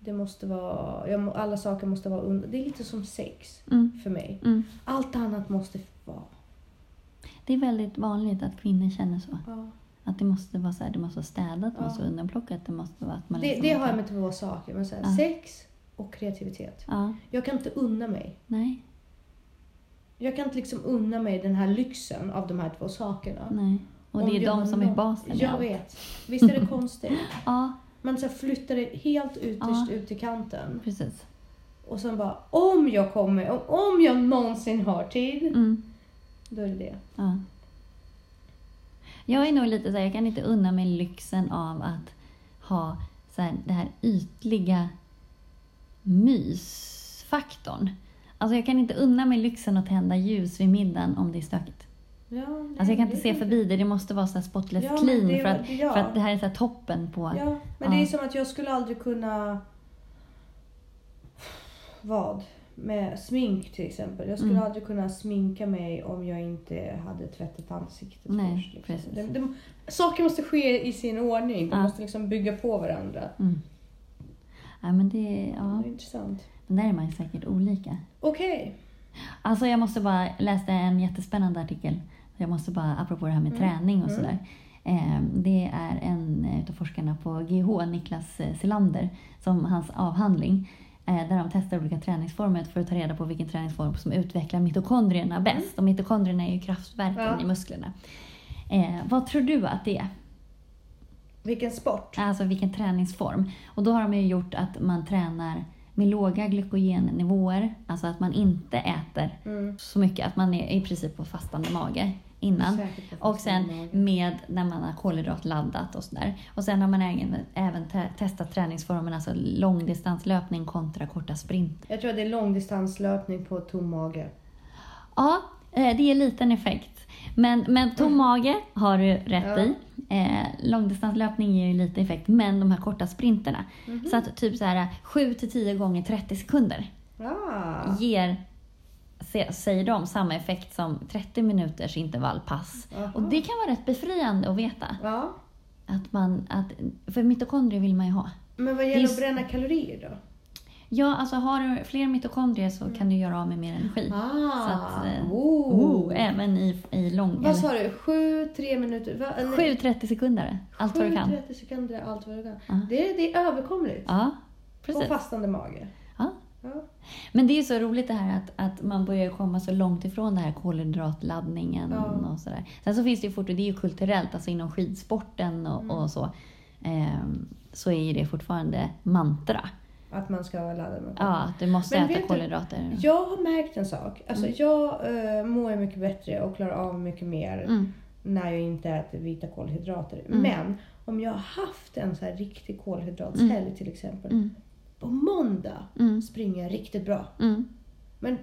Det 0.00 0.12
måste 0.12 0.46
vara, 0.46 1.08
jag, 1.10 1.28
alla 1.28 1.56
saker 1.56 1.86
måste 1.86 2.08
vara 2.08 2.20
under. 2.20 2.48
Det 2.48 2.58
är 2.60 2.64
lite 2.64 2.84
som 2.84 3.04
sex 3.04 3.62
Mm. 3.70 4.00
för 4.02 4.10
mig. 4.10 4.40
Mm. 4.44 4.62
Allt 4.84 5.16
annat 5.16 5.48
måste 5.48 5.78
vara. 6.04 6.22
Det 7.44 7.54
är 7.54 7.58
väldigt 7.58 7.98
vanligt 7.98 8.42
att 8.42 8.56
kvinnor 8.60 8.90
känner 8.90 9.18
så. 9.18 9.38
Ja. 9.46 9.66
Att 10.04 10.18
det 10.18 10.24
måste 10.24 10.58
vara 10.58 10.72
så 10.72 10.84
här, 10.84 10.90
det 10.92 10.98
måste 10.98 11.16
vara 11.18 11.24
städat, 11.24 11.60
det 11.60 11.72
Ja. 11.78 11.84
måste 11.84 12.00
vara 12.00 12.10
undanplockat, 12.10 12.66
det 12.66 12.72
måste 12.72 13.04
vara 13.04 13.16
att 13.16 13.30
man 13.30 13.40
Det, 13.40 13.46
liksom 13.46 13.62
det 13.62 13.72
har 13.74 13.86
jag 13.86 13.96
med 13.96 14.08
två 14.08 14.32
saker. 14.32 14.74
Men 14.74 14.86
så 14.86 14.94
här, 14.94 15.02
Ja. 15.02 15.16
Sex 15.16 15.62
och 15.96 16.12
kreativitet. 16.14 16.84
Ja, 16.88 17.14
Jag 17.30 17.44
kan 17.44 17.56
inte 17.56 17.70
unna 17.70 18.08
mig. 18.08 18.36
nej, 18.46 18.82
Jag 20.18 20.36
kan 20.36 20.44
inte 20.44 20.56
liksom 20.56 20.80
unna 20.84 21.18
mig 21.22 21.38
den 21.38 21.54
här 21.54 21.66
lyxen 21.68 22.30
av 22.30 22.46
de 22.46 22.58
här 22.60 22.70
två 22.78 22.88
sakerna. 22.88 23.48
nej. 23.50 23.78
Och 24.10 24.26
det 24.26 24.36
är 24.36 24.46
de 24.46 24.66
som 24.66 24.82
är 24.82 24.94
basen 24.94 25.38
Jag 25.38 25.58
vet. 25.58 25.96
Visst 26.28 26.44
är 26.44 26.60
det 26.60 26.66
konstigt? 26.66 27.18
Ja, 27.46 27.72
Man 28.02 28.18
så 28.18 28.28
flyttar 28.28 28.74
det 28.76 28.96
helt 29.02 29.36
ytterst 29.36 29.88
Ja. 29.90 29.94
ut 29.94 30.08
till 30.08 30.18
kanten. 30.20 30.80
precis. 30.84 31.22
Och 31.88 32.00
sen 32.00 32.16
bara, 32.16 32.36
om 32.50 32.88
jag 32.88 33.12
kommer, 33.12 33.50
om, 33.50 33.60
om 33.68 34.00
jag 34.02 34.16
någonsin 34.18 34.80
har 34.86 35.04
tid, 35.04 35.42
Mm. 35.42 35.82
då 36.48 36.62
är 36.62 36.66
det 36.66 36.74
det. 36.74 36.94
Ja. 37.16 37.38
Jag 39.26 39.48
är 39.48 39.52
nog 39.52 39.66
lite 39.66 39.90
så 39.92 39.96
här, 39.98 40.04
jag 40.04 40.12
kan 40.12 40.26
inte 40.26 40.42
unna 40.42 40.72
mig 40.72 40.86
lyxen 40.86 41.50
av 41.52 41.82
att 41.82 42.14
ha 42.68 42.96
så 43.36 43.42
här, 43.42 43.54
det 43.66 43.72
här 43.72 43.88
ytliga 44.02 44.88
mysfaktorn. 46.02 47.90
Alltså 48.38 48.56
jag 48.56 48.66
kan 48.66 48.78
inte 48.78 48.94
unna 48.94 49.24
mig 49.24 49.38
lyxen 49.38 49.76
att 49.76 49.86
tända 49.86 50.16
ljus 50.16 50.60
vid 50.60 50.68
middagen 50.68 51.16
om 51.18 51.32
det 51.32 51.38
är 51.38 51.42
stökigt. 51.42 51.86
Ja, 52.34 52.40
det- 52.40 52.78
Alltså 52.78 52.84
jag 52.92 52.96
kan 52.96 53.06
inte 53.06 53.16
se 53.16 53.34
förbi 53.34 53.64
det, 53.64 53.76
det 53.76 53.84
måste 53.84 54.14
vara 54.14 54.26
så 54.26 54.34
här 54.34 54.42
spotless 54.42 54.84
Ja, 54.84 54.96
clean 54.96 55.26
det- 55.28 55.38
för, 55.42 55.48
att, 55.48 55.70
ja. 55.70 55.92
för 55.92 56.00
att 56.00 56.14
det 56.14 56.20
här 56.20 56.32
är 56.34 56.38
så 56.38 56.48
toppen 56.54 57.10
på... 57.14 57.32
Ja, 57.38 57.56
men 57.78 57.90
det 57.90 57.96
är 58.02 58.06
som 58.06 58.20
att 58.24 58.34
jag 58.34 58.46
skulle 58.46 58.70
aldrig 58.70 58.98
kunna... 58.98 59.58
Vad? 62.02 62.42
Med 62.74 63.18
smink 63.18 63.72
till 63.72 63.86
exempel. 63.86 64.28
Jag 64.28 64.38
skulle 64.38 64.52
Mm. 64.52 64.62
aldrig 64.64 64.86
kunna 64.86 65.08
sminka 65.08 65.66
mig 65.66 66.04
om 66.04 66.26
jag 66.26 66.40
inte 66.40 67.00
hade 67.06 67.26
tvättat 67.26 67.70
ansiktet 67.70 68.32
Nej, 68.32 68.54
först. 68.56 68.74
Liksom. 68.74 68.94
precis. 69.14 69.32
Det, 69.32 69.40
det, 69.40 69.92
saker 69.92 70.22
måste 70.22 70.42
ske 70.42 70.86
i 70.88 70.92
sin 70.92 71.18
ordning. 71.18 71.70
De 71.70 71.82
måste 71.82 72.02
liksom 72.02 72.28
bygga 72.28 72.56
på 72.56 72.78
varandra. 72.78 73.22
Mm. 73.38 73.62
Ja, 74.80 74.92
men 74.92 75.08
det, 75.08 75.54
ja. 75.58 75.62
Det 75.82 75.88
är 75.88 75.92
intressant. 75.92 76.40
Men 76.66 76.76
där 76.76 76.84
är 76.88 76.92
man 76.92 77.06
ju 77.06 77.12
säkert 77.12 77.44
olika. 77.46 77.96
Okej. 78.20 78.74
Alltså 79.42 79.66
jag 79.66 79.78
måste 79.80 80.00
bara, 80.00 80.28
läste 80.38 80.72
en 80.72 81.00
jättespännande 81.00 81.60
artikel. 81.60 82.00
Jag 82.42 82.50
måste 82.50 82.70
bara, 82.70 82.96
apropå 82.96 83.26
det 83.26 83.32
här 83.32 83.40
med 83.40 83.52
Mm. 83.52 83.58
träning 83.58 84.02
och 84.04 84.10
Mm. 84.10 84.20
sådär. 84.22 84.38
Eh, 84.84 85.20
det 85.34 85.70
är 85.74 85.98
en 86.02 86.46
av 86.68 86.72
forskarna 86.72 87.16
på 87.22 87.32
GH, 87.48 87.86
Niklas 87.86 88.40
eh, 88.40 88.56
Selander, 88.56 89.08
som 89.40 89.64
hans 89.64 89.90
avhandling. 89.90 90.70
Eh, 91.06 91.28
där 91.28 91.38
de 91.38 91.50
testar 91.52 91.78
olika 91.78 91.98
träningsformer 92.00 92.64
för 92.64 92.80
att 92.80 92.88
ta 92.88 92.94
reda 92.94 93.14
på 93.14 93.24
vilken 93.24 93.48
träningsform 93.48 93.94
som 93.94 94.12
utvecklar 94.12 94.60
mitokondrierna 94.60 95.40
bäst. 95.40 95.78
Och 95.78 95.84
mitokondrierna 95.84 96.46
är 96.46 96.54
ju 96.54 96.60
kraftverken 96.60 97.22
Ja. 97.24 97.40
i 97.40 97.44
musklerna. 97.44 97.92
Eh, 98.70 98.94
vad 99.08 99.26
tror 99.26 99.42
du 99.42 99.66
att 99.66 99.84
det 99.84 99.98
är? 99.98 100.06
Vilken 101.42 101.70
sport? 101.70 102.14
Alltså 102.18 102.44
vilken 102.44 102.72
träningsform. 102.72 103.50
Och 103.66 103.82
då 103.82 103.92
har 103.92 104.02
de 104.02 104.14
ju 104.14 104.26
gjort 104.26 104.54
att 104.54 104.80
man 104.80 105.04
tränar 105.06 105.64
med 105.94 106.08
låga 106.08 106.46
glykogennivåer. 106.48 107.74
Alltså 107.86 108.06
att 108.06 108.20
man 108.20 108.32
inte 108.32 108.78
äter 108.78 109.38
Mm. 109.44 109.78
så 109.78 109.98
mycket. 109.98 110.26
Att 110.26 110.36
man 110.36 110.54
är 110.54 110.76
i 110.76 110.80
princip 110.80 111.16
på 111.16 111.24
fastande 111.24 111.70
mage 111.70 112.12
innan. 112.42 112.78
Och 113.20 113.40
sen 113.40 113.88
med 113.92 114.36
när 114.46 114.64
man 114.64 114.82
har 114.82 114.92
kolhydratladdat 114.92 115.94
och 115.94 116.04
sådär. 116.04 116.34
Och 116.54 116.64
sen 116.64 116.80
har 116.80 116.88
man 116.88 117.02
även, 117.02 117.36
även 117.54 117.88
te- 117.88 118.08
testat 118.18 118.54
träningsformen, 118.54 119.14
alltså 119.14 119.30
långdistanslöpning 119.34 120.64
kontra 120.64 121.06
korta 121.06 121.34
sprint. 121.36 121.84
Jag 121.88 122.00
tror 122.00 122.10
att 122.10 122.16
det 122.16 122.22
är 122.22 122.28
långdistanslöpning 122.28 123.44
på 123.44 123.60
tom 123.60 123.90
mage. 123.90 124.28
Ja, 125.16 125.42
eh, 125.72 125.96
det 125.96 126.02
ger 126.02 126.14
liten 126.14 126.52
effekt. 126.52 126.88
Men, 127.34 127.64
men 127.68 127.94
tom 127.94 128.16
mage 128.16 128.56
har 128.74 128.98
du 128.98 129.04
rätt 129.14 129.44
Ja. 129.46 129.58
i. 129.58 129.74
Eh, 130.08 130.46
långdistanslöpning 130.70 131.56
ger 131.56 131.66
ju 131.66 131.74
lite 131.74 132.00
effekt, 132.00 132.28
men 132.28 132.60
de 132.60 132.70
här 132.70 132.78
korta 132.78 133.06
sprinterna. 133.06 133.64
Mhm. 133.86 134.06
Så 134.10 134.16
att 134.16 134.36
typ 134.36 134.56
så 134.56 134.64
här 134.64 134.86
7-10 135.04 135.74
gånger 135.78 136.02
30 136.02 136.36
sekunder 136.36 136.90
Ah. 137.20 137.96
ger, 138.00 138.36
säger 139.50 139.84
de, 139.84 140.06
samma 140.06 140.34
effekt 140.34 140.74
som 140.74 140.98
30 141.08 141.42
minuters 141.42 141.96
intervallpass. 141.96 142.88
Aha. 142.96 143.10
Och 143.14 143.22
det 143.22 143.42
kan 143.42 143.54
vara 143.66 143.72
rätt 143.72 143.86
befriande 143.86 144.50
att 144.50 144.56
veta. 144.56 144.96
Ja. 145.02 145.32
Att 145.86 146.12
man, 146.12 146.46
att, 146.50 146.66
för 147.14 147.22
mitokondrier 147.22 147.80
vill 147.80 147.94
man 147.94 148.06
ju 148.06 148.12
ha. 148.12 148.30
Men 148.56 148.76
vad 148.76 148.88
gäller 148.88 149.08
att 149.08 149.16
bränna 149.16 149.42
kalorier 149.42 150.08
då? 150.10 150.16
Ja, 150.94 151.16
alltså 151.16 151.36
har 151.36 151.60
du 151.60 151.84
fler 151.84 152.06
mitokondrier 152.06 152.70
så 152.70 152.84
kan 152.98 153.08
du 153.08 153.16
göra 153.16 153.40
av 153.40 153.48
med 153.48 153.58
mer 153.58 153.74
energi. 153.74 154.06
Mm. 154.06 154.20
Ah. 154.20 154.68
Så 154.68 154.72
att, 154.74 155.06
eh, 155.06 155.32
oh. 155.32 155.74
Oh, 155.74 156.12
även 156.16 156.56
i, 156.56 156.76
i 156.90 157.10
lång... 157.10 157.42
Vad 157.42 157.56
sa 157.56 157.72
du? 157.72 157.90
Sju, 157.90 158.48
tre 158.56 158.78
minuter? 158.78 159.18
Va? 159.18 159.26
eller- 159.36 159.56
7-30 159.56 160.06
sekunder. 160.06 160.58
Allt 160.76 160.96
vad 160.96 161.10
du 161.10 161.16
kan. 161.16 161.30
7-30 161.30 161.52
sekunder 161.54 162.00
allt 162.06 162.26
vad 162.26 162.36
du 162.36 162.42
kan. 162.42 162.56
Ja. 162.66 162.80
Det, 162.88 163.10
är, 163.10 163.16
det 163.16 163.34
är 163.34 163.46
överkomligt. 163.46 164.04
Ja, 164.08 164.30
På 164.80 164.86
precis. 164.86 165.08
fastande 165.08 165.48
mage. 165.48 165.86
Ja. 166.62 166.70
Men 167.32 167.46
det 167.46 167.58
är 167.58 167.62
så 167.62 167.78
roligt 167.78 168.08
det 168.08 168.14
här 168.14 168.36
att, 168.36 168.52
att 168.56 168.82
man 168.82 169.04
börjar 169.04 169.30
komma 169.30 169.60
så 169.60 169.72
långt 169.72 170.04
ifrån 170.04 170.34
det 170.34 170.40
här 170.40 170.52
kolhydratladdningen 170.52 171.90
Ja. 171.90 172.04
och 172.32 172.40
sådär. 172.40 172.64
Sen 172.84 172.94
så 172.94 173.04
finns 173.04 173.20
det 173.20 173.26
ju 173.26 173.32
fortfarande, 173.32 173.62
det 173.62 173.68
är 173.68 173.72
ju 173.72 173.74
kulturellt, 173.78 174.34
alltså 174.34 174.50
inom 174.50 174.70
skidsporten 174.70 175.66
och, 175.66 175.82
Mm. 175.82 175.90
och 175.96 176.10
så. 176.10 176.28
ehm, 176.84 177.48
så 177.72 177.90
är 177.90 178.02
ju 178.02 178.12
det 178.12 178.26
fortfarande 178.26 178.90
mantra. 179.02 179.68
Att 180.10 180.28
man 180.28 180.44
ska 180.44 180.62
vara 180.62 180.74
laddad 180.74 181.02
med 181.02 181.16
Ja, 181.18 181.36
att 181.36 181.58
du 181.58 181.66
måste 181.66 181.96
Men 182.00 182.04
äta 182.04 182.14
vet 182.14 182.22
du, 182.22 182.28
kolhydrater. 182.34 182.96
Jag 183.00 183.24
har 183.26 183.42
märkt 183.42 183.76
en 183.76 183.86
sak. 183.86 184.22
Alltså 184.28 184.44
Mm. 184.44 184.56
jag 184.58 184.90
äh, 185.38 185.44
mår 185.44 185.76
mycket 185.76 186.00
bättre 186.00 186.40
och 186.42 186.56
klarar 186.56 186.72
av 186.72 187.00
mycket 187.00 187.28
mer 187.28 187.62
Mm. 187.62 187.92
när 188.22 188.50
jag 188.52 188.60
inte 188.60 188.88
äter 188.90 189.18
vita 189.18 189.46
kolhydrater. 189.46 190.22
Mm. 190.28 190.40
Men 190.42 190.76
om 191.04 191.20
jag 191.20 191.30
har 191.30 191.38
haft 191.66 191.96
en 191.96 192.16
så 192.16 192.24
här 192.24 192.36
riktig 192.36 192.80
kolhydratshelg 192.84 193.52
Mm. 193.62 193.74
till 193.74 193.88
exempel. 193.88 194.48
På 195.02 195.08
måndag 195.08 195.86
Mm. 195.98 196.22
springer 196.22 196.62
jag 196.62 196.72
riktigt 196.72 197.04
bra. 197.04 197.26
Mm. 197.40 197.68
Men 198.18 198.38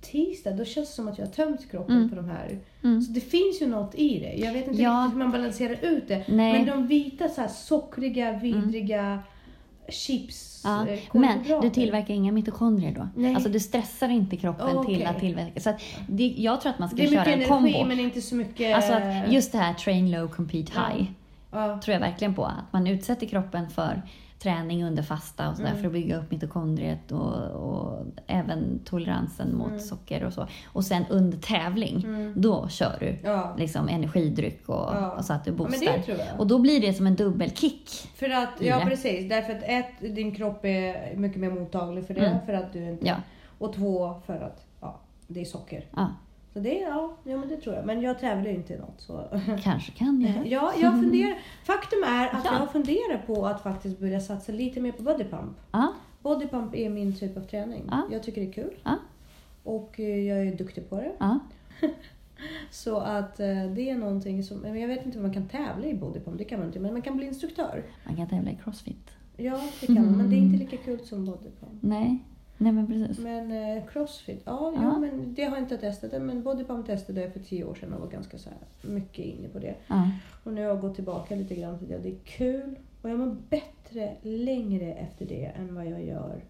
tisdag, 0.00 0.50
då 0.50 0.64
känns 0.64 0.88
det 0.88 0.94
som 0.94 1.08
att 1.08 1.18
jag 1.18 1.26
har 1.26 1.32
tömt 1.32 1.70
kroppen 1.70 1.96
Mm. 1.96 2.08
på 2.10 2.16
de 2.16 2.28
här. 2.28 2.58
Mm. 2.82 3.02
Så 3.02 3.12
det 3.12 3.20
finns 3.20 3.62
ju 3.62 3.66
något 3.66 3.94
i 3.94 4.18
det. 4.18 4.34
Jag 4.44 4.52
vet 4.52 4.68
inte 4.68 4.82
Ja. 4.82 4.90
riktigt 5.02 5.14
hur 5.14 5.18
man 5.24 5.32
balanserar 5.32 5.78
ut 5.84 6.08
det. 6.08 6.24
Nej. 6.28 6.52
Men 6.52 6.66
de 6.66 6.86
vita 6.86 7.28
så 7.28 7.40
här 7.40 7.48
sockriga, 7.48 8.38
vidriga 8.38 9.18
chips, 9.88 10.62
Ja, 10.64 10.86
eh, 10.88 10.98
men 11.12 11.60
du 11.62 11.70
tillverkar 11.70 12.14
inga 12.14 12.32
mitokondrier 12.32 12.92
då? 12.94 13.08
Nej. 13.16 13.34
Alltså 13.34 13.48
du 13.50 13.60
stressar 13.60 14.08
inte 14.08 14.36
kroppen 14.36 14.76
Oh, 14.76 14.86
till 14.86 15.06
att 15.06 15.20
tillverka. 15.20 15.60
Så 15.60 15.70
att 15.70 15.80
det, 16.08 16.34
jag 16.36 16.60
tror 16.60 16.72
att 16.72 16.78
man 16.78 16.88
ska 16.88 16.96
Det 16.96 17.02
är 17.02 17.06
köra 17.08 17.18
mycket 17.20 17.34
en 17.34 17.52
energi 17.52 17.72
kombo. 17.72 17.88
men 17.88 18.00
inte 18.00 18.20
så 18.22 18.34
mycket... 18.34 18.76
Alltså 18.76 18.92
att 18.92 19.32
just 19.32 19.52
det 19.52 19.58
här 19.58 19.74
train 19.74 20.10
low, 20.10 20.28
compete 20.28 20.72
high 20.72 21.04
ja. 21.52 21.80
tror 21.84 21.92
jag 21.92 22.00
verkligen 22.00 22.34
på. 22.34 22.44
Att 22.44 22.72
man 22.72 22.86
utsätter 22.86 23.26
kroppen 23.26 23.70
för 23.70 24.02
träning 24.44 24.84
under 24.84 25.02
fasta 25.02 25.50
och 25.50 25.56
sådär 25.56 25.68
Mm. 25.68 25.80
för 25.80 25.86
att 25.86 25.92
bygga 25.92 26.16
upp 26.18 26.30
mitokondriet 26.30 27.12
och, 27.12 27.50
och 27.50 28.02
även 28.26 28.78
toleransen 28.84 29.56
mot 29.56 29.66
Mm. 29.68 29.80
socker 29.80 30.24
och 30.24 30.32
så. 30.32 30.46
Och 30.66 30.84
sen 30.84 31.04
under 31.10 31.38
tävling, 31.38 32.04
Mm. 32.04 32.32
då 32.36 32.68
kör 32.68 32.96
du 33.00 33.18
Ja. 33.24 33.54
liksom 33.58 33.88
energidryck 33.88 34.68
och, 34.68 34.74
Ja. 34.74 35.10
och 35.18 35.24
så 35.24 35.32
att 35.32 35.44
du 35.44 35.50
ja, 35.50 35.56
boostar. 35.56 36.02
jag. 36.06 36.18
och 36.38 36.46
då 36.46 36.58
blir 36.58 36.80
det 36.80 36.94
som 36.94 37.06
en 37.06 37.14
dubbelkick. 37.16 37.90
För 38.14 38.30
att, 38.30 38.48
ja 38.60 38.80
precis, 38.84 39.28
därför 39.28 39.52
att 39.52 39.62
ett, 39.62 40.14
din 40.14 40.34
kropp 40.34 40.64
är 40.64 41.16
mycket 41.16 41.40
mer 41.40 41.50
mottaglig 41.50 42.06
för 42.06 42.14
det. 42.14 42.26
Mm. 42.26 42.46
För 42.46 42.52
att 42.52 42.72
du 42.72 42.84
inte... 42.88 43.06
Ja. 43.06 43.16
Och 43.58 43.72
två, 43.74 44.14
för 44.26 44.34
att 44.40 44.66
ja, 44.80 45.00
det 45.26 45.40
är 45.40 45.44
socker. 45.44 45.84
Så 46.54 46.60
det, 46.60 46.74
ja, 46.80 47.16
ja 47.24 47.36
men 47.36 47.48
det 47.48 47.56
tror 47.56 47.74
jag. 47.74 47.86
Men 47.86 48.00
jag 48.00 48.18
tävlar 48.18 48.50
ju 48.50 48.56
inte 48.56 48.74
i 48.74 48.78
något. 48.78 49.00
Så. 49.00 49.24
kanske 49.62 49.92
kan 49.92 50.20
jag. 50.20 50.46
Ja, 50.52 50.72
jag 50.80 50.92
funderar. 51.00 51.38
Faktum 51.64 52.02
är 52.06 52.26
att 52.26 52.44
Ja. 52.44 52.58
jag 52.58 52.72
funderar 52.72 53.22
på 53.26 53.46
att 53.46 53.62
faktiskt 53.62 53.98
börja 54.00 54.20
satsa 54.20 54.52
lite 54.52 54.80
mer 54.80 54.92
på 54.92 55.02
bodypump. 55.02 55.56
Ja, 55.72 55.92
Bodypump 56.22 56.74
är 56.74 56.90
min 56.90 57.16
typ 57.16 57.36
av 57.36 57.40
träning. 57.40 57.82
Ja. 57.90 58.02
Jag 58.12 58.22
tycker 58.22 58.40
det 58.40 58.46
är 58.48 58.52
kul. 58.52 58.74
Ja. 58.84 58.96
Och 59.64 60.00
eh, 60.00 60.18
jag 60.20 60.46
är 60.46 60.54
duktig 60.56 60.90
på 60.90 60.96
det. 60.96 61.12
ja. 61.18 61.38
Så 62.70 62.98
att 62.98 63.40
eh, 63.40 63.64
det 63.74 63.90
är 63.90 63.96
någonting 63.98 64.42
som, 64.44 64.58
men 64.58 64.80
jag 64.80 64.88
vet 64.88 65.06
inte 65.06 65.18
om 65.18 65.22
man 65.22 65.32
kan 65.34 65.48
tävla 65.48 65.86
i 65.86 65.94
bodypump, 65.94 66.38
det 66.38 66.44
kan 66.44 66.58
man 66.58 66.66
inte, 66.68 66.80
men 66.80 66.92
man 66.92 67.02
kan 67.02 67.16
bli 67.16 67.26
instruktör. 67.26 67.82
Man 68.06 68.16
kan 68.16 68.28
tävla 68.28 68.50
i 68.50 68.58
crossfit. 68.64 69.10
Ja, 69.36 69.60
det 69.80 69.86
kan 69.86 69.94
man, 69.94 70.16
men 70.16 70.30
det 70.30 70.36
är 70.36 70.38
inte 70.38 70.58
lika 70.64 70.76
kul 70.76 71.00
som 71.00 71.24
bodypump. 71.24 71.72
Nej, 71.82 72.18
nej 72.58 72.72
men 72.72 72.86
precis. 72.86 73.18
Men 73.18 73.52
eh, 73.52 73.86
crossfit, 73.86 74.42
ja, 74.44 74.72
Ja. 74.76 74.92
Jo, 74.94 75.00
men 75.00 75.34
det 75.34 75.44
har 75.44 75.50
jag 75.56 75.64
inte 75.64 75.78
testat. 75.78 76.22
Men 76.22 76.42
bodypump 76.42 76.86
testade 76.86 77.20
jag 77.20 77.32
för 77.32 77.40
tio 77.40 77.64
år 77.64 77.74
sedan 77.74 77.92
och 77.92 78.00
var 78.00 78.08
ganska 78.08 78.38
så 78.38 78.50
här, 78.50 78.90
mycket 78.94 79.24
inne 79.24 79.48
på 79.48 79.58
det. 79.58 79.74
Ja, 79.86 80.10
Och 80.44 80.52
nu 80.52 80.60
har 80.62 80.68
jag 80.68 80.80
gått 80.80 80.94
tillbaka 80.94 81.34
lite 81.34 81.54
grann 81.54 81.78
till 81.78 81.88
det. 81.88 81.98
Det 81.98 82.08
är 82.08 82.18
kul 82.24 82.76
och 83.02 83.10
jag 83.10 83.18
mår 83.18 83.36
bättre 83.48 84.16
längre 84.22 84.92
efter 84.94 85.26
det 85.26 85.44
än 85.44 85.74
vad 85.74 85.86
jag 85.86 86.04
gör 86.04 86.42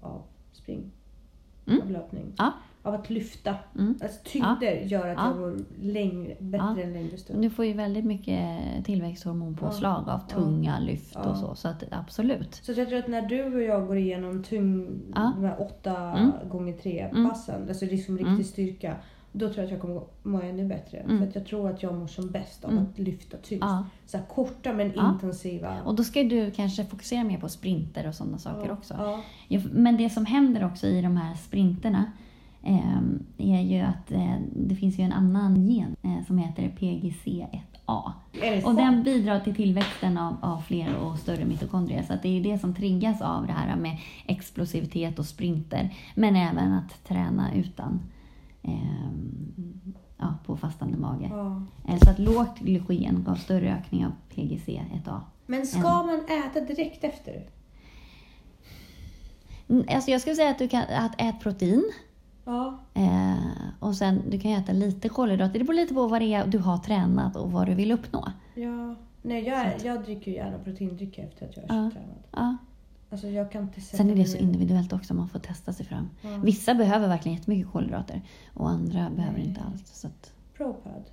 av 0.00 0.22
spring. 0.52 0.90
Mm. 1.66 1.82
Av 1.82 1.90
löpning. 1.90 2.32
Ja. 2.38 2.52
Av 2.82 2.94
att 2.94 3.10
lyfta. 3.10 3.54
mm. 3.78 3.98
Alltså 4.02 4.20
tyngder 4.24 4.72
gör 4.72 5.08
att 5.08 5.16
Ja. 5.18 5.26
jag 5.28 5.38
mår 5.40 5.58
längre, 5.82 6.36
bättre 6.40 6.74
Ja. 6.76 6.80
en 6.82 6.92
längre 6.92 7.16
stund. 7.16 7.42
Du 7.42 7.50
får 7.50 7.64
ju 7.64 7.72
väldigt 7.72 8.04
mycket 8.04 8.60
tillväxthormonpåslag 8.84 10.08
av 10.08 10.20
Ja. 10.28 10.34
tunga 10.34 10.78
lyft 10.78 11.14
Ja. 11.14 11.30
och 11.30 11.36
så. 11.36 11.54
Så 11.54 11.68
att 11.68 11.84
absolut. 11.90 12.54
Så 12.54 12.72
jag 12.72 12.88
tror 12.88 12.98
att 12.98 13.08
när 13.08 13.22
du 13.22 13.54
och 13.54 13.62
jag 13.62 13.86
går 13.86 13.96
igenom 13.96 14.42
tung, 14.42 15.00
Ja. 15.14 15.32
de 15.36 15.44
här 15.44 15.60
åtta 15.60 15.96
Mm. 16.18 16.32
gånger 16.48 16.72
tre 16.72 17.00
Mm. 17.00 17.28
passen, 17.28 17.68
alltså 17.68 17.84
liksom 17.84 18.14
riktig 18.18 18.30
Mm. 18.32 18.44
styrka. 18.44 18.96
Då 19.32 19.46
tror 19.46 19.56
jag 19.58 19.64
att 19.64 19.70
jag 19.70 19.80
kommer 19.80 20.00
må 20.22 20.40
ännu 20.42 20.66
bättre. 20.68 20.98
Mm. 20.98 21.18
För 21.18 21.26
att 21.28 21.34
jag 21.34 21.46
tror 21.46 21.70
att 21.70 21.82
jag 21.82 21.94
mår 21.94 22.06
som 22.06 22.30
bäst 22.30 22.64
av 22.64 22.70
Mm. 22.70 22.84
att 22.84 22.98
lyfta 22.98 23.36
tyngst. 23.36 23.62
Ja. 23.62 23.84
Så 24.06 24.16
här 24.16 24.24
korta 24.24 24.72
men 24.72 24.92
Ja. 24.96 25.12
intensiva. 25.14 25.76
Och 25.84 25.94
då 25.94 26.04
ska 26.04 26.22
du 26.22 26.50
kanske 26.50 26.84
fokusera 26.84 27.24
mer 27.24 27.38
på 27.38 27.48
sprinter 27.48 28.08
och 28.08 28.14
sådana 28.14 28.38
saker 28.38 28.66
ja. 28.66 28.72
också. 28.72 28.94
Ja. 28.98 29.20
Ja, 29.48 29.60
men 29.72 29.96
det 29.96 30.10
som 30.10 30.26
händer 30.26 30.64
också 30.66 30.86
i 30.86 31.02
de 31.02 31.16
här 31.16 31.34
sprinterna 31.34 32.12
är 33.38 33.60
ju 33.60 33.78
att 33.80 34.12
eh, 34.12 34.36
det 34.56 34.74
finns 34.74 34.98
ju 34.98 35.04
en 35.04 35.12
annan 35.12 35.66
gen 35.68 35.96
eh, 36.02 36.26
som 36.26 36.38
heter 36.38 36.62
PGC1A. 36.78 38.12
Är 38.42 38.56
det 38.56 38.64
Och 38.64 38.74
den 38.74 39.02
bidrar 39.02 39.40
till 39.40 39.54
tillväxten 39.54 40.18
av, 40.18 40.36
av 40.42 40.60
fler 40.60 40.96
och 40.96 41.18
större 41.18 41.44
mitokondrier. 41.44 42.02
Så 42.02 42.12
det 42.22 42.28
är 42.28 42.32
ju 42.32 42.42
det 42.42 42.58
som 42.58 42.74
triggas 42.74 43.22
av 43.22 43.46
det 43.46 43.52
här 43.52 43.76
med 43.76 43.96
explosivitet 44.26 45.18
och 45.18 45.26
sprinter. 45.26 45.94
Men 46.14 46.36
även 46.36 46.72
att 46.72 47.04
träna 47.04 47.54
utan 47.54 48.00
ehm, 48.62 49.92
ja, 50.18 50.34
på 50.46 50.56
fastande 50.56 50.98
mage. 50.98 51.28
Ja. 51.30 51.62
Eh, 51.88 51.98
Så 51.98 52.10
att 52.10 52.18
lågt 52.18 52.58
glykogen 52.58 53.24
gav 53.24 53.34
större 53.34 53.74
ökning 53.74 54.06
av 54.06 54.12
PGC1A. 54.34 55.20
Men 55.46 55.66
ska 55.66 55.80
Ja. 55.80 56.02
man 56.06 56.38
äta 56.38 56.60
direkt 56.60 57.04
efter? 57.04 57.46
Alltså 59.94 60.10
jag 60.10 60.20
skulle 60.20 60.36
säga 60.36 60.50
att 60.50 60.58
du 60.58 60.68
kan 60.68 60.82
att 60.82 61.14
ät 61.20 61.40
protein. 61.40 61.84
Ja. 62.50 62.78
Eh, 62.94 63.36
och 63.80 63.94
sen 63.94 64.22
du 64.30 64.40
kan 64.40 64.50
ju 64.50 64.56
äta 64.56 64.72
lite 64.72 65.08
kolhydrater. 65.08 65.58
Det 65.58 65.64
beror 65.64 65.74
lite 65.76 65.94
på 65.94 66.06
vad 66.06 66.20
det 66.20 66.34
är 66.34 66.46
du 66.46 66.58
har 66.58 66.78
tränat 66.78 67.36
och 67.36 67.52
vad 67.52 67.66
du 67.66 67.74
vill 67.74 67.92
uppnå. 67.92 68.32
ja. 68.54 68.94
Nej, 69.22 69.44
jag, 69.48 69.66
jag 69.84 70.02
dricker 70.04 70.30
ju 70.30 70.36
gärna 70.36 70.58
proteindrycker 70.58 71.24
efter 71.24 71.46
att 71.46 71.56
jag 71.56 71.74
har 71.74 71.84
Ja. 71.84 71.90
tränat. 71.90 72.26
Ja. 72.32 72.56
Alltså 73.10 73.26
jag 73.28 73.52
kan 73.52 73.62
inte 73.62 73.80
Sen 73.80 74.10
är 74.10 74.14
det 74.14 74.24
så 74.24 74.36
individuellt 74.36 74.92
också, 74.92 75.14
man 75.14 75.28
får 75.28 75.38
testa 75.38 75.72
sig 75.72 75.86
fram. 75.86 76.10
Ja. 76.22 76.28
Vissa 76.42 76.74
behöver 76.74 77.08
verkligen 77.08 77.38
jättemycket 77.38 77.72
kolhydrater 77.72 78.22
och 78.54 78.68
andra 78.70 79.10
behöver 79.10 79.38
Nej. 79.38 79.48
inte 79.48 79.60
alls. 79.60 79.82
Så 80.00 80.06
att, 80.06 80.32
Propad. 80.56 81.04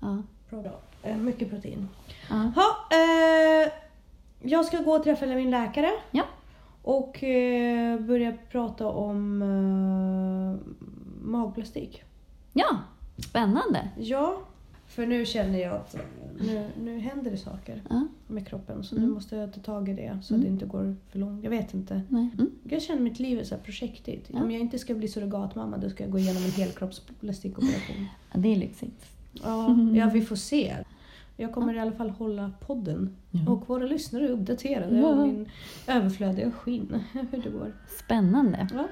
ja. 0.00 0.18
Pro. 0.50 0.64
Eh, 1.02 1.16
mycket 1.16 1.50
protein. 1.50 1.88
Ja. 2.30 2.36
Ha, 2.36 2.64
eh, 2.96 3.72
jag 4.50 4.64
ska 4.64 4.78
gå 4.78 4.92
och 4.92 5.04
träffa 5.04 5.26
min 5.26 5.50
läkare. 5.50 5.90
Ja. 6.10 6.24
Och 6.82 7.24
eh, 7.24 8.00
börja 8.00 8.32
prata 8.50 8.86
om 8.88 9.42
eh, 9.42 10.72
magplastik. 11.22 12.02
ja, 12.52 12.78
spännande. 13.18 13.88
Ja, 13.98 14.38
för 14.86 15.06
nu 15.06 15.26
känner 15.26 15.58
jag 15.58 15.74
att 15.76 15.96
nu, 16.40 16.68
nu 16.84 16.98
händer 16.98 17.30
det 17.30 17.36
saker 17.36 17.82
Ja. 17.90 18.06
med 18.26 18.46
kroppen. 18.48 18.84
Så 18.84 18.96
Mm. 18.96 19.08
nu 19.08 19.14
måste 19.14 19.36
jag 19.36 19.52
ta 19.54 19.60
tag 19.60 19.88
i 19.88 19.92
det 19.94 20.18
så 20.22 20.34
Mm. 20.34 20.40
att 20.40 20.46
det 20.48 20.52
inte 20.52 20.66
går 20.66 20.96
för 21.10 21.18
långt. 21.18 21.42
Jag 21.44 21.50
vet 21.50 21.74
inte. 21.74 22.02
Nej. 22.08 22.28
Mm. 22.38 22.50
Jag 22.64 22.82
känner 22.82 23.00
mitt 23.00 23.18
liv 23.18 23.38
är 23.38 23.44
så 23.44 23.54
här 23.54 23.62
projektigt. 23.62 24.30
Ja. 24.32 24.42
Om 24.42 24.50
jag 24.50 24.60
inte 24.60 24.78
ska 24.78 24.94
bli 24.94 25.08
surrogatmamma 25.08 25.76
då 25.76 25.90
ska 25.90 26.04
jag 26.04 26.10
gå 26.12 26.18
igenom 26.18 26.42
en 26.44 26.50
helkroppsplastik-operation. 26.50 28.06
Ja, 28.32 28.40
det 28.40 28.48
är 28.52 28.56
lyxigt. 28.56 29.06
Ja, 29.32 29.76
ja, 29.94 30.10
vi 30.12 30.20
får 30.22 30.36
se. 30.36 30.76
Jag 31.36 31.52
kommer 31.52 31.74
i 31.74 31.78
alla 31.78 31.92
fall 31.92 32.10
hålla 32.10 32.52
podden 32.66 33.16
Ja. 33.30 33.52
och 33.52 33.68
våra 33.68 33.84
lyssnare 33.86 34.28
uppdaterade 34.28 34.98
Ja. 34.98 35.06
om 35.06 35.22
min 35.22 35.48
överflödiga 35.86 36.50
skinn. 36.50 37.02
Hur 37.12 37.42
det 37.42 37.50
går. 37.50 37.72
Spännande. 38.04 38.68
Ja, 38.74 38.88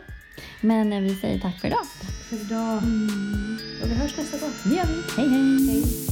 Men 0.62 0.92
eh, 0.92 1.00
vi 1.00 1.14
säger 1.14 1.40
tack 1.40 1.60
för 1.60 1.68
idag. 1.68 1.84
för 2.28 2.36
idag. 2.36 2.76
Och 3.82 3.90
vi 3.90 3.94
hörs 3.94 4.16
nästa 4.16 4.38
gång. 4.38 4.50
Det 4.64 4.74
gör 4.76 4.84
vi. 4.86 5.02
Hej 5.16 5.28
hej! 5.28 5.68
Hej. 5.68 6.09